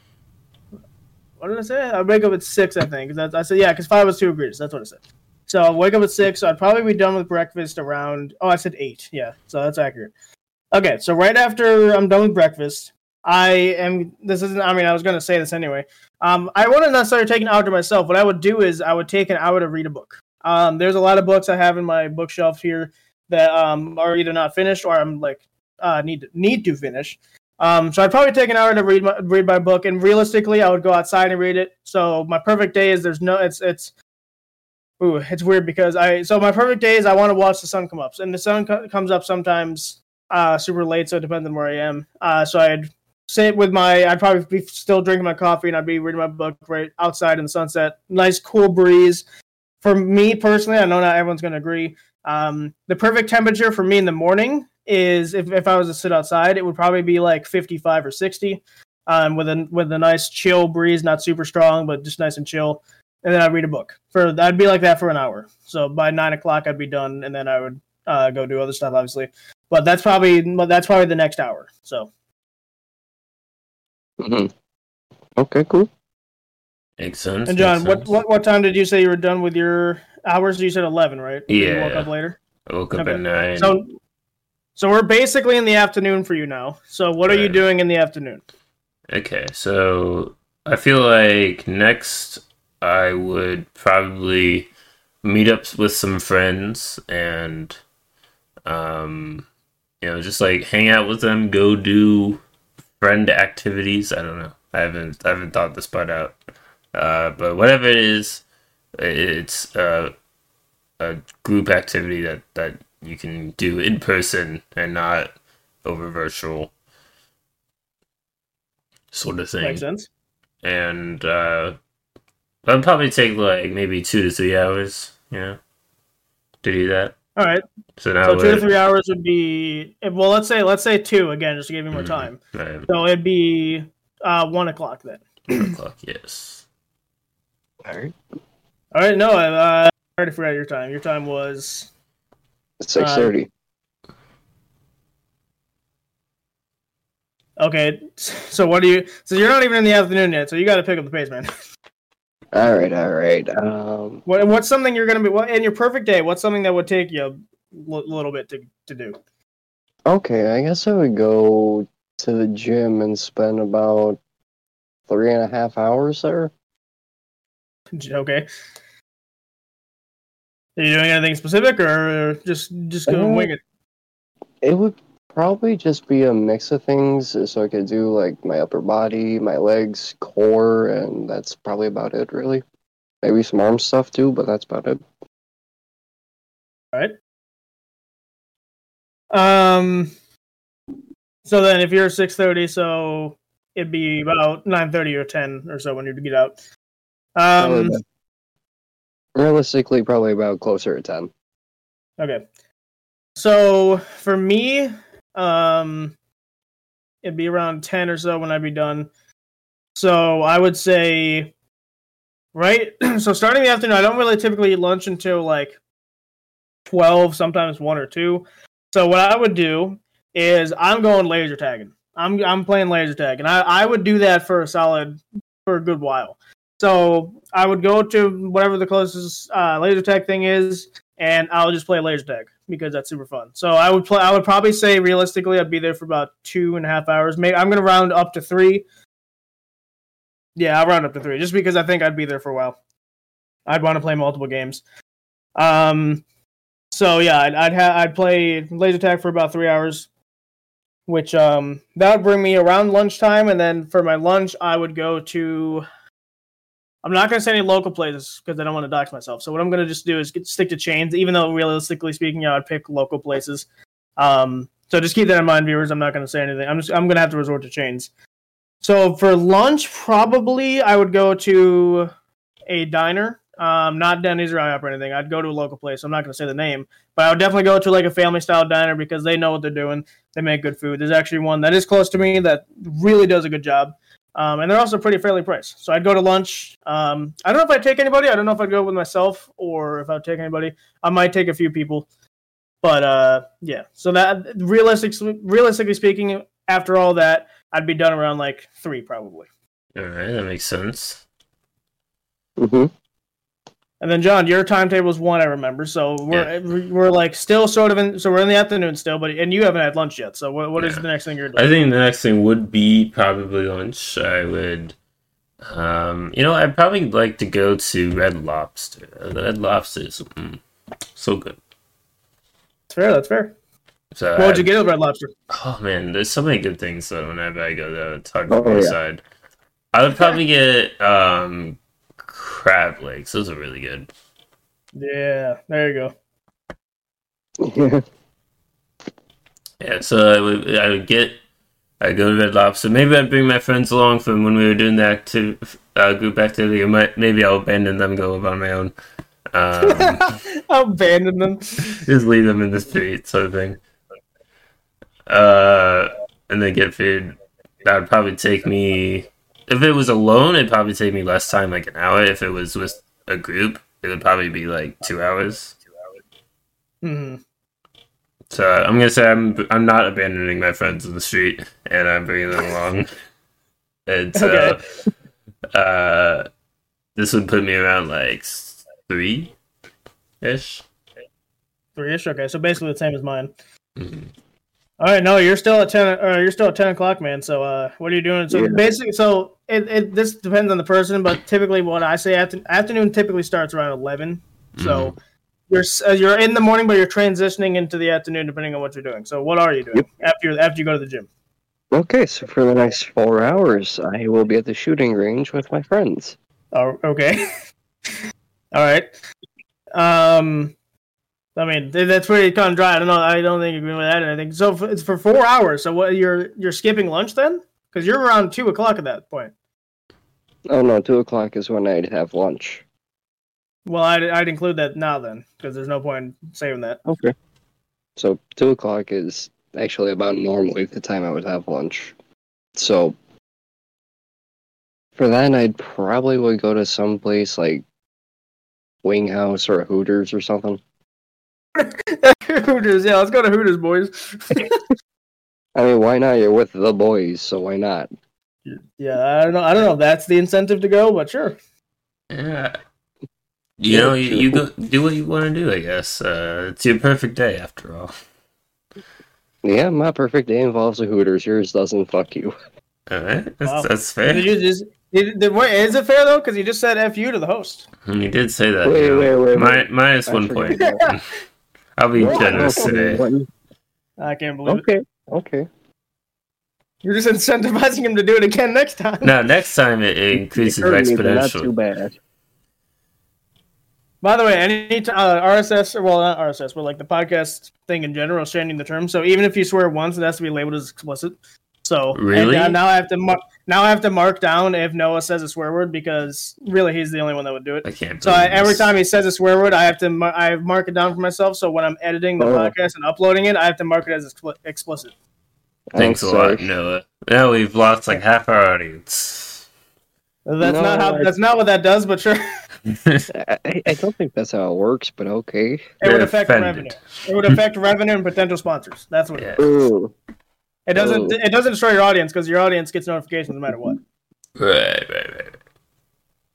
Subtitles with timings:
[1.38, 1.82] What did I say?
[1.82, 3.14] I wake up at six, I think.
[3.16, 4.60] that's- I said yeah, because five was too egregious.
[4.60, 5.00] That's what I said.
[5.48, 6.40] So I'll wake up at six.
[6.40, 8.34] So I'd probably be done with breakfast around.
[8.42, 9.10] Oh, I said eight.
[9.12, 10.14] Yeah, so that's accurate.
[10.74, 12.94] Okay, so right after I'm done with breakfast,
[13.26, 14.14] I am.
[14.24, 14.62] This isn't.
[14.62, 15.84] I mean, I was going to say this anyway.
[16.22, 18.08] Um, I wouldn't necessarily take an hour to myself.
[18.08, 20.18] What I would do is I would take an hour to read a book.
[20.46, 22.94] Um, there's a lot of books I have in my bookshelf here
[23.30, 25.40] that um are either not finished or I'm like
[25.82, 27.20] uh need to, need to finish.
[27.60, 30.64] Um, so I'd probably take an hour to read my read my book, and realistically,
[30.64, 31.78] I would go outside and read it.
[31.84, 33.94] So my perfect day is there's no it's it's
[35.04, 37.68] ooh it's weird because I so my perfect day is I want to watch the
[37.68, 40.02] sun come up, and the sun co- comes up sometimes
[40.32, 42.08] uh super late, so it depends on where I am.
[42.20, 42.90] Uh, so I'd
[43.28, 46.28] sit with my I'd probably be still drinking my coffee, and I'd be reading my
[46.28, 49.26] book right outside in the sunset, nice cool breeze.
[49.82, 51.96] For me personally, I know not everyone's going to agree.
[52.26, 55.94] Um, the perfect temperature for me in the morning is if, if I was to
[55.94, 58.64] sit outside, it would probably be like 55 or 60,
[59.08, 62.46] um, with a with a nice chill breeze, not super strong, but just nice and
[62.48, 62.84] chill.
[63.24, 65.48] And then I'd read a book for I'd be like that for an hour.
[65.64, 68.74] So by nine o'clock, I'd be done, and then I would uh, go do other
[68.74, 69.28] stuff, obviously.
[69.70, 71.68] But that's probably that's probably the next hour.
[71.84, 72.12] So
[74.20, 74.48] hmm
[75.38, 75.90] Okay, cool.
[77.02, 77.50] Makes sense.
[77.50, 78.10] and John, what, sense.
[78.10, 80.62] what what time did you say you were done with your hours?
[80.62, 81.42] You said eleven, right?
[81.48, 81.84] You Yeah.
[81.88, 82.40] woke up later.
[82.70, 83.14] I woke up Okay.
[83.14, 83.58] at nine.
[83.58, 83.86] So
[84.76, 86.78] so we're basically in the afternoon for you now.
[86.88, 88.42] So what are you doing in the afternoon?
[89.12, 90.36] Okay, so
[90.66, 92.40] I feel like next
[92.82, 94.70] I would probably
[95.24, 97.76] meet up with some friends and
[98.66, 99.46] um
[100.02, 102.40] you know just like hang out with them, go do
[103.00, 104.14] friend activities.
[104.14, 104.54] I don't know.
[104.74, 106.36] I haven't I haven't thought this part out.
[106.94, 108.44] Uh but whatever it is,
[109.00, 110.14] it's uh,
[111.00, 115.32] a group activity that that you can do in person and not
[115.86, 116.72] over virtual
[119.12, 120.08] sort of thing Makes sense.
[120.64, 121.74] and uh
[122.68, 125.58] I'd probably take like maybe two to three hours, you know,
[126.62, 127.16] to do that.
[127.36, 127.64] All right.
[127.98, 130.30] So now So two to three hours would be well.
[130.30, 132.08] Let's say let's say two again, just to give you more Mhm.
[132.08, 132.40] time.
[132.54, 133.84] Right, So it'd be
[134.24, 135.18] uh, one o'clock then.
[135.48, 136.61] one o'clock, yes.
[137.86, 138.14] All right.
[138.94, 139.18] All right.
[139.18, 140.92] No, uh, I already forgot your time.
[140.92, 141.92] Your time was
[142.82, 143.50] Six thirty.
[147.60, 148.02] okay.
[148.16, 149.08] So what do you?
[149.24, 150.50] So you're not even in the afternoon yet.
[150.50, 151.48] So you got to pick up the pace, man.
[152.54, 153.50] all right, all right.
[153.58, 155.30] Um, What, what's something you're gonna be?
[155.30, 156.22] What in your perfect day?
[156.22, 157.30] What's something that would take you a
[157.92, 159.14] l- little bit to to do?
[160.06, 161.88] okay, I guess I would go
[162.20, 164.20] to the gym and spend about
[165.08, 166.52] three and a half hours there.
[168.12, 168.48] Okay.
[170.78, 173.60] Are you doing anything specific, or just just go Uh, wing it?
[174.62, 174.96] It would
[175.34, 179.38] probably just be a mix of things, so I could do like my upper body,
[179.38, 182.64] my legs, core, and that's probably about it, really.
[183.22, 185.00] Maybe some arm stuff too, but that's about it.
[186.94, 187.12] All right.
[189.34, 190.12] Um.
[191.44, 193.36] So then, if you're six thirty, so
[193.76, 196.66] it'd be about nine thirty or ten or so when you get out.
[197.36, 197.86] Probably Um.
[197.88, 198.02] about-
[199.36, 201.30] realistically, probably about closer to ten.
[202.20, 202.46] Okay.
[203.36, 204.90] So for me,
[205.36, 206.16] um,
[207.24, 209.10] it'd be around ten or so when I'd be done.
[209.96, 211.54] So I would say,
[212.54, 212.94] right.
[213.20, 215.78] so starting the afternoon, I don't really typically eat lunch until like
[216.86, 218.46] twelve, sometimes one or two.
[218.94, 219.98] So what I would do
[220.36, 221.94] is I'm going laser tagging.
[222.16, 225.20] I'm I'm playing laser tag, and I I would do that for a solid
[225.66, 226.38] for a good while.
[226.82, 230.88] So I would go to whatever the closest uh, laser tag thing is,
[231.20, 233.52] and I'll just play laser tag because that's super fun.
[233.54, 234.18] So I would play.
[234.18, 237.38] I would probably say realistically, I'd be there for about two and a half hours.
[237.38, 238.86] Maybe I'm gonna round up to three.
[240.56, 242.56] Yeah, I'll round up to three just because I think I'd be there for a
[242.56, 242.80] while.
[243.68, 244.82] I'd want to play multiple games.
[245.56, 246.26] Um,
[246.92, 250.08] so yeah, I'd I'd, ha- I'd play laser tag for about three hours,
[251.06, 254.96] which um that would bring me around lunchtime, and then for my lunch I would
[254.96, 255.86] go to.
[257.04, 259.42] I'm not gonna say any local places because I don't want to dox myself.
[259.42, 262.46] So what I'm gonna just do is get, stick to chains, even though realistically speaking,
[262.46, 263.66] I'd pick local places.
[264.18, 265.90] Um, so just keep that in mind, viewers.
[265.92, 266.68] I'm not gonna say anything.
[266.68, 268.12] I'm just I'm gonna have to resort to chains.
[268.82, 272.10] So for lunch, probably I would go to
[272.68, 273.42] a diner.
[273.60, 275.14] Um, not Denny's or IHOP or anything.
[275.14, 276.04] I'd go to a local place.
[276.04, 278.12] I'm not going to say the name, but I would definitely go to like a
[278.12, 280.04] family style diner because they know what they're doing.
[280.34, 281.00] They make good food.
[281.00, 283.94] There's actually one that is close to me that really does a good job.
[284.36, 285.84] Um, and they're also pretty fairly priced.
[285.84, 286.78] So I'd go to lunch.
[286.86, 288.30] Um, I don't know if I'd take anybody.
[288.30, 290.72] I don't know if I'd go with myself or if I'd take anybody.
[291.04, 292.08] I might take a few people.
[292.82, 293.84] But uh, yeah.
[293.94, 299.48] So that realistically, realistically speaking, after all that, I'd be done around like three probably.
[299.98, 301.28] All right, that makes sense.
[302.58, 302.86] Mm-hmm.
[304.02, 305.86] And then John, your timetable is one, I remember.
[305.86, 308.18] So we're we're like still sort of in.
[308.20, 310.36] So we're in the afternoon still, but and you haven't had lunch yet.
[310.36, 311.02] So what, what is Yeah.
[311.04, 311.64] the next thing you're doing?
[311.64, 314.18] I think the next thing would be probably lunch.
[314.18, 314.96] I would,
[315.70, 319.06] um, you know, I'd probably like to go to Red Lobster.
[319.34, 320.60] The Red Lobster is mm,
[321.14, 321.58] so good.
[322.90, 323.14] That's fair.
[323.14, 323.56] That's fair.
[324.16, 325.30] So What would you get at Red Lobster?
[325.64, 327.28] Oh man, there's so many good things though.
[327.28, 328.80] Whenever I go there, it's hard to Oh, yeah.
[328.80, 329.22] decide.
[329.94, 331.78] I would probably get um
[332.62, 333.32] crab legs.
[333.32, 334.12] Those are really good.
[334.94, 336.14] Yeah, there you
[337.60, 338.04] go.
[339.80, 341.32] Yeah, so I would I would get
[342.00, 342.88] I go to Red Lobster.
[342.88, 346.38] Maybe I'd bring my friends along from when we were doing the active uh, group
[346.38, 346.84] activity.
[346.84, 348.94] Or might, maybe I'll abandon them, go live on my own.
[349.54, 349.92] Um,
[350.70, 351.60] Abandon them.
[351.60, 353.76] just leave them in the street, sort of thing.
[355.28, 356.08] Uh,
[356.50, 357.38] and then get food.
[357.84, 359.28] That would probably take me.
[359.72, 362.24] If it was alone, it'd probably take me less time, like an hour.
[362.24, 365.76] If it was with a group, it would probably be like two hours.
[367.04, 367.42] Mm-hmm.
[368.50, 372.26] So I'm gonna say I'm I'm not abandoning my friends in the street, and I'm
[372.26, 373.08] bringing them along.
[374.08, 374.84] And so, Okay.
[375.76, 376.50] uh,
[377.16, 378.44] this would put me around like
[379.08, 379.54] three,
[380.42, 380.82] ish.
[381.96, 382.26] Three ish.
[382.26, 383.54] Okay, so basically the same as mine.
[383.98, 384.24] Mhm.
[385.00, 386.20] All right, no, you're still at ten.
[386.20, 387.44] Uh, you're still at ten o'clock, man.
[387.44, 388.50] So, uh, what are you doing?
[388.50, 388.70] So Yeah.
[388.76, 392.62] basically, so it, it this depends on the person, but typically, what I say after,
[392.70, 394.42] afternoon typically starts around eleven.
[394.78, 395.16] So
[395.70, 398.96] you're uh, you're in the morning, but you're transitioning into the afternoon depending on what
[398.96, 399.26] you're doing.
[399.26, 400.08] So, what are you doing Yep.
[400.24, 401.28] after you after you go to the gym?
[401.94, 405.70] okay, so for the next four hours, I will be at the shooting range with
[405.72, 406.38] my friends.
[406.72, 407.52] Oh, okay.
[408.74, 409.10] All right.
[409.94, 410.76] Um,
[411.58, 412.96] I mean that's pretty kind of dry.
[412.96, 413.20] I don't know.
[413.20, 414.24] I don't think agree with that.
[414.24, 414.74] I think so.
[414.86, 415.84] It's for four hours.
[415.84, 416.16] So what?
[416.16, 417.62] You're you're skipping lunch then?
[417.92, 419.52] Because you're around two o'clock at that point.
[420.70, 422.86] Oh no, two o'clock is when I'd have lunch.
[423.86, 427.02] Well, I'd, I'd include that now then, because there's no point in saving that.
[427.06, 427.34] Okay.
[428.16, 432.14] So two o'clock is actually about normally the time I would have lunch.
[432.76, 433.16] So
[435.14, 437.84] for that, I'd probably would go to some place like
[439.04, 440.80] Wing House or Hooters or something.
[442.44, 444.36] Hooters, yeah, let's go to Hooters, boys.
[445.76, 446.34] I mean, why not?
[446.34, 448.10] You're with the boys, so why not?
[448.98, 449.62] Yeah, I don't know.
[449.64, 451.58] I don't know if that's the incentive to go, but sure.
[452.30, 452.76] Yeah.
[453.78, 455.72] You know, you, you go do what you want to do.
[455.72, 458.12] I guess uh, it's your perfect day after all.
[459.64, 461.46] Yeah, my perfect day involves a Hooters.
[461.46, 462.06] Yours doesn't.
[462.12, 462.54] Fuck you.
[463.10, 463.82] All right, that's, Wow.
[463.82, 464.34] that's fair.
[464.34, 464.84] Did you just?
[465.12, 466.40] Did, did, wait, is it fair though?
[466.40, 467.88] Because you just said "f you" to the host.
[468.08, 468.88] You did say that.
[468.88, 469.42] Wait, you know.
[469.42, 469.92] wait, wait, Mi- wait.
[469.92, 470.82] minus one point.
[471.98, 472.40] I'll be What?
[472.40, 473.46] generous today.
[474.20, 474.82] I can't believe it.
[474.82, 475.02] Okay,
[475.32, 475.68] okay.
[477.04, 479.18] You're just incentivizing him to do it again next time.
[479.22, 480.84] No, next time it, it increases
[481.18, 482.18] but Not too bad.
[484.24, 487.72] By the way, any t- uh, RSS or well, not RSS, but like the podcast
[487.88, 489.08] thing in general is changing the term.
[489.08, 491.34] So even if you swear once, it has to be labeled as explicit.
[491.84, 492.56] So and Really?
[492.56, 495.42] now, now I have to mar- now I have to mark down if Noah says
[495.42, 497.88] a swear word because really he's the only one that would do it.
[497.88, 498.24] I can't.
[498.24, 500.88] So I, every time he says a swear word, I have to mar- I mark
[500.88, 501.58] it down for myself.
[501.58, 502.54] So when I'm editing the Oh.
[502.54, 505.14] podcast and uploading it, I have to mark it as expli- explicit.
[505.96, 506.68] Thanks I'm a lot, sorry.
[506.68, 507.06] Noah.
[507.30, 509.70] Now we've lost like half our audience.
[510.46, 511.16] That's No, not how.
[511.16, 512.06] I- That's not what that does.
[512.06, 512.58] But sure, I,
[513.66, 515.74] I- I don't think that's how it works, but okay.
[515.74, 516.66] it would You're affect offended.
[516.66, 516.92] revenue.
[517.28, 519.08] It would affect revenue and potential sponsors.
[519.10, 519.42] That's what.
[519.42, 519.66] It, Yeah.
[519.66, 520.14] Ooh.
[520.88, 521.32] it doesn't.
[521.34, 521.38] Oh.
[521.44, 523.98] It doesn't destroy your audience because your audience gets notifications no matter what.
[524.58, 525.56] Right, right, right.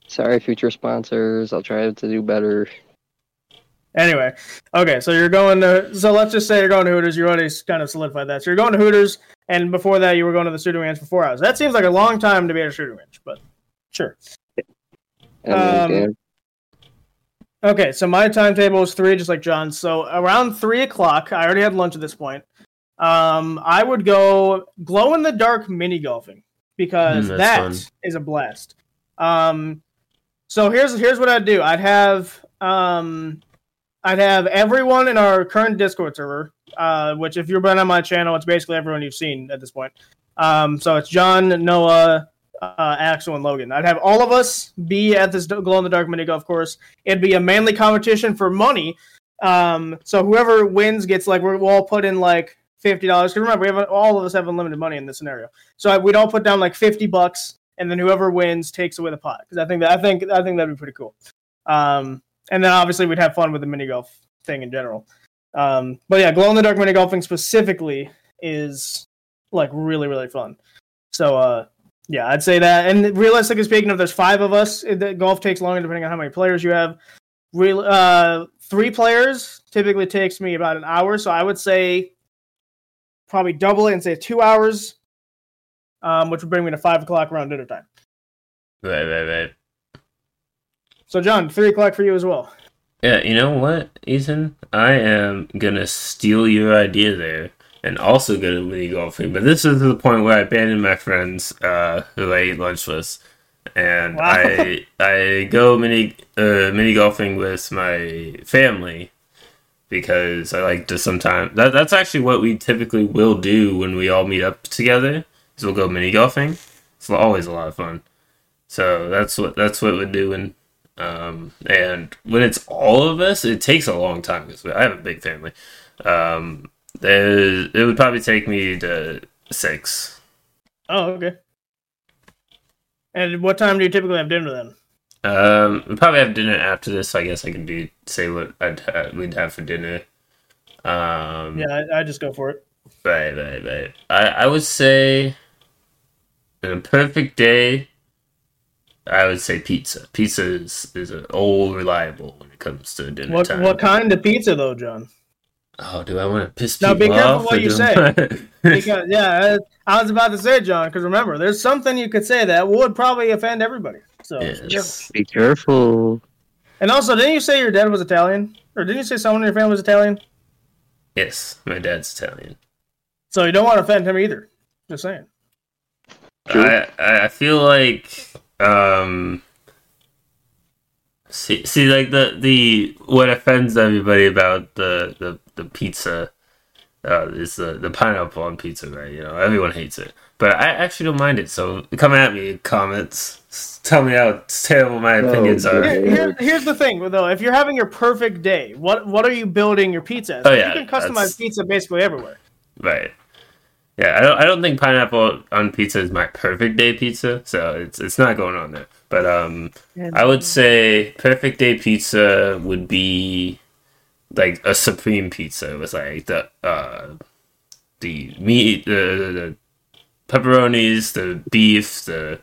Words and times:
Sorry, 0.07 0.39
future 0.39 0.71
sponsors. 0.71 1.51
I'll 1.53 1.61
try 1.63 1.89
to 1.91 2.07
do 2.07 2.21
better. 2.21 2.67
Anyway, 3.97 4.33
okay, 4.75 4.99
so 4.99 5.11
you're 5.11 5.27
going 5.27 5.59
to. 5.61 5.93
So 5.93 6.11
let's 6.11 6.31
just 6.31 6.47
say 6.47 6.59
you're 6.59 6.69
going 6.69 6.85
to 6.85 6.91
Hooters. 6.91 7.17
You 7.17 7.25
already 7.25 7.49
kind 7.67 7.81
of 7.81 7.89
solidified 7.89 8.27
that. 8.29 8.43
So 8.43 8.51
you're 8.51 8.55
going 8.55 8.73
to 8.73 8.79
Hooters, 8.79 9.17
and 9.49 9.71
before 9.71 9.99
that, 9.99 10.17
you 10.17 10.25
were 10.25 10.31
going 10.31 10.45
to 10.45 10.51
the 10.51 10.59
shooting 10.59 10.81
range 10.81 10.99
for 10.99 11.05
four 11.05 11.25
hours. 11.25 11.39
That 11.41 11.57
seems 11.57 11.73
like 11.73 11.83
a 11.83 11.89
long 11.89 12.19
time 12.19 12.47
to 12.47 12.53
be 12.53 12.61
at 12.61 12.67
a 12.67 12.71
shooting 12.71 12.95
range, 12.95 13.21
but 13.25 13.39
sure. 13.91 14.15
Um, 15.47 16.15
Okay, 17.63 17.91
so 17.91 18.05
my 18.05 18.29
timetable 18.29 18.83
is 18.83 18.93
three, 18.93 19.15
just 19.15 19.29
like 19.29 19.41
John's. 19.41 19.79
So 19.79 20.05
around 20.05 20.53
three 20.53 20.83
o'clock, 20.83 21.33
I 21.33 21.43
already 21.43 21.61
had 21.61 21.73
lunch 21.73 21.95
at 21.95 22.01
this 22.01 22.13
point. 22.13 22.43
Um, 22.99 23.59
I 23.63 23.83
would 23.83 24.05
go 24.05 24.65
glow 24.83 25.15
in 25.15 25.23
the 25.23 25.31
dark 25.31 25.67
mini 25.67 25.97
golfing 25.97 26.43
because 26.77 27.25
Mm, 27.25 27.37
that 27.37 27.37
that's 27.37 27.91
is 28.03 28.15
a 28.15 28.19
blast. 28.19 28.75
Um, 29.17 29.81
so 30.47 30.69
here's 30.69 30.97
here's 30.99 31.19
what 31.19 31.29
I'd 31.29 31.45
do. 31.45 31.61
I'd 31.63 31.79
have 31.79 32.45
um, 32.61 33.41
I'd 34.03 34.19
have 34.19 34.47
everyone 34.47 35.07
in 35.07 35.17
our 35.17 35.43
current 35.43 35.77
Discord 35.77 36.15
server, 36.15 36.53
uh, 36.77 37.15
which 37.15 37.37
if 37.37 37.49
you've 37.49 37.61
been 37.61 37.79
on 37.79 37.87
my 37.87 38.01
channel, 38.01 38.35
it's 38.35 38.45
basically 38.45 38.77
everyone 38.77 39.01
you've 39.01 39.13
seen 39.13 39.49
at 39.51 39.59
this 39.59 39.71
point. 39.71 39.91
Um, 40.37 40.79
so 40.79 40.95
it's 40.95 41.09
John, 41.09 41.49
Noah, 41.65 42.29
uh, 42.61 42.95
Axel, 42.99 43.35
and 43.35 43.43
Logan. 43.43 43.71
I'd 43.71 43.85
have 43.85 43.97
all 43.97 44.21
of 44.21 44.31
us 44.31 44.73
be 44.87 45.15
at 45.15 45.31
this 45.31 45.47
glow 45.47 45.77
in 45.79 45.83
the 45.83 45.89
dark 45.89 46.07
mini 46.07 46.25
golf 46.25 46.45
course. 46.45 46.77
It'd 47.05 47.21
be 47.21 47.33
a 47.33 47.39
manly 47.39 47.73
competition 47.73 48.35
for 48.35 48.49
money. 48.49 48.95
Um, 49.41 49.97
so 50.03 50.23
whoever 50.23 50.65
wins 50.65 51.05
gets 51.05 51.27
like 51.27 51.41
we'll 51.41 51.67
all 51.67 51.83
put 51.83 52.05
in 52.05 52.19
like 52.19 52.57
fifty 52.79 53.07
dollars. 53.07 53.33
Because 53.33 53.41
remember, 53.41 53.63
we 53.63 53.75
have 53.75 53.89
all 53.89 54.17
of 54.17 54.25
us 54.25 54.33
have 54.33 54.47
unlimited 54.47 54.79
money 54.79 54.97
in 54.97 55.05
this 55.05 55.17
scenario. 55.17 55.47
So 55.77 55.99
we'd 55.99 56.15
all 56.15 56.29
put 56.29 56.43
down 56.43 56.59
like 56.59 56.75
fifty 56.75 57.07
bucks, 57.07 57.57
and 57.77 57.89
then 57.89 57.99
whoever 57.99 58.31
wins 58.31 58.71
takes 58.71 58.99
away 58.99 59.11
the 59.11 59.17
pot. 59.17 59.41
Because 59.41 59.57
I 59.57 59.67
think 59.67 59.81
that 59.81 59.91
I 59.91 60.01
think 60.01 60.23
I 60.31 60.41
think 60.43 60.57
that'd 60.57 60.73
be 60.73 60.77
pretty 60.77 60.93
cool. 60.93 61.15
Um, 61.65 62.21
and 62.51 62.63
then 62.63 62.71
obviously 62.71 63.05
we'd 63.05 63.19
have 63.19 63.35
fun 63.35 63.51
with 63.51 63.61
the 63.61 63.67
mini 63.67 63.87
golf 63.87 64.17
thing 64.45 64.63
in 64.63 64.71
general. 64.71 65.07
Um, 65.53 65.99
but 66.09 66.19
yeah, 66.19 66.31
glow 66.31 66.49
in 66.49 66.55
the 66.55 66.61
dark 66.61 66.77
mini 66.77 66.93
golfing 66.93 67.21
specifically 67.21 68.09
is 68.41 69.07
like 69.51 69.69
really 69.73 70.07
really 70.07 70.27
fun. 70.27 70.57
So 71.13 71.37
uh, 71.37 71.65
yeah, 72.09 72.27
I'd 72.27 72.43
say 72.43 72.59
that. 72.59 72.89
And 72.89 73.17
realistically 73.17 73.63
speaking, 73.63 73.89
if 73.89 73.97
there's 73.97 74.11
five 74.11 74.41
of 74.41 74.53
us, 74.53 74.83
it, 74.83 75.17
golf 75.17 75.41
takes 75.41 75.61
longer 75.61 75.81
depending 75.81 76.03
on 76.03 76.09
how 76.09 76.17
many 76.17 76.29
players 76.29 76.63
you 76.63 76.69
have. 76.71 76.97
Real 77.53 77.79
uh, 77.79 78.45
three 78.61 78.91
players 78.91 79.61
typically 79.71 80.05
takes 80.05 80.39
me 80.41 80.55
about 80.55 80.77
an 80.77 80.83
hour, 80.83 81.17
so 81.17 81.31
I 81.31 81.43
would 81.43 81.57
say 81.57 82.13
probably 83.27 83.53
double 83.53 83.87
it 83.87 83.93
and 83.93 84.03
say 84.03 84.15
two 84.15 84.41
hours, 84.41 84.95
um, 86.01 86.29
which 86.29 86.41
would 86.41 86.49
bring 86.49 86.65
me 86.65 86.71
to 86.71 86.77
five 86.77 87.03
o'clock 87.03 87.31
around 87.31 87.49
dinner 87.49 87.65
time. 87.65 87.85
Right, 88.83 89.03
right, 89.03 89.23
right. 89.23 89.51
So, 91.07 91.21
John, 91.21 91.49
three 91.49 91.69
o'clock 91.69 91.95
for 91.95 92.03
you 92.03 92.13
as 92.15 92.25
well. 92.25 92.51
Yeah, 93.01 93.23
you 93.23 93.35
know 93.35 93.51
what, 93.51 93.89
Ethan? 94.07 94.55
I 94.73 94.93
am 94.93 95.49
gonna 95.57 95.87
steal 95.87 96.47
your 96.47 96.75
idea 96.75 97.15
there 97.15 97.51
and 97.83 97.97
also 97.97 98.39
go 98.39 98.51
to 98.51 98.61
mini 98.63 98.89
golfing. 98.89 99.33
But 99.33 99.43
this 99.43 99.65
is 99.65 99.79
the 99.79 99.95
point 99.95 100.23
where 100.23 100.37
I 100.39 100.41
abandon 100.41 100.81
my 100.81 100.95
friends 100.95 101.53
uh, 101.61 102.05
who 102.15 102.33
I 102.33 102.43
eat 102.43 102.59
lunch 102.59 102.87
with, 102.87 103.19
and 103.75 104.15
Wow. 104.17 104.23
I 104.25 104.85
I 104.99 105.43
go 105.49 105.77
mini 105.77 106.15
uh, 106.37 106.71
mini 106.73 106.93
golfing 106.93 107.37
with 107.37 107.71
my 107.71 108.35
family 108.45 109.11
because 109.89 110.53
I 110.53 110.61
like 110.63 110.87
to 110.87 110.97
sometimes 110.97 111.55
that 111.55 111.71
that's 111.73 111.93
actually 111.93 112.21
what 112.21 112.41
we 112.41 112.57
typically 112.57 113.05
will 113.05 113.35
do 113.37 113.77
when 113.77 113.95
we 113.95 114.09
all 114.09 114.27
meet 114.27 114.43
up 114.43 114.63
together. 114.63 115.25
Is 115.57 115.63
we'll 115.65 115.73
go 115.75 115.87
mini 115.87 116.11
golfing. 116.11 116.57
It's 116.97 117.09
always 117.09 117.45
a 117.47 117.51
lot 117.53 117.67
of 117.69 117.75
fun. 117.75 118.01
So 118.67 119.09
that's 119.09 119.37
what 119.37 119.55
that's 119.55 119.81
what 119.81 119.93
we're 119.93 120.05
doing. 120.05 120.55
Um, 120.97 121.53
and 121.67 122.15
when 122.23 122.41
it's 122.43 122.65
all 122.67 123.07
of 123.07 123.19
us, 123.21 123.45
it 123.45 123.61
takes 123.61 123.87
a 123.87 123.95
long 123.97 124.21
time 124.21 124.47
because 124.47 124.65
I 124.65 124.81
have 124.81 124.93
a 124.93 125.01
big 125.01 125.21
family. 125.21 125.51
Um, 126.03 126.71
there, 126.99 127.65
it 127.75 127.85
would 127.85 127.97
probably 127.97 128.21
take 128.21 128.47
me 128.47 128.77
to 128.79 129.21
six. 129.51 130.19
Oh, 130.89 131.11
okay. 131.13 131.37
And 133.13 133.41
what 133.43 133.57
time 133.57 133.77
do 133.77 133.83
you 133.83 133.89
typically 133.89 134.15
have 134.17 134.29
dinner 134.29 134.49
then? 134.49 134.75
Um, 135.23 135.83
we 135.87 135.95
probably 135.95 136.19
have 136.19 136.33
dinner 136.33 136.55
after 136.55 136.91
this. 136.91 137.09
So 137.09 137.19
I 137.19 137.23
guess 137.23 137.43
I 137.45 137.51
can 137.51 137.65
do 137.65 137.89
say 138.05 138.29
what 138.29 138.53
I'd 138.61 138.79
ha- 138.81 139.09
we'd 139.13 139.33
have 139.33 139.53
for 139.53 139.61
dinner. 139.61 140.03
Um, 140.85 141.57
Yeah, 141.57 141.83
I, 141.93 141.99
I 141.99 142.03
just 142.03 142.21
go 142.21 142.31
for 142.33 142.49
it. 142.51 142.65
right, 143.03 143.31
right, 143.35 143.63
right. 143.63 143.93
I 144.09 144.27
I 144.27 144.47
would 144.47 144.63
say, 144.63 145.35
in 146.63 146.71
a 146.71 146.81
perfect 146.81 147.35
day, 147.37 147.87
I 149.09 149.25
would 149.27 149.39
say 149.41 149.59
pizza. 149.59 150.07
Pizza 150.13 150.43
is 150.43 150.91
is 150.95 151.11
an 151.11 151.25
old 151.31 151.75
reliable 151.75 152.35
when 152.39 152.51
it 152.51 152.59
comes 152.59 152.93
to 152.95 153.09
dinner 153.11 153.33
What 153.33 153.45
time. 153.47 153.61
what 153.61 153.79
kind 153.79 154.11
of 154.11 154.21
pizza 154.23 154.55
though, 154.55 154.75
John? 154.75 155.09
Oh, 155.79 156.03
do 156.03 156.17
I 156.17 156.25
want 156.25 156.43
to 156.47 156.51
piss 156.53 156.75
off 156.77 156.81
Now, 156.81 156.93
be 156.95 157.07
careful 157.07 157.45
what 157.45 157.61
you 157.61 157.69
say. 157.69 157.93
Because 158.63 159.05
yeah, 159.07 159.57
I 159.85 159.95
I 159.99 160.01
was 160.01 160.11
about 160.11 160.31
to 160.31 160.37
say, 160.37 160.59
John, 160.59 160.89
because 160.89 161.03
remember, 161.03 161.37
there's 161.37 161.61
something 161.61 161.97
you 161.97 162.09
could 162.09 162.25
say 162.25 162.43
that 162.45 162.67
would 162.67 162.95
probably 162.95 163.29
offend 163.31 163.61
everybody. 163.61 163.99
So, 164.23 164.41
Yes. 164.41 165.09
Be 165.11 165.23
careful. 165.23 166.19
and 166.81 166.91
also, 166.91 167.15
didn't 167.15 167.33
you 167.35 167.39
say 167.39 167.59
your 167.59 167.71
dad 167.71 167.89
was 167.89 168.01
Italian, 168.01 168.57
or 168.75 168.83
didn't 168.83 168.97
you 168.97 169.03
say 169.05 169.15
someone 169.17 169.43
in 169.43 169.45
your 169.47 169.53
family 169.53 169.69
was 169.71 169.79
Italian? 169.79 170.19
yes, 171.15 171.59
my 171.65 171.79
dad's 171.79 172.11
Italian. 172.19 172.57
So 173.29 173.45
you 173.45 173.51
don't 173.51 173.63
want 173.65 173.77
to 173.77 173.83
offend 173.83 174.05
him 174.07 174.17
either. 174.17 174.49
Just 174.89 175.03
saying. 175.03 175.25
True. 176.49 176.63
I 176.65 176.87
I 176.99 177.25
I 177.25 177.27
feel 177.27 177.63
like 177.63 178.26
um 178.59 179.41
see 181.29 181.65
see 181.65 181.85
like 181.87 182.09
the 182.11 182.35
the 182.39 182.95
what 183.05 183.29
offends 183.29 183.77
everybody 183.77 184.25
about 184.25 184.73
the 184.75 185.15
the 185.19 185.39
the 185.55 185.65
pizza 185.65 186.31
uh 187.05 187.27
is 187.29 187.55
the 187.57 187.73
the 187.73 187.89
pineapple 187.89 188.41
on 188.43 188.57
pizza 188.57 188.89
right 188.89 189.11
you 189.13 189.21
know 189.21 189.37
everyone 189.37 189.71
hates 189.71 189.99
it 189.99 190.13
but 190.39 190.55
I 190.55 190.67
actually 190.69 191.05
don't 191.05 191.19
mind 191.19 191.39
it 191.39 191.49
so 191.49 191.83
come 191.97 192.13
at 192.13 192.33
me 192.33 192.57
comments 192.63 193.79
tell 193.83 194.03
me 194.03 194.13
how 194.13 194.43
terrible 194.47 194.99
my 194.99 195.15
Oh, 195.19 195.29
opinions 195.29 195.65
are. 195.65 195.81
Here, 195.83 196.05
here- 196.09 196.35
here's 196.39 196.63
the 196.63 196.75
thing, 196.75 196.99
though. 197.09 197.27
If 197.27 197.41
you're 197.41 197.53
having 197.53 197.75
your 197.75 197.87
perfect 197.87 198.43
day, 198.43 198.73
what 198.75 199.07
what 199.07 199.25
are 199.25 199.31
you 199.31 199.47
building 199.47 199.91
your 199.91 200.03
pizza 200.03 200.35
as? 200.37 200.45
Oh, 200.45 200.53
yeah, 200.53 200.67
you 200.75 200.85
can 200.85 200.87
customize 200.87 201.13
that's- 201.15 201.35
pizza 201.37 201.63
basically 201.63 202.01
everywhere. 202.03 202.37
Right. 202.79 203.11
Yeah, 203.97 204.17
I 204.17 204.21
don't. 204.21 204.37
I 204.39 204.45
don't 204.45 204.61
think 204.61 204.79
pineapple 204.79 205.43
on 205.51 205.71
pizza 205.71 205.99
is 205.99 206.11
my 206.11 206.27
perfect 206.27 206.77
day 206.77 206.93
pizza, 206.93 207.41
so 207.45 207.73
it's 207.75 207.99
it's 207.99 208.19
not 208.19 208.37
going 208.37 208.55
on 208.55 208.71
there. 208.71 208.87
But 209.09 209.25
um, 209.25 209.71
I 210.13 210.25
would 210.25 210.43
say 210.43 211.13
perfect 211.17 211.57
day 211.59 211.77
pizza 211.79 212.59
would 212.63 212.87
be 212.87 213.59
like 214.35 214.63
a 214.65 214.75
supreme 214.75 215.29
pizza 215.29 215.77
with 215.79 215.93
like 215.93 216.25
the 216.27 216.49
uh 216.63 217.15
the 218.01 218.35
meat, 218.39 218.85
the, 218.85 218.91
the, 218.91 219.31
the 219.33 219.55
pepperonis, 220.27 221.13
the 221.13 221.41
beef, 221.49 222.05
the 222.05 222.39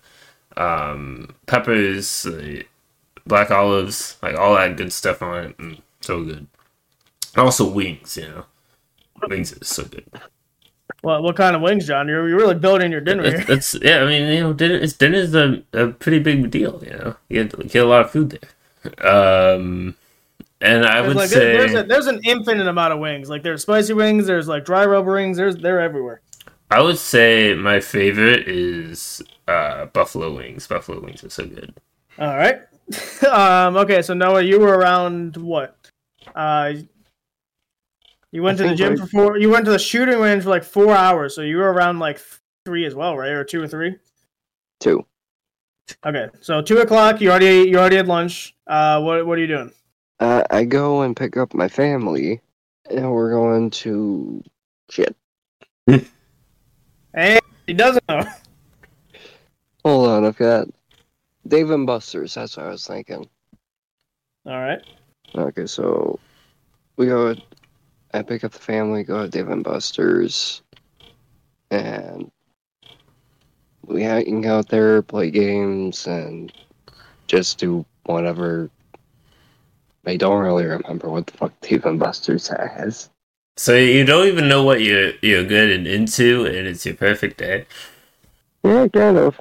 um 0.57 1.35
peppers, 1.47 2.25
the 2.25 2.65
black 3.27 3.51
olives, 3.51 4.17
like 4.23 4.37
all 4.37 4.55
that 4.55 4.77
good 4.77 4.93
stuff 4.93 5.23
on 5.23 5.45
it. 5.45 5.59
Mm, 5.59 5.81
so 6.01 6.25
good. 6.25 6.47
Also 7.37 7.69
wings, 7.71 8.17
you 8.17 8.29
know. 8.29 8.45
Wings 9.29 9.53
is 9.53 9.69
so 9.69 9.85
good. 9.85 10.07
What 11.05 11.23
what 11.23 11.37
kind 11.37 11.55
of 11.55 11.61
wings, 11.61 11.87
John? 11.87 12.09
You're, 12.09 12.27
you're 12.27 12.39
really 12.39 12.55
building 12.55 12.91
your 12.91 13.03
dinner 13.03 13.25
here. 13.25 13.45
It's, 13.47 13.75
it's 13.75 13.85
yeah. 13.85 13.99
I 13.99 14.07
mean, 14.07 14.27
you 14.33 14.41
know, 14.41 14.53
dinner 14.55 14.77
it's 14.77 14.95
dinner's 14.95 15.35
a, 15.35 15.63
a 15.75 15.89
pretty 15.89 16.19
big 16.19 16.51
deal. 16.51 16.83
You 16.83 16.93
know, 16.93 17.17
you 17.29 17.45
get, 17.45 17.69
get 17.69 17.85
a 17.85 17.89
lot 17.89 18.07
of 18.07 18.11
food 18.11 18.31
there. 18.31 19.07
Um, 19.07 19.97
and 20.63 20.87
I 20.87 21.03
There's 21.03 21.09
would 21.09 21.17
like 21.17 21.29
say 21.29 21.59
there's 21.59 21.75
a, 21.75 21.83
there's 21.83 22.07
an 22.07 22.21
infinite 22.25 22.67
amount 22.67 22.95
of 22.95 23.01
wings. 23.01 23.29
Like 23.29 23.43
there's 23.43 23.61
spicy 23.61 23.93
wings, 23.93 24.27
there's 24.27 24.49
like 24.49 24.65
dry 24.65 24.87
rub 24.87 25.05
wings, 25.05 25.37
there's 25.37 25.57
they're 25.57 25.79
everywhere. 25.79 26.23
I 26.71 26.81
would 26.81 26.97
say 26.97 27.53
my 27.53 27.81
favorite 27.81 28.49
is 28.49 29.21
uh, 29.47 29.85
buffalo 29.87 30.35
wings. 30.35 30.67
Buffalo 30.67 31.01
wings 31.01 31.23
are 31.23 31.29
so 31.29 31.47
good. 31.47 31.75
All 32.19 32.35
right. 32.35 32.63
um. 33.31 33.77
Okay. 33.77 34.01
So 34.01 34.15
Noah, 34.15 34.41
you 34.41 34.59
were 34.59 34.79
around 34.79 35.37
what? 35.37 35.77
Uh. 36.35 36.73
You 38.35 38.43
went 38.43 38.61
I 38.61 38.65
to 38.65 38.71
the 38.71 38.75
gym 38.75 38.97
like- 38.97 38.99
for 38.99 39.07
four. 39.07 39.39
You 39.39 39.49
went 39.49 39.65
to 39.67 39.71
the 39.71 39.79
shooting 39.79 40.19
range 40.19 40.43
for 40.43 40.51
like 40.51 40.65
four 40.65 40.93
hours. 40.93 41.37
So 41.37 41.43
you 41.43 41.57
were 41.57 41.73
around 41.73 42.01
like 42.01 42.21
three 42.67 42.85
as 42.85 42.93
well, 42.93 43.17
right? 43.17 43.31
Or 43.31 43.45
two 43.45 43.63
or 43.63 43.69
three? 43.69 43.95
Two. 44.81 45.07
Okay. 46.05 46.27
So 46.41 46.61
two 46.61 46.79
o'clock. 46.79 47.21
You 47.21 47.31
already 47.31 47.69
you 47.71 47.79
already 47.79 47.95
had 47.95 48.09
lunch. 48.09 48.57
Uh. 48.67 49.01
What 49.01 49.25
what 49.25 49.39
are 49.39 49.41
you 49.41 49.47
doing? 49.47 49.71
Uh, 50.19 50.43
I 50.51 50.65
go 50.65 51.03
and 51.03 51.17
pick 51.17 51.37
up 51.37 51.55
my 51.55 51.69
family, 51.69 52.41
and 52.91 53.13
we're 53.13 53.31
going 53.31 53.71
to 53.71 54.43
shit. 54.91 55.17
Hey, 57.17 57.39
he 57.69 57.75
doesn't 57.75 58.03
know. 58.09 58.25
Hold 59.85 60.09
on, 60.09 60.25
I've 60.25 60.37
got 60.37 60.67
Dave 61.47 61.71
and 61.71 61.87
Buster's. 61.87 62.35
That's 62.35 62.57
what 62.57 62.67
I 62.67 62.71
was 62.71 62.85
thinking. 62.85 63.29
All 64.45 64.61
right. 64.61 64.81
Okay, 65.37 65.67
so 65.67 66.19
we 66.97 67.07
go. 67.07 67.37
I 68.15 68.23
pick 68.23 68.45
up 68.45 68.53
the 68.53 68.61
family, 68.61 69.03
go 69.03 69.23
to 69.23 69.29
Dave 69.29 69.49
and 69.49 69.65
Buster's, 69.65 70.63
and 71.73 72.31
we 73.85 74.05
hang 74.05 74.47
out 74.47 74.69
there, 74.69 75.03
play 75.03 75.31
games, 75.31 76.07
and 76.07 76.53
just 77.27 77.59
do 77.59 77.85
whatever. 78.05 78.71
I 80.07 80.17
don't 80.17 80.43
really 80.43 80.65
remember 80.65 81.09
what 81.09 81.27
the 81.27 81.37
fuck 81.37 81.61
Dave 81.61 81.85
and 81.87 81.99
Buster's 81.99 82.47
has. 82.49 83.11
So 83.57 83.75
you 83.77 84.05
don't 84.05 84.29
even 84.29 84.49
know 84.49 84.63
what 84.63 84.81
you're 84.81 85.13
you're 85.21 85.45
good 85.45 85.71
and 85.71 85.87
into, 85.87 86.45
and 86.47 86.69
it's 86.69 86.87
your 86.87 86.95
perfect 86.95 87.39
day. 87.39 87.67
Yeah, 88.63 88.87
kind 88.89 89.19
of. 89.19 89.41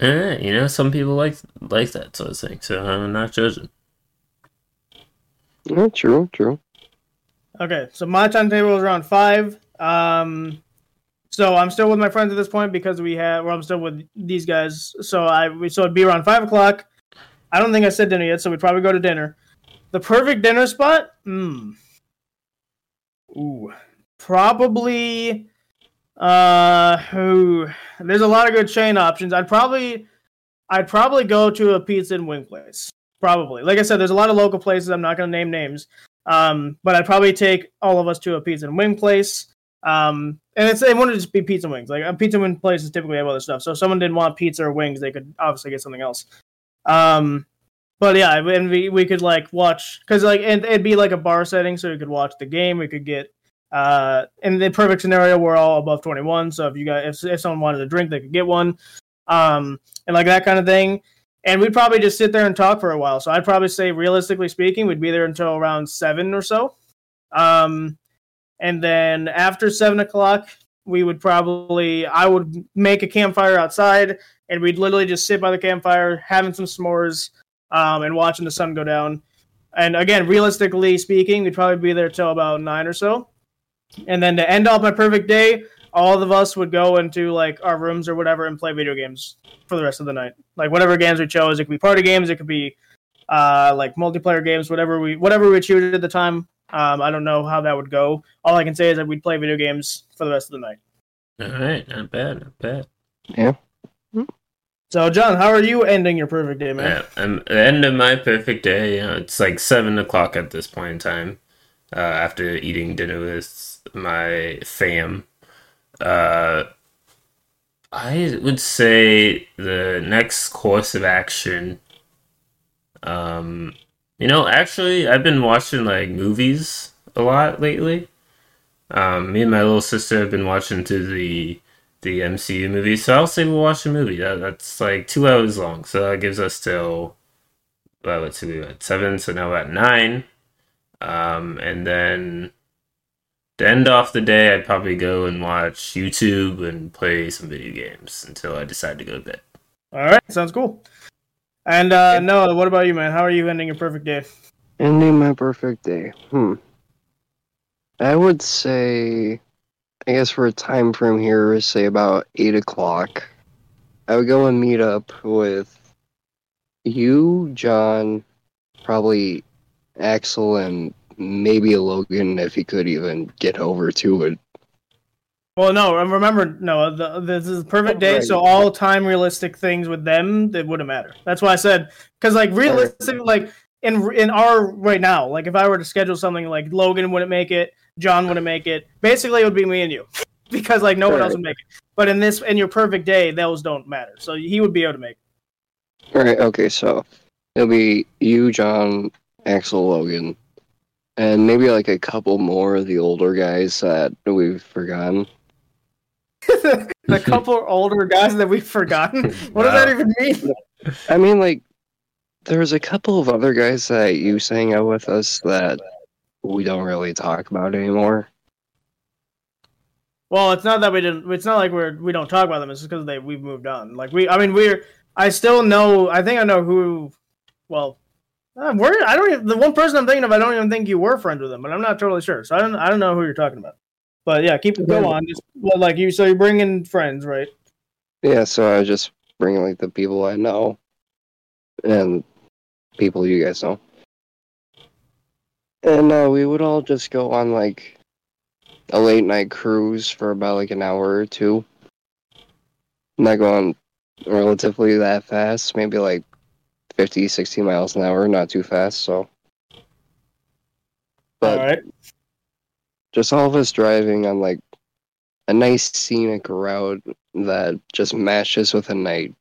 Eh, 0.00 0.38
you 0.42 0.52
know, 0.52 0.66
some 0.66 0.92
people 0.92 1.14
like 1.14 1.36
like 1.60 1.92
that 1.92 2.16
sort 2.16 2.30
of 2.30 2.38
thing. 2.38 2.60
So 2.60 2.84
I'm 2.84 3.12
not 3.12 3.32
judging. 3.32 3.70
Yeah, 5.64 5.88
true, 5.88 6.28
true. 6.32 6.58
Okay, 7.60 7.88
so 7.92 8.04
my 8.06 8.28
timetable 8.28 8.76
is 8.76 8.82
around 8.82 9.04
five. 9.04 9.58
Um, 9.78 10.62
so 11.30 11.54
I'm 11.54 11.70
still 11.70 11.90
with 11.90 11.98
my 11.98 12.08
friends 12.08 12.32
at 12.32 12.36
this 12.36 12.48
point 12.48 12.72
because 12.72 13.00
we 13.00 13.14
have. 13.16 13.44
Well, 13.44 13.54
I'm 13.54 13.62
still 13.62 13.78
with 13.78 14.06
these 14.16 14.44
guys. 14.46 14.94
So 15.00 15.24
I 15.24 15.48
we 15.48 15.68
so 15.68 15.82
it'd 15.82 15.94
be 15.94 16.04
around 16.04 16.24
five 16.24 16.42
o'clock. 16.42 16.86
I 17.52 17.60
don't 17.60 17.72
think 17.72 17.86
I 17.86 17.88
said 17.88 18.08
dinner 18.08 18.24
yet, 18.24 18.40
so 18.40 18.50
we'd 18.50 18.60
probably 18.60 18.82
go 18.82 18.92
to 18.92 18.98
dinner. 18.98 19.36
The 19.92 20.00
perfect 20.00 20.42
dinner 20.42 20.66
spot. 20.66 21.10
Hmm. 21.24 21.72
Ooh, 23.36 23.72
probably. 24.18 25.48
Uh, 26.16 26.96
ooh, 27.14 27.68
there's 28.00 28.20
a 28.20 28.26
lot 28.26 28.48
of 28.48 28.54
good 28.54 28.68
chain 28.68 28.96
options. 28.96 29.32
I'd 29.32 29.48
probably, 29.48 30.06
I'd 30.70 30.86
probably 30.86 31.24
go 31.24 31.50
to 31.50 31.74
a 31.74 31.80
pizza 31.80 32.14
and 32.14 32.26
wing 32.26 32.44
place. 32.44 32.90
Probably. 33.20 33.62
Like 33.62 33.78
I 33.78 33.82
said, 33.82 33.98
there's 33.98 34.10
a 34.10 34.14
lot 34.14 34.30
of 34.30 34.36
local 34.36 34.58
places. 34.58 34.90
I'm 34.90 35.00
not 35.00 35.16
gonna 35.16 35.30
name 35.30 35.50
names. 35.50 35.88
Um, 36.26 36.78
but 36.82 36.94
I'd 36.94 37.06
probably 37.06 37.32
take 37.32 37.70
all 37.82 37.98
of 37.98 38.08
us 38.08 38.18
to 38.20 38.36
a 38.36 38.40
pizza 38.40 38.66
and 38.66 38.76
wing 38.76 38.96
place. 38.96 39.46
Um, 39.82 40.40
and 40.56 40.68
it's 40.68 40.82
it 40.82 40.96
wouldn't 40.96 41.16
just 41.16 41.32
be 41.32 41.42
pizza 41.42 41.66
and 41.66 41.72
wings. 41.72 41.90
Like 41.90 42.04
a 42.04 42.14
pizza 42.14 42.36
and 42.36 42.42
wing 42.42 42.56
places 42.56 42.90
typically 42.90 43.18
have 43.18 43.26
other 43.26 43.40
stuff. 43.40 43.62
So 43.62 43.72
if 43.72 43.78
someone 43.78 43.98
didn't 43.98 44.14
want 44.14 44.36
pizza 44.36 44.64
or 44.64 44.72
wings, 44.72 45.00
they 45.00 45.12
could 45.12 45.34
obviously 45.38 45.70
get 45.70 45.82
something 45.82 46.00
else. 46.00 46.24
Um, 46.86 47.46
but 48.00 48.16
yeah, 48.16 48.36
and 48.36 48.70
we, 48.70 48.88
we 48.88 49.04
could 49.04 49.22
like 49.22 49.52
watch 49.52 50.00
because 50.00 50.24
like 50.24 50.40
and 50.42 50.64
it'd 50.64 50.82
be 50.82 50.96
like 50.96 51.12
a 51.12 51.16
bar 51.16 51.44
setting, 51.44 51.76
so 51.76 51.90
we 51.90 51.98
could 51.98 52.08
watch 52.08 52.32
the 52.38 52.46
game. 52.46 52.78
We 52.78 52.88
could 52.88 53.04
get 53.04 53.32
uh 53.72 54.26
in 54.42 54.58
the 54.58 54.70
perfect 54.70 55.02
scenario, 55.02 55.38
we're 55.38 55.56
all 55.56 55.78
above 55.78 56.02
twenty 56.02 56.22
one. 56.22 56.50
So 56.50 56.66
if 56.66 56.76
you 56.76 56.84
got 56.84 57.04
if 57.04 57.22
if 57.24 57.40
someone 57.40 57.60
wanted 57.60 57.80
a 57.80 57.86
drink, 57.86 58.10
they 58.10 58.20
could 58.20 58.32
get 58.32 58.46
one. 58.46 58.78
Um, 59.26 59.80
and 60.06 60.14
like 60.14 60.26
that 60.26 60.44
kind 60.44 60.58
of 60.58 60.66
thing. 60.66 61.02
And 61.44 61.60
we'd 61.60 61.72
probably 61.72 61.98
just 61.98 62.18
sit 62.18 62.32
there 62.32 62.46
and 62.46 62.56
talk 62.56 62.80
for 62.80 62.92
a 62.92 62.98
while. 62.98 63.20
So 63.20 63.30
I'd 63.30 63.44
probably 63.44 63.68
say, 63.68 63.92
realistically 63.92 64.48
speaking, 64.48 64.86
we'd 64.86 65.00
be 65.00 65.10
there 65.10 65.26
until 65.26 65.56
around 65.56 65.88
seven 65.88 66.32
or 66.34 66.42
so. 66.42 66.76
Um, 67.32 67.98
and 68.60 68.82
then 68.82 69.28
after 69.28 69.70
seven 69.70 70.00
o'clock, 70.00 70.48
we 70.86 71.02
would 71.02 71.20
probably 71.20 72.06
I 72.06 72.26
would 72.26 72.64
make 72.74 73.02
a 73.02 73.06
campfire 73.06 73.58
outside, 73.58 74.18
and 74.48 74.60
we'd 74.60 74.78
literally 74.78 75.06
just 75.06 75.26
sit 75.26 75.40
by 75.40 75.50
the 75.50 75.58
campfire, 75.58 76.16
having 76.16 76.52
some 76.52 76.66
s'mores, 76.66 77.30
um, 77.70 78.02
and 78.02 78.14
watching 78.14 78.44
the 78.44 78.50
sun 78.50 78.74
go 78.74 78.84
down. 78.84 79.22
And 79.76 79.96
again, 79.96 80.26
realistically 80.26 80.96
speaking, 80.98 81.42
we'd 81.42 81.54
probably 81.54 81.76
be 81.76 81.92
there 81.92 82.08
till 82.08 82.30
about 82.30 82.60
nine 82.60 82.86
or 82.86 82.92
so. 82.92 83.28
And 84.06 84.22
then 84.22 84.36
to 84.36 84.48
end 84.48 84.68
off 84.68 84.82
my 84.82 84.90
perfect 84.90 85.28
day, 85.28 85.64
all 85.94 86.20
of 86.20 86.32
us 86.32 86.56
would 86.56 86.70
go 86.70 86.96
into 86.96 87.32
like 87.32 87.58
our 87.62 87.78
rooms 87.78 88.08
or 88.08 88.14
whatever 88.14 88.46
and 88.46 88.58
play 88.58 88.72
video 88.72 88.94
games 88.94 89.36
for 89.66 89.76
the 89.76 89.82
rest 89.82 90.00
of 90.00 90.06
the 90.06 90.12
night. 90.12 90.32
Like 90.56 90.70
whatever 90.70 90.96
games 90.96 91.20
we 91.20 91.26
chose, 91.26 91.58
it 91.58 91.64
could 91.64 91.70
be 91.70 91.78
party 91.78 92.02
games, 92.02 92.28
it 92.28 92.36
could 92.36 92.46
be 92.46 92.76
uh, 93.28 93.72
like 93.76 93.94
multiplayer 93.94 94.44
games, 94.44 94.68
whatever 94.68 95.00
we 95.00 95.16
whatever 95.16 95.48
we 95.48 95.60
choose 95.60 95.94
at 95.94 96.00
the 96.00 96.08
time. 96.08 96.48
Um, 96.70 97.00
I 97.00 97.10
don't 97.10 97.24
know 97.24 97.46
how 97.46 97.60
that 97.60 97.76
would 97.76 97.90
go. 97.90 98.22
All 98.42 98.56
I 98.56 98.64
can 98.64 98.74
say 98.74 98.90
is 98.90 98.96
that 98.96 99.06
we'd 99.06 99.22
play 99.22 99.36
video 99.36 99.56
games 99.56 100.04
for 100.16 100.24
the 100.24 100.32
rest 100.32 100.48
of 100.48 100.60
the 100.60 100.66
night. 100.66 100.78
All 101.40 101.60
right, 101.60 101.86
not 101.88 102.10
bad, 102.10 102.40
not 102.40 102.58
bad. 102.58 102.86
Yeah. 103.28 103.54
So, 104.90 105.10
John, 105.10 105.36
how 105.36 105.48
are 105.48 105.62
you 105.62 105.82
ending 105.82 106.16
your 106.16 106.28
perfect 106.28 106.60
day, 106.60 106.72
man? 106.72 106.88
Yeah, 106.88 107.22
I'm 107.22 107.38
at 107.38 107.46
the 107.46 107.58
end 107.58 107.84
of 107.84 107.94
my 107.94 108.14
perfect 108.14 108.62
day. 108.62 108.96
You 108.96 109.02
know, 109.02 109.16
it's 109.16 109.40
like 109.40 109.58
seven 109.58 109.98
o'clock 109.98 110.36
at 110.36 110.52
this 110.52 110.68
point 110.68 110.92
in 110.92 110.98
time. 111.00 111.38
Uh, 111.92 111.98
after 111.98 112.56
eating 112.56 112.94
dinner 112.94 113.18
with 113.20 113.80
my 113.92 114.60
fam, 114.64 115.24
uh, 116.00 116.64
I 117.92 118.38
would 118.42 118.60
say 118.60 119.48
the 119.56 120.02
next 120.04 120.48
course 120.48 120.94
of 120.94 121.04
action. 121.04 121.80
Um, 123.02 123.74
you 124.18 124.26
know, 124.28 124.48
actually, 124.48 125.06
I've 125.08 125.22
been 125.22 125.42
watching 125.42 125.84
like 125.84 126.08
movies 126.08 126.92
a 127.14 127.22
lot 127.22 127.60
lately. 127.60 128.08
Um, 128.90 129.32
me 129.32 129.42
and 129.42 129.50
my 129.50 129.62
little 129.62 129.80
sister 129.80 130.20
have 130.20 130.30
been 130.30 130.46
watching 130.46 130.84
to 130.84 131.06
the 131.06 131.60
the 132.02 132.20
MCU 132.20 132.70
movie, 132.70 132.96
so 132.96 133.14
I'll 133.14 133.26
say 133.26 133.44
we'll 133.46 133.62
watch 133.62 133.86
a 133.86 133.90
movie. 133.90 134.16
That, 134.18 134.40
that's 134.40 134.80
like 134.80 135.06
two 135.06 135.26
hours 135.28 135.56
long, 135.58 135.84
so 135.84 136.10
that 136.10 136.20
gives 136.20 136.38
us 136.40 136.60
till 136.60 137.16
well, 138.04 138.20
let's 138.20 138.38
see, 138.38 138.46
we 138.46 138.58
were 138.58 138.66
at 138.66 138.82
seven, 138.82 139.18
so 139.18 139.32
now 139.32 139.50
we're 139.50 139.58
at 139.58 139.70
nine. 139.70 140.24
Um, 141.00 141.58
and 141.58 141.86
then 141.86 142.52
to 143.58 143.68
end 143.68 143.88
off 143.88 144.12
the 144.12 144.20
day, 144.20 144.54
I'd 144.54 144.64
probably 144.64 144.96
go 144.96 145.26
and 145.26 145.40
watch 145.40 145.94
YouTube 145.94 146.66
and 146.66 146.92
play 146.92 147.30
some 147.30 147.48
video 147.48 147.72
games 147.72 148.24
until 148.26 148.56
I 148.56 148.64
decide 148.64 148.98
to 148.98 149.04
go 149.04 149.14
to 149.14 149.20
bed. 149.20 149.40
All 149.92 150.04
right, 150.04 150.22
sounds 150.28 150.52
cool. 150.52 150.82
And 151.66 151.92
uh, 151.92 152.20
Noah, 152.20 152.54
what 152.54 152.68
about 152.68 152.86
you, 152.86 152.94
man? 152.94 153.12
How 153.12 153.22
are 153.22 153.30
you 153.30 153.48
ending 153.48 153.68
your 153.68 153.76
perfect 153.76 154.04
day? 154.04 154.24
Ending 154.80 155.18
my 155.18 155.32
perfect 155.32 155.84
day. 155.84 156.12
Hmm. 156.30 156.54
I 158.00 158.16
would 158.16 158.42
say, 158.42 159.40
I 160.06 160.12
guess 160.12 160.30
for 160.30 160.46
a 160.46 160.52
time 160.52 160.92
frame 160.92 161.20
here, 161.20 161.60
say 161.60 161.84
about 161.84 162.26
eight 162.34 162.56
o'clock. 162.56 163.22
I 164.08 164.16
would 164.16 164.26
go 164.26 164.46
and 164.46 164.60
meet 164.60 164.80
up 164.80 165.12
with 165.24 165.80
you, 166.84 167.50
John, 167.54 168.24
probably 168.82 169.44
Axel, 169.98 170.56
and 170.56 170.92
maybe 171.16 171.76
Logan 171.76 172.38
if 172.38 172.54
he 172.54 172.64
could 172.64 172.88
even 172.88 173.32
get 173.38 173.58
over 173.58 173.90
to 173.92 174.24
it. 174.24 174.38
Well, 175.56 175.72
no, 175.72 175.94
remember, 175.94 176.56
no, 176.60 176.94
the, 176.94 177.20
this 177.20 177.46
is 177.46 177.60
a 177.60 177.64
perfect 177.64 178.00
day, 178.00 178.20
so 178.20 178.40
all 178.40 178.72
time 178.72 179.06
realistic 179.06 179.56
things 179.56 179.88
with 179.88 180.04
them, 180.04 180.52
it 180.54 180.66
wouldn't 180.66 180.88
matter. 180.88 181.14
That's 181.24 181.40
why 181.40 181.52
I 181.52 181.56
said, 181.56 181.90
because 182.20 182.34
like 182.34 182.50
realistic, 182.50 183.20
like 183.24 183.52
in 183.82 184.12
in 184.14 184.30
our 184.30 184.72
right 184.72 185.00
now, 185.00 185.28
like 185.28 185.46
if 185.46 185.54
I 185.54 185.68
were 185.68 185.78
to 185.78 185.84
schedule 185.84 186.16
something, 186.16 186.48
like 186.48 186.72
Logan 186.72 187.12
wouldn't 187.12 187.30
make 187.30 187.52
it, 187.52 187.72
John 188.00 188.26
wouldn't 188.26 188.44
make 188.44 188.66
it. 188.66 188.88
Basically, 189.00 189.42
it 189.42 189.44
would 189.44 189.54
be 189.54 189.64
me 189.64 189.82
and 189.82 189.92
you, 189.92 190.08
because 190.50 190.82
like 190.82 190.98
no 190.98 191.08
one 191.08 191.20
else 191.20 191.34
would 191.34 191.42
make 191.42 191.56
it. 191.60 191.82
But 191.94 192.08
in 192.08 192.18
this, 192.18 192.42
in 192.42 192.56
your 192.56 192.66
perfect 192.66 193.04
day, 193.04 193.30
those 193.30 193.62
don't 193.62 193.86
matter. 193.86 194.14
So 194.18 194.34
he 194.34 194.60
would 194.60 194.72
be 194.72 194.82
able 194.82 194.94
to 194.94 194.98
make. 194.98 195.16
it. 195.16 196.16
All 196.16 196.24
right. 196.24 196.38
Okay. 196.40 196.68
So 196.68 197.04
it'll 197.54 197.68
be 197.68 198.06
you, 198.18 198.50
John, 198.50 199.12
Axel, 199.46 199.86
Logan, 199.86 200.36
and 201.16 201.46
maybe 201.46 201.70
like 201.70 201.88
a 201.88 201.98
couple 201.98 202.38
more 202.38 202.76
of 202.76 202.86
the 202.86 202.98
older 202.98 203.34
guys 203.34 203.80
that 203.80 204.12
we've 204.26 204.62
forgotten. 204.62 205.26
the 206.46 207.20
couple 207.24 207.64
older 207.66 208.04
guys 208.04 208.34
that 208.34 208.48
we've 208.48 208.66
forgotten. 208.66 209.32
What 209.52 209.64
does 209.64 209.72
that 209.72 209.88
even 209.88 210.14
mean? 210.18 210.54
I 211.08 211.16
mean, 211.16 211.40
like, 211.40 211.62
there's 212.44 212.72
a 212.72 212.80
couple 212.80 213.18
of 213.18 213.28
other 213.28 213.54
guys 213.54 213.88
that 213.88 214.16
you 214.16 214.38
sang 214.38 214.74
out 214.74 214.86
with 214.86 215.08
us 215.08 215.40
that 215.44 215.78
we 216.42 216.64
don't 216.64 216.84
really 216.84 217.14
talk 217.14 217.50
about 217.50 217.74
anymore. 217.74 218.28
Well, 220.28 220.52
it's 220.52 220.64
not 220.64 220.80
that 220.80 220.92
we 220.92 221.00
didn't. 221.00 221.30
It's 221.32 221.44
not 221.44 221.56
like 221.56 221.72
we're 221.72 221.96
we 221.96 222.12
don't 222.12 222.28
talk 222.28 222.44
about 222.44 222.58
them. 222.58 222.70
It's 222.70 222.80
just 222.80 222.90
because 222.90 223.06
they 223.06 223.18
we've 223.18 223.40
moved 223.40 223.66
on. 223.66 223.96
Like 223.96 224.12
we, 224.12 224.28
I 224.28 224.36
mean, 224.36 224.52
we're. 224.52 224.84
I 225.16 225.28
still 225.28 225.62
know. 225.62 226.10
I 226.10 226.22
think 226.22 226.40
I 226.40 226.44
know 226.44 226.64
who. 226.64 227.12
Well, 227.68 227.98
uh, 228.56 228.74
we're. 228.76 228.94
I 229.04 229.16
don't. 229.16 229.32
Even, 229.32 229.46
the 229.46 229.56
one 229.56 229.72
person 229.72 229.96
I'm 229.96 230.06
thinking 230.06 230.24
of, 230.24 230.32
I 230.32 230.38
don't 230.38 230.54
even 230.54 230.70
think 230.70 230.88
you 230.88 230.98
were 230.98 231.18
friends 231.18 231.40
with 231.40 231.50
them, 231.50 231.62
but 231.62 231.72
I'm 231.72 231.82
not 231.82 231.98
totally 231.98 232.20
sure. 232.20 232.44
So 232.44 232.56
I 232.56 232.60
don't. 232.60 232.76
I 232.76 232.88
don't 232.88 233.00
know 233.00 233.14
who 233.14 233.22
you're 233.22 233.34
talking 233.34 233.58
about. 233.58 233.76
But 234.24 234.44
yeah, 234.44 234.56
keep 234.58 234.76
go 234.86 235.06
on. 235.06 235.26
Just 235.26 235.42
well, 235.54 235.78
like 235.78 235.96
you. 235.96 236.10
So 236.10 236.24
you're 236.24 236.34
bringing 236.34 236.84
friends, 236.84 237.26
right? 237.26 237.48
Yeah, 238.22 238.44
so 238.44 238.72
I 238.72 238.78
was 238.78 238.88
just 238.88 239.12
bringing 239.38 239.62
like 239.62 239.78
the 239.78 239.88
people 239.88 240.24
I 240.24 240.36
know 240.36 240.78
and 241.82 242.24
people 242.96 243.26
you 243.26 243.44
guys 243.44 243.62
know. 243.62 243.78
And 245.82 246.10
uh, 246.10 246.28
we 246.30 246.46
would 246.46 246.62
all 246.62 246.80
just 246.80 247.10
go 247.10 247.32
on 247.32 247.52
like 247.52 247.98
a 248.90 249.00
late 249.00 249.24
night 249.24 249.50
cruise 249.50 250.08
for 250.08 250.30
about 250.30 250.56
like 250.56 250.70
an 250.70 250.80
hour 250.80 251.16
or 251.16 251.26
two. 251.26 251.64
Not 253.18 253.36
going 253.36 253.76
relatively 254.26 254.96
that 254.98 255.24
fast, 255.24 255.76
maybe 255.76 255.98
like 255.98 256.24
50, 256.96 257.28
60 257.28 257.62
miles 257.62 257.96
an 257.96 258.02
hour, 258.02 258.26
not 258.28 258.48
too 258.48 258.62
fast, 258.62 259.02
so. 259.02 259.28
But 261.40 261.58
All 261.58 261.66
right. 261.66 261.82
just 263.12 263.32
all 263.32 263.46
of 263.46 263.56
us 263.56 263.72
driving 263.72 264.26
on 264.26 264.40
like 264.40 264.60
a 265.48 265.52
nice 265.52 265.90
scenic 265.92 266.48
route 266.48 267.02
that 267.34 267.78
just 267.92 268.14
matches 268.14 268.72
with 268.72 268.88
a 268.90 268.94
night. 268.94 269.34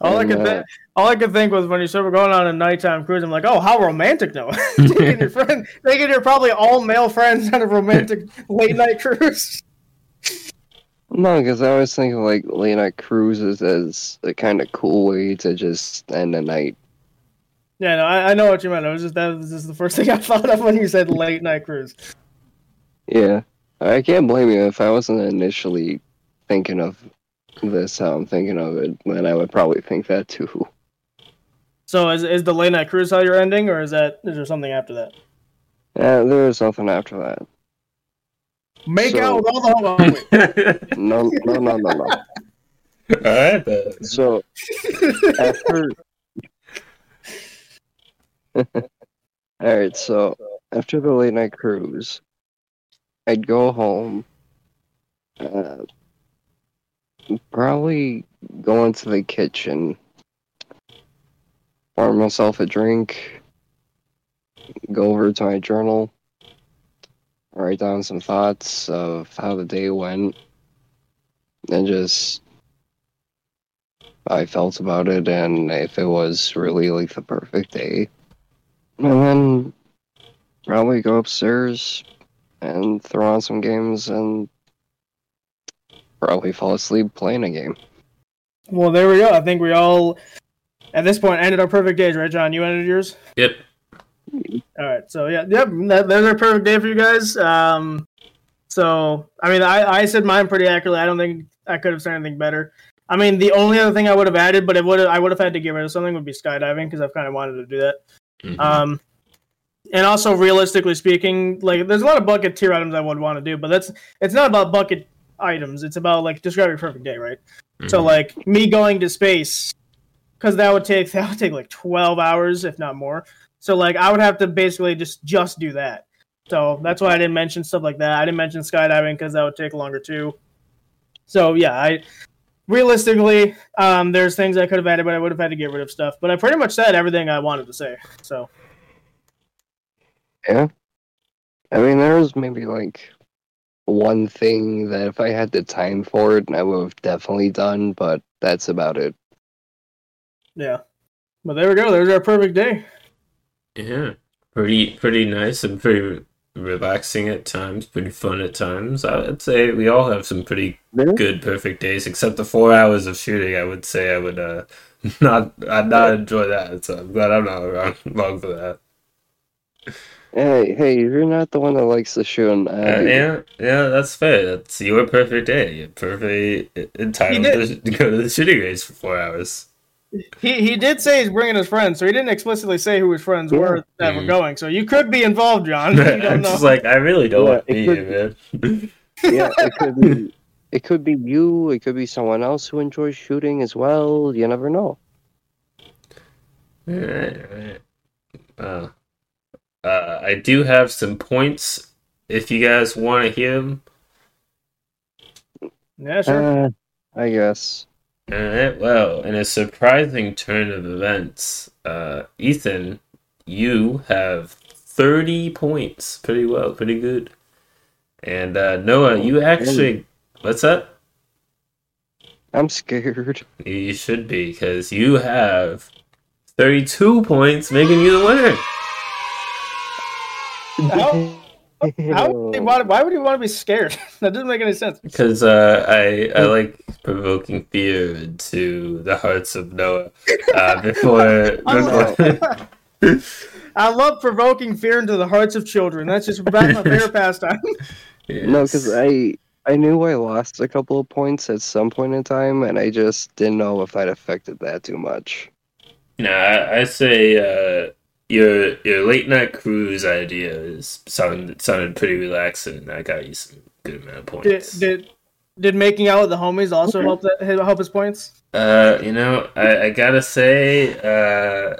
All 0.00 0.18
I 0.18 0.24
could 0.24 0.40
uh, 0.40 0.44
think. 0.44 0.66
All 0.96 1.08
I 1.08 1.16
could 1.16 1.32
think 1.32 1.52
was 1.52 1.66
when 1.66 1.80
you 1.80 1.86
said 1.86 2.02
we're 2.02 2.10
going 2.10 2.32
on 2.32 2.46
a 2.46 2.52
nighttime 2.52 3.04
cruise. 3.04 3.22
I'm 3.22 3.30
like, 3.30 3.44
oh, 3.44 3.60
how 3.60 3.78
romantic, 3.78 4.32
though. 4.32 4.50
taking 4.76 5.18
your 5.18 5.30
friend, 5.30 5.66
taking 5.86 6.08
your 6.08 6.20
probably 6.20 6.50
all 6.50 6.82
male 6.82 7.08
friends 7.08 7.52
on 7.52 7.62
a 7.62 7.66
romantic 7.66 8.28
late 8.48 8.76
night 8.76 9.00
cruise. 9.00 9.62
No, 11.10 11.40
because 11.40 11.62
I 11.62 11.70
always 11.70 11.94
think 11.94 12.12
of 12.12 12.20
like 12.20 12.44
late 12.46 12.74
night 12.74 12.96
cruises 12.96 13.62
as 13.62 14.18
a 14.24 14.34
kind 14.34 14.60
of 14.60 14.72
cool 14.72 15.06
way 15.06 15.36
to 15.36 15.54
just 15.54 16.10
end 16.10 16.34
a 16.34 16.42
night. 16.42 16.76
Yeah, 17.84 17.96
no, 17.96 18.06
I, 18.06 18.30
I 18.30 18.34
know 18.34 18.46
what 18.50 18.64
you 18.64 18.70
meant. 18.70 18.86
I 18.86 18.92
was 18.92 19.02
just 19.02 19.14
that 19.14 19.36
was 19.36 19.50
just 19.50 19.66
the 19.66 19.74
first 19.74 19.94
thing 19.96 20.08
I 20.08 20.16
thought 20.16 20.48
of 20.48 20.60
when 20.60 20.74
you 20.74 20.88
said 20.88 21.10
late 21.10 21.42
night 21.42 21.66
cruise. 21.66 21.94
Yeah, 23.06 23.42
I 23.78 24.00
can't 24.00 24.26
blame 24.26 24.48
you 24.48 24.62
if 24.64 24.80
I 24.80 24.88
wasn't 24.90 25.20
initially 25.20 26.00
thinking 26.48 26.80
of 26.80 26.96
this 27.62 27.98
how 27.98 28.14
I'm 28.14 28.24
thinking 28.24 28.56
of 28.56 28.78
it. 28.78 28.98
Then 29.04 29.26
I 29.26 29.34
would 29.34 29.52
probably 29.52 29.82
think 29.82 30.06
that 30.06 30.28
too. 30.28 30.66
So 31.84 32.08
is 32.08 32.22
is 32.22 32.42
the 32.42 32.54
late 32.54 32.72
night 32.72 32.88
cruise 32.88 33.10
how 33.10 33.20
you're 33.20 33.38
ending, 33.38 33.68
or 33.68 33.82
is 33.82 33.90
that 33.90 34.20
is 34.24 34.34
there 34.34 34.46
something 34.46 34.72
after 34.72 34.94
that? 34.94 35.12
Yeah, 35.94 36.22
there 36.22 36.48
is 36.48 36.56
something 36.56 36.88
after 36.88 37.18
that. 37.18 37.46
Make 38.86 39.14
So- 39.14 39.22
out 39.22 39.44
with 39.44 39.54
all 39.54 39.96
the 39.96 40.24
wait. 40.32 40.88
No, 40.98 41.30
no, 41.44 41.54
no, 41.56 41.76
no, 41.76 41.90
no. 41.92 42.04
All 42.06 43.52
right, 43.52 43.62
then. 43.62 44.02
So 44.04 44.42
after 45.38 45.90
all 48.74 48.88
right 49.60 49.96
so 49.96 50.36
after 50.72 51.00
the 51.00 51.10
late 51.10 51.34
night 51.34 51.52
cruise 51.52 52.20
i'd 53.26 53.46
go 53.46 53.72
home 53.72 54.24
uh, 55.40 55.78
probably 57.50 58.24
go 58.60 58.84
into 58.84 59.08
the 59.08 59.22
kitchen 59.22 59.96
pour 61.96 62.12
myself 62.12 62.60
a 62.60 62.66
drink 62.66 63.42
go 64.92 65.10
over 65.10 65.32
to 65.32 65.44
my 65.44 65.58
journal 65.58 66.12
write 67.54 67.78
down 67.78 68.02
some 68.02 68.20
thoughts 68.20 68.88
of 68.88 69.34
how 69.36 69.56
the 69.56 69.64
day 69.64 69.90
went 69.90 70.36
and 71.70 71.86
just 71.86 72.42
I 74.26 74.46
felt 74.46 74.80
about 74.80 75.08
it 75.08 75.28
and 75.28 75.70
if 75.70 75.98
it 75.98 76.06
was 76.06 76.56
really 76.56 76.90
like 76.90 77.12
the 77.12 77.20
perfect 77.22 77.72
day. 77.72 78.08
And 78.98 79.22
then 79.22 79.72
probably 80.66 81.02
go 81.02 81.16
upstairs 81.16 82.04
and 82.60 83.02
throw 83.02 83.34
on 83.34 83.40
some 83.40 83.60
games 83.60 84.08
and 84.08 84.48
probably 86.20 86.52
fall 86.52 86.74
asleep 86.74 87.14
playing 87.14 87.44
a 87.44 87.50
game. 87.50 87.76
Well, 88.70 88.90
there 88.90 89.08
we 89.08 89.18
go. 89.18 89.30
I 89.30 89.40
think 89.40 89.60
we 89.60 89.72
all 89.72 90.18
at 90.94 91.04
this 91.04 91.18
point 91.18 91.42
ended 91.42 91.60
our 91.60 91.68
perfect 91.68 91.98
days, 91.98 92.16
right, 92.16 92.30
John? 92.30 92.52
You 92.52 92.64
ended 92.64 92.86
yours. 92.86 93.16
Yep. 93.36 93.56
All 94.78 94.86
right. 94.86 95.10
So 95.10 95.26
yeah, 95.26 95.44
yep. 95.48 95.68
That, 95.68 96.06
was 96.06 96.24
our 96.24 96.36
perfect 96.36 96.64
day 96.64 96.78
for 96.78 96.88
you 96.88 96.94
guys. 96.94 97.36
Um, 97.36 98.08
so 98.68 99.28
I 99.42 99.50
mean, 99.50 99.62
I 99.62 99.84
I 99.84 100.04
said 100.06 100.24
mine 100.24 100.48
pretty 100.48 100.66
accurately. 100.66 101.00
I 101.00 101.06
don't 101.06 101.18
think 101.18 101.46
I 101.66 101.78
could 101.78 101.92
have 101.92 102.02
said 102.02 102.14
anything 102.14 102.38
better. 102.38 102.72
I 103.08 103.16
mean, 103.16 103.38
the 103.38 103.52
only 103.52 103.78
other 103.78 103.92
thing 103.92 104.08
I 104.08 104.14
would 104.14 104.26
have 104.26 104.36
added, 104.36 104.66
but 104.66 104.76
it 104.76 104.84
would 104.84 105.00
I 105.00 105.18
would 105.18 105.30
have 105.30 105.38
had 105.38 105.52
to 105.52 105.60
get 105.60 105.70
rid 105.70 105.84
of 105.84 105.92
something 105.92 106.14
would 106.14 106.24
be 106.24 106.32
skydiving 106.32 106.86
because 106.86 107.00
I've 107.00 107.12
kind 107.12 107.28
of 107.28 107.34
wanted 107.34 107.54
to 107.56 107.66
do 107.66 107.78
that. 107.80 107.96
Mhm. 108.42 108.60
Um, 108.60 109.00
and 109.92 110.06
also 110.06 110.34
realistically 110.34 110.94
speaking, 110.94 111.60
like 111.60 111.86
there's 111.86 112.02
a 112.02 112.06
lot 112.06 112.16
of 112.16 112.26
bucket 112.26 112.56
tier 112.56 112.72
items 112.72 112.94
I 112.94 113.00
would 113.00 113.18
want 113.18 113.36
to 113.36 113.40
do, 113.42 113.56
but 113.56 113.68
that's 113.68 113.90
it's 114.20 114.34
not 114.34 114.46
about 114.48 114.72
bucket 114.72 115.06
items. 115.38 115.82
It's 115.82 115.96
about 115.96 116.24
like 116.24 116.42
describe 116.42 116.68
your 116.68 116.78
perfect 116.78 117.04
day, 117.04 117.16
right? 117.16 117.38
So 117.88 118.00
Mhm. 118.00 118.04
like 118.04 118.46
me 118.46 118.68
going 118.68 119.00
to 119.00 119.08
space, 119.08 119.72
because 120.38 120.56
that 120.56 120.72
would 120.72 120.84
take 120.84 121.10
that 121.12 121.28
would 121.28 121.38
take 121.38 121.52
like 121.52 121.68
twelve 121.68 122.18
hours, 122.18 122.64
if 122.64 122.78
not 122.78 122.96
more. 122.96 123.24
So 123.60 123.76
like 123.76 123.96
I 123.96 124.10
would 124.10 124.20
have 124.20 124.38
to 124.38 124.46
basically 124.46 124.94
just 124.94 125.24
just 125.24 125.58
do 125.58 125.72
that. 125.72 126.06
So 126.48 126.80
that's 126.82 127.00
why 127.00 127.14
I 127.14 127.18
didn't 127.18 127.34
mention 127.34 127.64
stuff 127.64 127.82
like 127.82 127.98
that. 127.98 128.12
I 128.12 128.24
didn't 128.24 128.36
mention 128.36 128.60
skydiving 128.60 129.14
because 129.14 129.32
that 129.32 129.42
would 129.42 129.56
take 129.56 129.72
longer 129.72 129.98
too. 129.98 130.34
So 131.26 131.54
yeah, 131.54 131.72
I 131.72 132.02
realistically, 132.66 133.54
um, 133.78 134.12
there's 134.12 134.36
things 134.36 134.56
I 134.56 134.66
could 134.66 134.78
have 134.78 134.86
added, 134.86 135.04
but 135.04 135.14
I 135.14 135.18
would 135.18 135.32
have 135.32 135.38
had 135.40 135.48
to 135.50 135.56
get 135.56 135.70
rid 135.70 135.82
of 135.82 135.90
stuff. 135.90 136.14
But 136.20 136.30
I 136.30 136.36
pretty 136.36 136.56
much 136.56 136.72
said 136.72 136.94
everything 136.94 137.28
I 137.28 137.38
wanted 137.38 137.66
to 137.66 137.72
say. 137.72 137.96
So 138.22 138.48
Yeah. 140.48 140.68
I 141.72 141.78
mean, 141.78 141.98
there 141.98 142.16
was 142.16 142.36
maybe 142.36 142.66
like 142.66 143.10
one 143.86 144.28
thing 144.28 144.88
that 144.90 145.08
if 145.08 145.20
I 145.20 145.28
had 145.30 145.50
the 145.50 145.62
time 145.62 146.04
for 146.04 146.38
it, 146.38 146.44
I 146.52 146.62
would 146.62 146.82
have 146.84 146.96
definitely 146.96 147.50
done, 147.50 147.92
but 147.92 148.22
that's 148.40 148.68
about 148.68 148.96
it. 148.96 149.14
yeah. 150.54 150.78
But 151.44 151.54
there 151.54 151.68
we 151.68 151.74
go. 151.74 151.90
There's 151.90 152.08
our 152.08 152.20
perfect 152.20 152.54
day. 152.54 152.86
Yeah, 153.76 154.12
pretty 154.54 154.92
pretty 154.94 155.24
nice 155.26 155.62
and 155.64 155.78
pretty 155.82 156.00
re- 156.00 156.24
relaxing 156.56 157.28
at 157.28 157.44
times, 157.44 157.86
pretty 157.86 158.10
fun 158.10 158.40
at 158.40 158.54
times. 158.54 159.04
I 159.04 159.18
would 159.18 159.42
say 159.42 159.72
we 159.72 159.88
all 159.88 160.10
have 160.10 160.26
some 160.26 160.44
pretty 160.44 160.80
good 161.14 161.42
perfect 161.42 161.80
days, 161.80 162.06
except 162.06 162.36
the 162.36 162.44
four 162.44 162.72
hours 162.72 163.06
of 163.06 163.16
shooting. 163.16 163.56
I 163.56 163.64
would 163.64 163.84
say 163.84 164.14
I 164.14 164.18
would 164.18 164.38
uh 164.38 164.64
not 165.20 165.52
I'd 165.68 165.88
not 165.88 166.14
enjoy 166.14 166.48
that. 166.48 166.84
So 166.84 166.98
I'm 166.98 167.12
glad 167.12 167.30
I'm 167.32 167.44
not 167.44 167.58
wrong, 167.62 167.94
wrong 168.06 168.40
for 168.40 168.48
that. 168.54 168.80
Hey, 170.32 170.74
hey, 170.74 170.98
you're 170.98 171.24
not 171.24 171.50
the 171.50 171.60
one 171.60 171.74
that 171.74 171.84
likes 171.84 172.14
the 172.14 172.24
shooting. 172.24 172.68
Uh, 172.68 172.96
Uh, 172.96 173.00
yeah, 173.00 173.42
yeah, 173.58 173.88
that's 173.88 174.14
fair. 174.14 174.44
That's 174.56 174.80
your 174.80 175.06
perfect 175.06 175.46
day. 175.46 175.74
You're 175.74 175.88
perfectly 175.88 176.70
entitled 176.98 177.52
to 177.52 177.76
to 177.76 177.90
go 177.90 178.10
to 178.10 178.16
the 178.18 178.28
shooting 178.28 178.58
range 178.60 178.82
for 178.84 178.92
four 178.92 179.18
hours. 179.18 179.68
He 180.40 180.60
he 180.60 180.76
did 180.76 181.00
say 181.00 181.20
he's 181.22 181.30
bringing 181.30 181.56
his 181.56 181.66
friends, 181.68 181.98
so 181.98 182.06
he 182.06 182.12
didn't 182.12 182.28
explicitly 182.28 182.78
say 182.78 183.00
who 183.00 183.10
his 183.12 183.22
friends 183.22 183.52
were 183.52 183.84
that 183.98 184.14
were 184.14 184.20
Mhm. 184.22 184.26
going. 184.28 184.56
So 184.56 184.68
you 184.68 184.84
could 184.84 185.10
be 185.10 185.22
involved, 185.24 185.66
John. 185.66 185.96
You 185.96 186.02
I'm 186.04 186.40
know. 186.42 186.50
just 186.50 186.62
like 186.62 186.84
I 186.84 186.94
really 186.96 187.28
don't 187.28 187.44
Yeah, 187.46 187.50
want 187.50 187.66
to 187.66 187.72
it 187.72 187.74
be 187.74 187.86
could- 187.86 187.98
here, 187.98 188.36
man. 188.62 188.90
yeah, 189.34 189.50
it 189.58 189.72
could 189.78 190.00
be. 190.00 190.34
It 190.72 190.82
could 190.84 191.04
be 191.04 191.14
you. 191.14 191.70
It 191.70 191.82
could 191.82 191.94
be 191.96 192.06
someone 192.06 192.42
else 192.42 192.66
who 192.68 192.80
enjoys 192.80 193.16
shooting 193.16 193.62
as 193.62 193.74
well. 193.76 194.32
You 194.34 194.46
never 194.48 194.68
know. 194.70 194.98
Alright, 196.88 197.36
alright. 197.50 197.80
Uh, 198.58 198.88
uh, 199.84 200.20
I 200.22 200.34
do 200.34 200.62
have 200.64 200.92
some 200.92 201.16
points 201.16 201.92
if 202.28 202.50
you 202.50 202.64
guys 202.66 202.94
want 202.96 203.24
to 203.24 203.30
hear 203.30 203.54
them. 203.60 203.82
yeah, 205.98 206.22
sure. 206.22 206.64
Uh, 206.66 206.68
I 207.16 207.30
guess. 207.30 207.86
Alright, 208.32 208.80
well, 208.80 209.20
in 209.22 209.34
a 209.34 209.44
surprising 209.44 210.34
turn 210.34 210.70
of 210.70 210.86
events, 210.86 211.70
uh, 211.84 212.22
Ethan, 212.38 213.00
you 213.44 213.98
have 214.08 214.52
30 214.52 215.50
points. 215.50 216.18
Pretty 216.18 216.46
well, 216.46 216.72
pretty 216.72 216.98
good. 216.98 217.30
And 218.22 218.56
uh, 218.56 218.76
Noah, 218.78 219.18
you 219.20 219.42
actually. 219.42 220.06
What's 220.40 220.64
up? 220.64 220.98
I'm 222.54 222.68
scared. 222.70 223.44
You 223.64 223.92
should 223.92 224.26
be, 224.26 224.52
because 224.52 224.90
you 224.90 225.14
have 225.16 225.90
32 226.56 227.22
points, 227.22 227.70
making 227.70 228.00
you 228.00 228.18
the 228.20 228.24
winner. 228.24 228.56
How- 230.90 231.43
How 232.12 232.30
would 232.30 232.54
he 232.54 232.60
want, 232.60 232.86
why 232.86 233.02
would 233.02 233.12
he 233.12 233.18
want 233.18 233.34
to 233.34 233.38
be 233.38 233.48
scared? 233.48 233.96
that 234.20 234.32
doesn't 234.32 234.48
make 234.48 234.60
any 234.60 234.72
sense. 234.72 234.98
Because 235.00 235.42
uh, 235.42 235.84
I 235.88 236.30
I 236.34 236.44
like 236.44 236.80
provoking 237.02 237.64
fear 237.66 238.14
into 238.14 239.02
the 239.02 239.16
hearts 239.16 239.54
of 239.54 239.72
Noah 239.72 240.10
uh, 240.54 240.82
before 240.82 241.20
I 241.66 241.82
before. 241.82 242.68
I 243.76 243.88
love 243.88 244.20
provoking 244.20 244.76
fear 244.76 244.98
into 244.98 245.16
the 245.16 245.26
hearts 245.26 245.56
of 245.56 245.66
children. 245.66 246.06
That's 246.06 246.26
just 246.26 246.44
that's 246.44 246.74
my 246.74 246.82
favorite 246.82 247.12
pastime. 247.12 247.60
No, 248.28 248.64
because 248.64 248.92
I 248.92 249.34
I 249.66 249.76
knew 249.76 250.02
I 250.02 250.14
lost 250.14 250.60
a 250.60 250.68
couple 250.68 251.00
of 251.00 251.08
points 251.08 251.48
at 251.48 251.62
some 251.62 251.90
point 251.90 252.14
in 252.14 252.22
time, 252.22 252.62
and 252.62 252.78
I 252.78 252.90
just 252.90 253.34
didn't 253.36 253.58
know 253.58 253.80
if 253.82 253.92
that 253.92 254.08
affected 254.08 254.58
that 254.60 254.82
too 254.82 254.98
much. 254.98 255.50
No, 256.18 256.30
I, 256.30 256.80
I 256.80 256.84
say 256.84 257.38
uh, 257.38 257.90
your 258.28 258.76
your 258.82 259.06
late 259.06 259.28
night 259.28 259.52
cruise 259.52 260.04
idea 260.04 260.52
is 260.52 261.00
sounded 261.06 261.60
sounded 261.62 261.96
pretty 261.96 262.16
relaxing. 262.16 262.78
and 262.78 262.86
That 262.88 263.04
got 263.04 263.26
you 263.26 263.34
some 263.34 263.58
good 263.82 264.02
amount 264.02 264.18
of 264.18 264.26
Did, 264.26 264.42
points. 264.42 264.72
did 264.72 265.10
did 265.60 265.74
making 265.74 266.08
out 266.08 266.22
with 266.22 266.30
the 266.30 266.36
homies 266.36 266.72
also 266.72 267.00
help 267.02 267.20
that 267.22 267.40
help 267.40 267.78
his 267.78 267.88
points? 267.88 268.32
Uh, 268.52 268.98
you 269.02 269.12
know, 269.12 269.48
I, 269.56 269.82
I 269.82 269.90
gotta 269.90 270.22
say, 270.22 270.98
uh, 271.00 271.76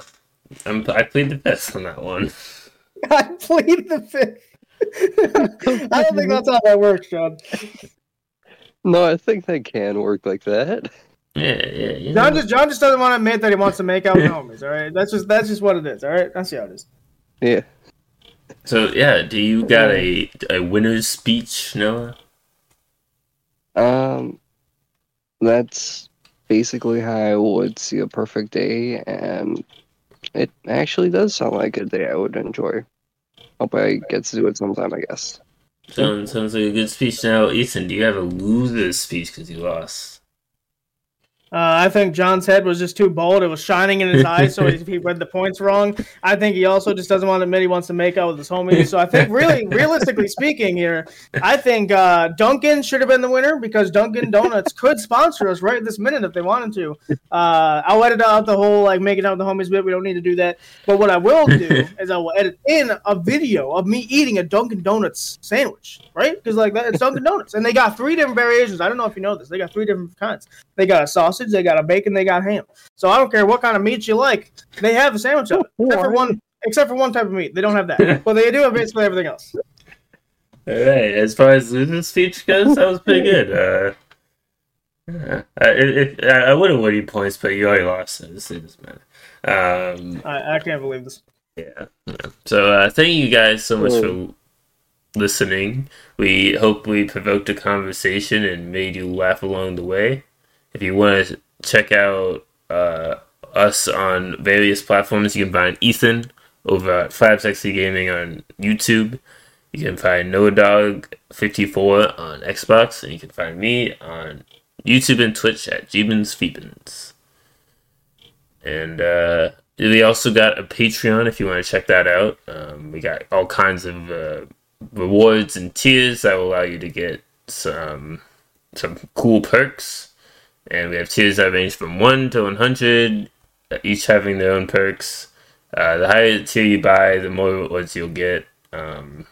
I'm 0.65 0.85
I 0.89 1.03
plead 1.03 1.29
the 1.29 1.37
fifth 1.39 1.75
on 1.75 1.83
that 1.83 2.01
one. 2.01 2.31
I 3.09 3.23
plead 3.23 3.89
the 3.89 4.01
fifth. 4.01 4.41
I 5.91 6.03
don't 6.03 6.15
think 6.15 6.29
that's 6.29 6.49
how 6.49 6.59
that 6.63 6.79
works, 6.79 7.07
John. 7.09 7.37
No, 8.83 9.03
I 9.03 9.17
think 9.17 9.45
that 9.45 9.65
can 9.65 9.99
work 9.99 10.25
like 10.25 10.43
that. 10.43 10.91
Yeah, 11.35 11.67
yeah. 11.67 11.91
You 11.97 12.13
John 12.13 12.33
just 12.33 12.47
John 12.47 12.69
just 12.69 12.79
doesn't 12.79 12.99
want 12.99 13.11
to 13.11 13.15
admit 13.17 13.41
that 13.41 13.51
he 13.51 13.55
wants 13.55 13.77
to 13.77 13.83
make 13.83 14.05
out 14.05 14.15
with 14.15 14.31
homies. 14.31 14.63
All 14.63 14.69
right, 14.69 14.93
that's 14.93 15.11
just 15.11 15.27
that's 15.27 15.49
just 15.49 15.61
what 15.61 15.75
it 15.75 15.85
is. 15.85 16.03
All 16.03 16.11
right, 16.11 16.33
that's 16.33 16.51
how 16.51 16.63
it 16.63 16.71
is. 16.71 16.85
Yeah. 17.41 17.61
So 18.63 18.87
yeah, 18.93 19.21
do 19.21 19.39
you 19.39 19.65
got 19.65 19.91
a 19.91 20.31
a 20.49 20.59
winner's 20.59 21.07
speech, 21.07 21.75
Noah? 21.75 22.15
Um, 23.75 24.39
that's 25.41 26.09
basically 26.47 27.01
how 27.01 27.17
I 27.17 27.35
would 27.35 27.77
see 27.79 27.99
a 27.99 28.07
perfect 28.07 28.51
day, 28.51 29.03
and 29.05 29.61
it 30.33 30.49
actually 30.67 31.09
does 31.09 31.35
sound 31.35 31.55
like 31.55 31.75
a 31.75 31.85
day 31.85 32.07
I 32.07 32.15
would 32.15 32.37
enjoy. 32.37 32.85
Hope 33.59 33.75
I 33.75 33.99
get 34.09 34.23
to 34.25 34.35
do 34.37 34.47
it 34.47 34.57
sometime, 34.57 34.93
I 34.93 35.01
guess. 35.09 35.41
Sounds 35.89 36.31
sounds 36.31 36.53
like 36.53 36.63
a 36.63 36.71
good 36.71 36.89
speech. 36.89 37.23
Now, 37.23 37.51
Ethan, 37.51 37.87
do 37.87 37.95
you 37.95 38.03
have 38.03 38.15
a 38.15 38.21
loser's 38.21 38.99
speech 38.99 39.31
because 39.31 39.51
you 39.51 39.57
lost? 39.57 40.14
Uh, 41.51 41.85
I 41.85 41.89
think 41.89 42.15
John's 42.15 42.45
head 42.45 42.65
was 42.65 42.79
just 42.79 42.97
too 42.97 43.09
bold. 43.09 43.43
It 43.43 43.47
was 43.47 43.63
shining 43.63 44.01
in 44.01 44.09
his 44.09 44.25
eyes, 44.25 44.55
so 44.55 44.67
he, 44.67 44.77
he 44.77 44.97
read 44.97 45.19
the 45.19 45.27
points 45.27 45.61
wrong. 45.61 45.95
I 46.23 46.35
think 46.35 46.55
he 46.55 46.65
also 46.65 46.93
just 46.93 47.07
doesn't 47.07 47.27
want 47.27 47.41
to 47.41 47.43
admit 47.43 47.61
he 47.61 47.67
wants 47.67 47.87
to 47.87 47.93
make 47.93 48.17
out 48.17 48.29
with 48.29 48.39
his 48.39 48.49
homies. 48.49 48.87
So 48.87 48.97
I 48.97 49.05
think, 49.05 49.29
really, 49.29 49.67
realistically 49.71 50.27
speaking, 50.27 50.75
here, 50.75 51.07
I 51.41 51.55
think 51.55 51.91
uh, 51.91 52.29
Dunkin' 52.29 52.81
should 52.81 52.99
have 52.99 53.09
been 53.09 53.21
the 53.21 53.29
winner 53.29 53.57
because 53.57 53.91
Dunkin' 53.91 54.31
Donuts 54.31 54.73
could 54.73 54.99
sponsor 54.99 55.47
us 55.47 55.61
right 55.61 55.83
this 55.83 55.99
minute 55.99 56.23
if 56.23 56.33
they 56.33 56.41
wanted 56.41 56.73
to. 56.73 56.97
Uh, 57.31 57.83
I'll 57.85 58.03
edit 58.03 58.21
out 58.21 58.47
the 58.47 58.57
whole 58.57 58.83
like 58.83 58.99
making 58.99 59.25
out 59.25 59.37
with 59.37 59.45
the 59.45 59.45
homies 59.45 59.69
bit. 59.69 59.85
We 59.85 59.91
don't 59.91 60.03
need 60.03 60.15
to 60.15 60.21
do 60.21 60.35
that. 60.37 60.57
But 60.87 60.97
what 60.97 61.11
I 61.11 61.17
will 61.17 61.45
do 61.45 61.85
is 61.99 62.09
I 62.09 62.17
will 62.17 62.33
edit 62.35 62.59
in 62.67 62.91
a 63.05 63.15
video 63.15 63.71
of 63.71 63.85
me 63.85 64.07
eating 64.09 64.39
a 64.39 64.43
Dunkin' 64.43 64.81
Donuts 64.81 65.37
sandwich, 65.41 65.99
right? 66.15 66.35
Because 66.35 66.55
like 66.55 66.73
that, 66.73 66.87
it's 66.87 66.99
Dunkin' 66.99 67.23
Donuts, 67.23 67.53
and 67.53 67.63
they 67.63 67.71
got 67.71 67.95
three 67.95 68.15
different 68.15 68.35
variations. 68.35 68.81
I 68.81 68.87
don't 68.87 68.97
know 68.97 69.05
if 69.05 69.15
you 69.15 69.21
know 69.21 69.37
this. 69.37 69.47
They 69.47 69.59
got 69.59 69.71
three 69.71 69.85
different 69.85 70.17
kinds. 70.17 70.47
They 70.75 70.85
got 70.85 71.03
a 71.03 71.07
sausage, 71.35 71.51
they 71.51 71.63
got 71.63 71.79
a 71.79 71.83
bacon, 71.83 72.13
they 72.13 72.23
got 72.23 72.43
ham. 72.43 72.65
So 72.95 73.09
I 73.09 73.17
don't 73.17 73.31
care 73.31 73.45
what 73.45 73.61
kind 73.61 73.75
of 73.75 73.83
meat 73.83 74.07
you 74.07 74.15
like, 74.15 74.53
they 74.81 74.93
have 74.93 75.15
a 75.15 75.19
sandwich 75.19 75.51
of 75.51 75.61
it. 75.61 75.67
Except 75.79 76.01
for 76.01 76.11
one 76.11 76.39
except 76.63 76.89
for 76.89 76.95
one 76.95 77.13
type 77.13 77.25
of 77.25 77.31
meat. 77.31 77.53
They 77.53 77.61
don't 77.61 77.75
have 77.75 77.87
that. 77.87 78.23
But 78.23 78.33
they 78.33 78.51
do 78.51 78.61
have 78.61 78.73
basically 78.73 79.05
everything 79.05 79.27
else. 79.27 79.53
All 80.67 80.73
right. 80.73 81.13
As 81.13 81.35
far 81.35 81.51
as 81.51 81.71
loser's 81.71 82.07
speech 82.07 82.45
goes, 82.45 82.75
that 82.75 82.87
was 82.87 82.99
pretty 83.01 83.21
good. 83.21 83.51
Uh, 83.51 83.93
yeah. 85.07 85.43
I, 85.61 85.69
it, 85.69 86.19
it, 86.19 86.25
I 86.25 86.53
would 86.53 86.71
have 86.71 86.79
won 86.79 86.95
you 86.95 87.03
points, 87.03 87.37
but 87.37 87.49
you 87.49 87.67
already 87.67 87.83
lost, 87.83 88.15
so 88.15 88.25
this 88.25 88.47
doesn't 88.47 88.81
matter. 88.81 89.01
Um, 89.43 90.21
I, 90.25 90.55
I 90.55 90.59
can't 90.59 90.81
believe 90.81 91.03
this. 91.03 91.21
Yeah. 91.55 91.85
So 92.45 92.73
uh, 92.73 92.89
thank 92.89 93.13
you 93.13 93.29
guys 93.29 93.63
so 93.63 93.77
much 93.77 93.93
for 93.93 94.33
listening. 95.15 95.89
We 96.17 96.55
hope 96.55 96.87
we 96.87 97.05
provoked 97.05 97.49
a 97.49 97.53
conversation 97.53 98.43
and 98.43 98.71
made 98.71 98.95
you 98.95 99.07
laugh 99.07 99.43
along 99.43 99.75
the 99.75 99.83
way. 99.83 100.23
If 100.75 100.81
you 100.81 100.93
want 100.93 101.27
to 101.27 101.39
check 101.63 101.93
out 101.93 102.45
uh, 102.69 103.15
us 103.53 103.87
on 103.87 104.43
various 104.43 104.81
platforms, 104.81 105.33
you 105.33 105.45
can 105.45 105.53
find 105.53 105.77
Ethan 105.79 106.33
over 106.65 106.91
at 106.91 107.13
Five 107.13 107.39
Sexy 107.39 107.71
Gaming 107.71 108.09
on 108.09 108.43
YouTube. 108.59 109.19
You 109.71 109.85
can 109.85 109.95
find 109.95 110.29
No 110.29 110.49
Dog 110.49 111.15
54 111.31 112.19
on 112.19 112.41
Xbox, 112.41 113.03
and 113.03 113.13
you 113.13 113.19
can 113.19 113.29
find 113.29 113.57
me 113.57 113.93
on 114.01 114.43
YouTube 114.85 115.23
and 115.23 115.33
Twitch 115.33 115.69
at 115.69 115.87
Jeebins. 115.87 117.13
And 118.65 118.99
uh, 118.99 119.51
we 119.79 120.03
also 120.03 120.33
got 120.33 120.59
a 120.59 120.63
Patreon 120.63 121.25
if 121.25 121.39
you 121.39 121.45
want 121.45 121.63
to 121.63 121.71
check 121.71 121.87
that 121.87 122.05
out. 122.05 122.37
Um, 122.49 122.91
we 122.91 122.99
got 122.99 123.23
all 123.31 123.45
kinds 123.45 123.85
of 123.85 124.11
uh, 124.11 124.41
rewards 124.91 125.55
and 125.55 125.73
tiers 125.73 126.23
that 126.23 126.35
will 126.35 126.49
allow 126.49 126.63
you 126.63 126.79
to 126.79 126.89
get 126.89 127.23
some 127.47 128.19
some 128.73 128.97
cool 129.13 129.39
perks. 129.39 130.04
And 130.69 130.89
we 130.89 130.95
have 130.95 131.09
tiers 131.09 131.37
that 131.37 131.51
range 131.51 131.75
from 131.75 131.99
one 131.99 132.29
to 132.31 132.43
one 132.43 132.55
hundred, 132.55 133.29
each 133.83 134.07
having 134.07 134.37
their 134.37 134.51
own 134.51 134.67
perks. 134.67 135.27
Uh, 135.75 135.97
the 135.97 136.07
higher 136.07 136.43
tier 136.43 136.63
you 136.63 136.81
buy, 136.81 137.17
the 137.17 137.29
more 137.29 137.51
rewards 137.51 137.95
you'll 137.95 138.07
get. 138.07 138.45
Um, 138.71 139.27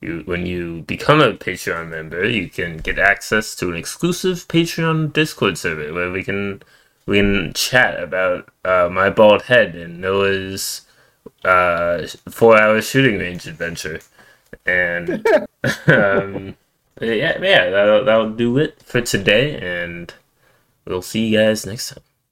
you 0.00 0.22
when 0.26 0.46
you 0.46 0.82
become 0.82 1.20
a 1.20 1.32
Patreon 1.32 1.88
member, 1.88 2.28
you 2.28 2.48
can 2.48 2.78
get 2.78 2.98
access 2.98 3.54
to 3.56 3.70
an 3.70 3.76
exclusive 3.76 4.46
Patreon 4.48 5.12
Discord 5.12 5.58
server 5.58 5.92
where 5.92 6.10
we 6.10 6.22
can 6.22 6.62
we 7.06 7.18
can 7.18 7.52
chat 7.54 8.00
about 8.02 8.48
uh, 8.64 8.88
my 8.90 9.10
bald 9.10 9.42
head 9.42 9.74
and 9.74 10.00
Noah's 10.00 10.82
uh, 11.44 12.06
four-hour 12.28 12.82
shooting 12.82 13.18
range 13.18 13.46
adventure, 13.46 14.00
and 14.66 15.26
um, 15.86 16.56
Uh, 17.00 17.06
yeah, 17.06 17.40
yeah, 17.40 17.70
that'll, 17.70 18.04
that'll 18.04 18.30
do 18.30 18.58
it 18.58 18.82
for 18.82 19.00
today, 19.00 19.56
and 19.60 20.12
we'll 20.84 21.02
see 21.02 21.28
you 21.28 21.38
guys 21.38 21.64
next 21.64 21.90
time. 21.90 22.02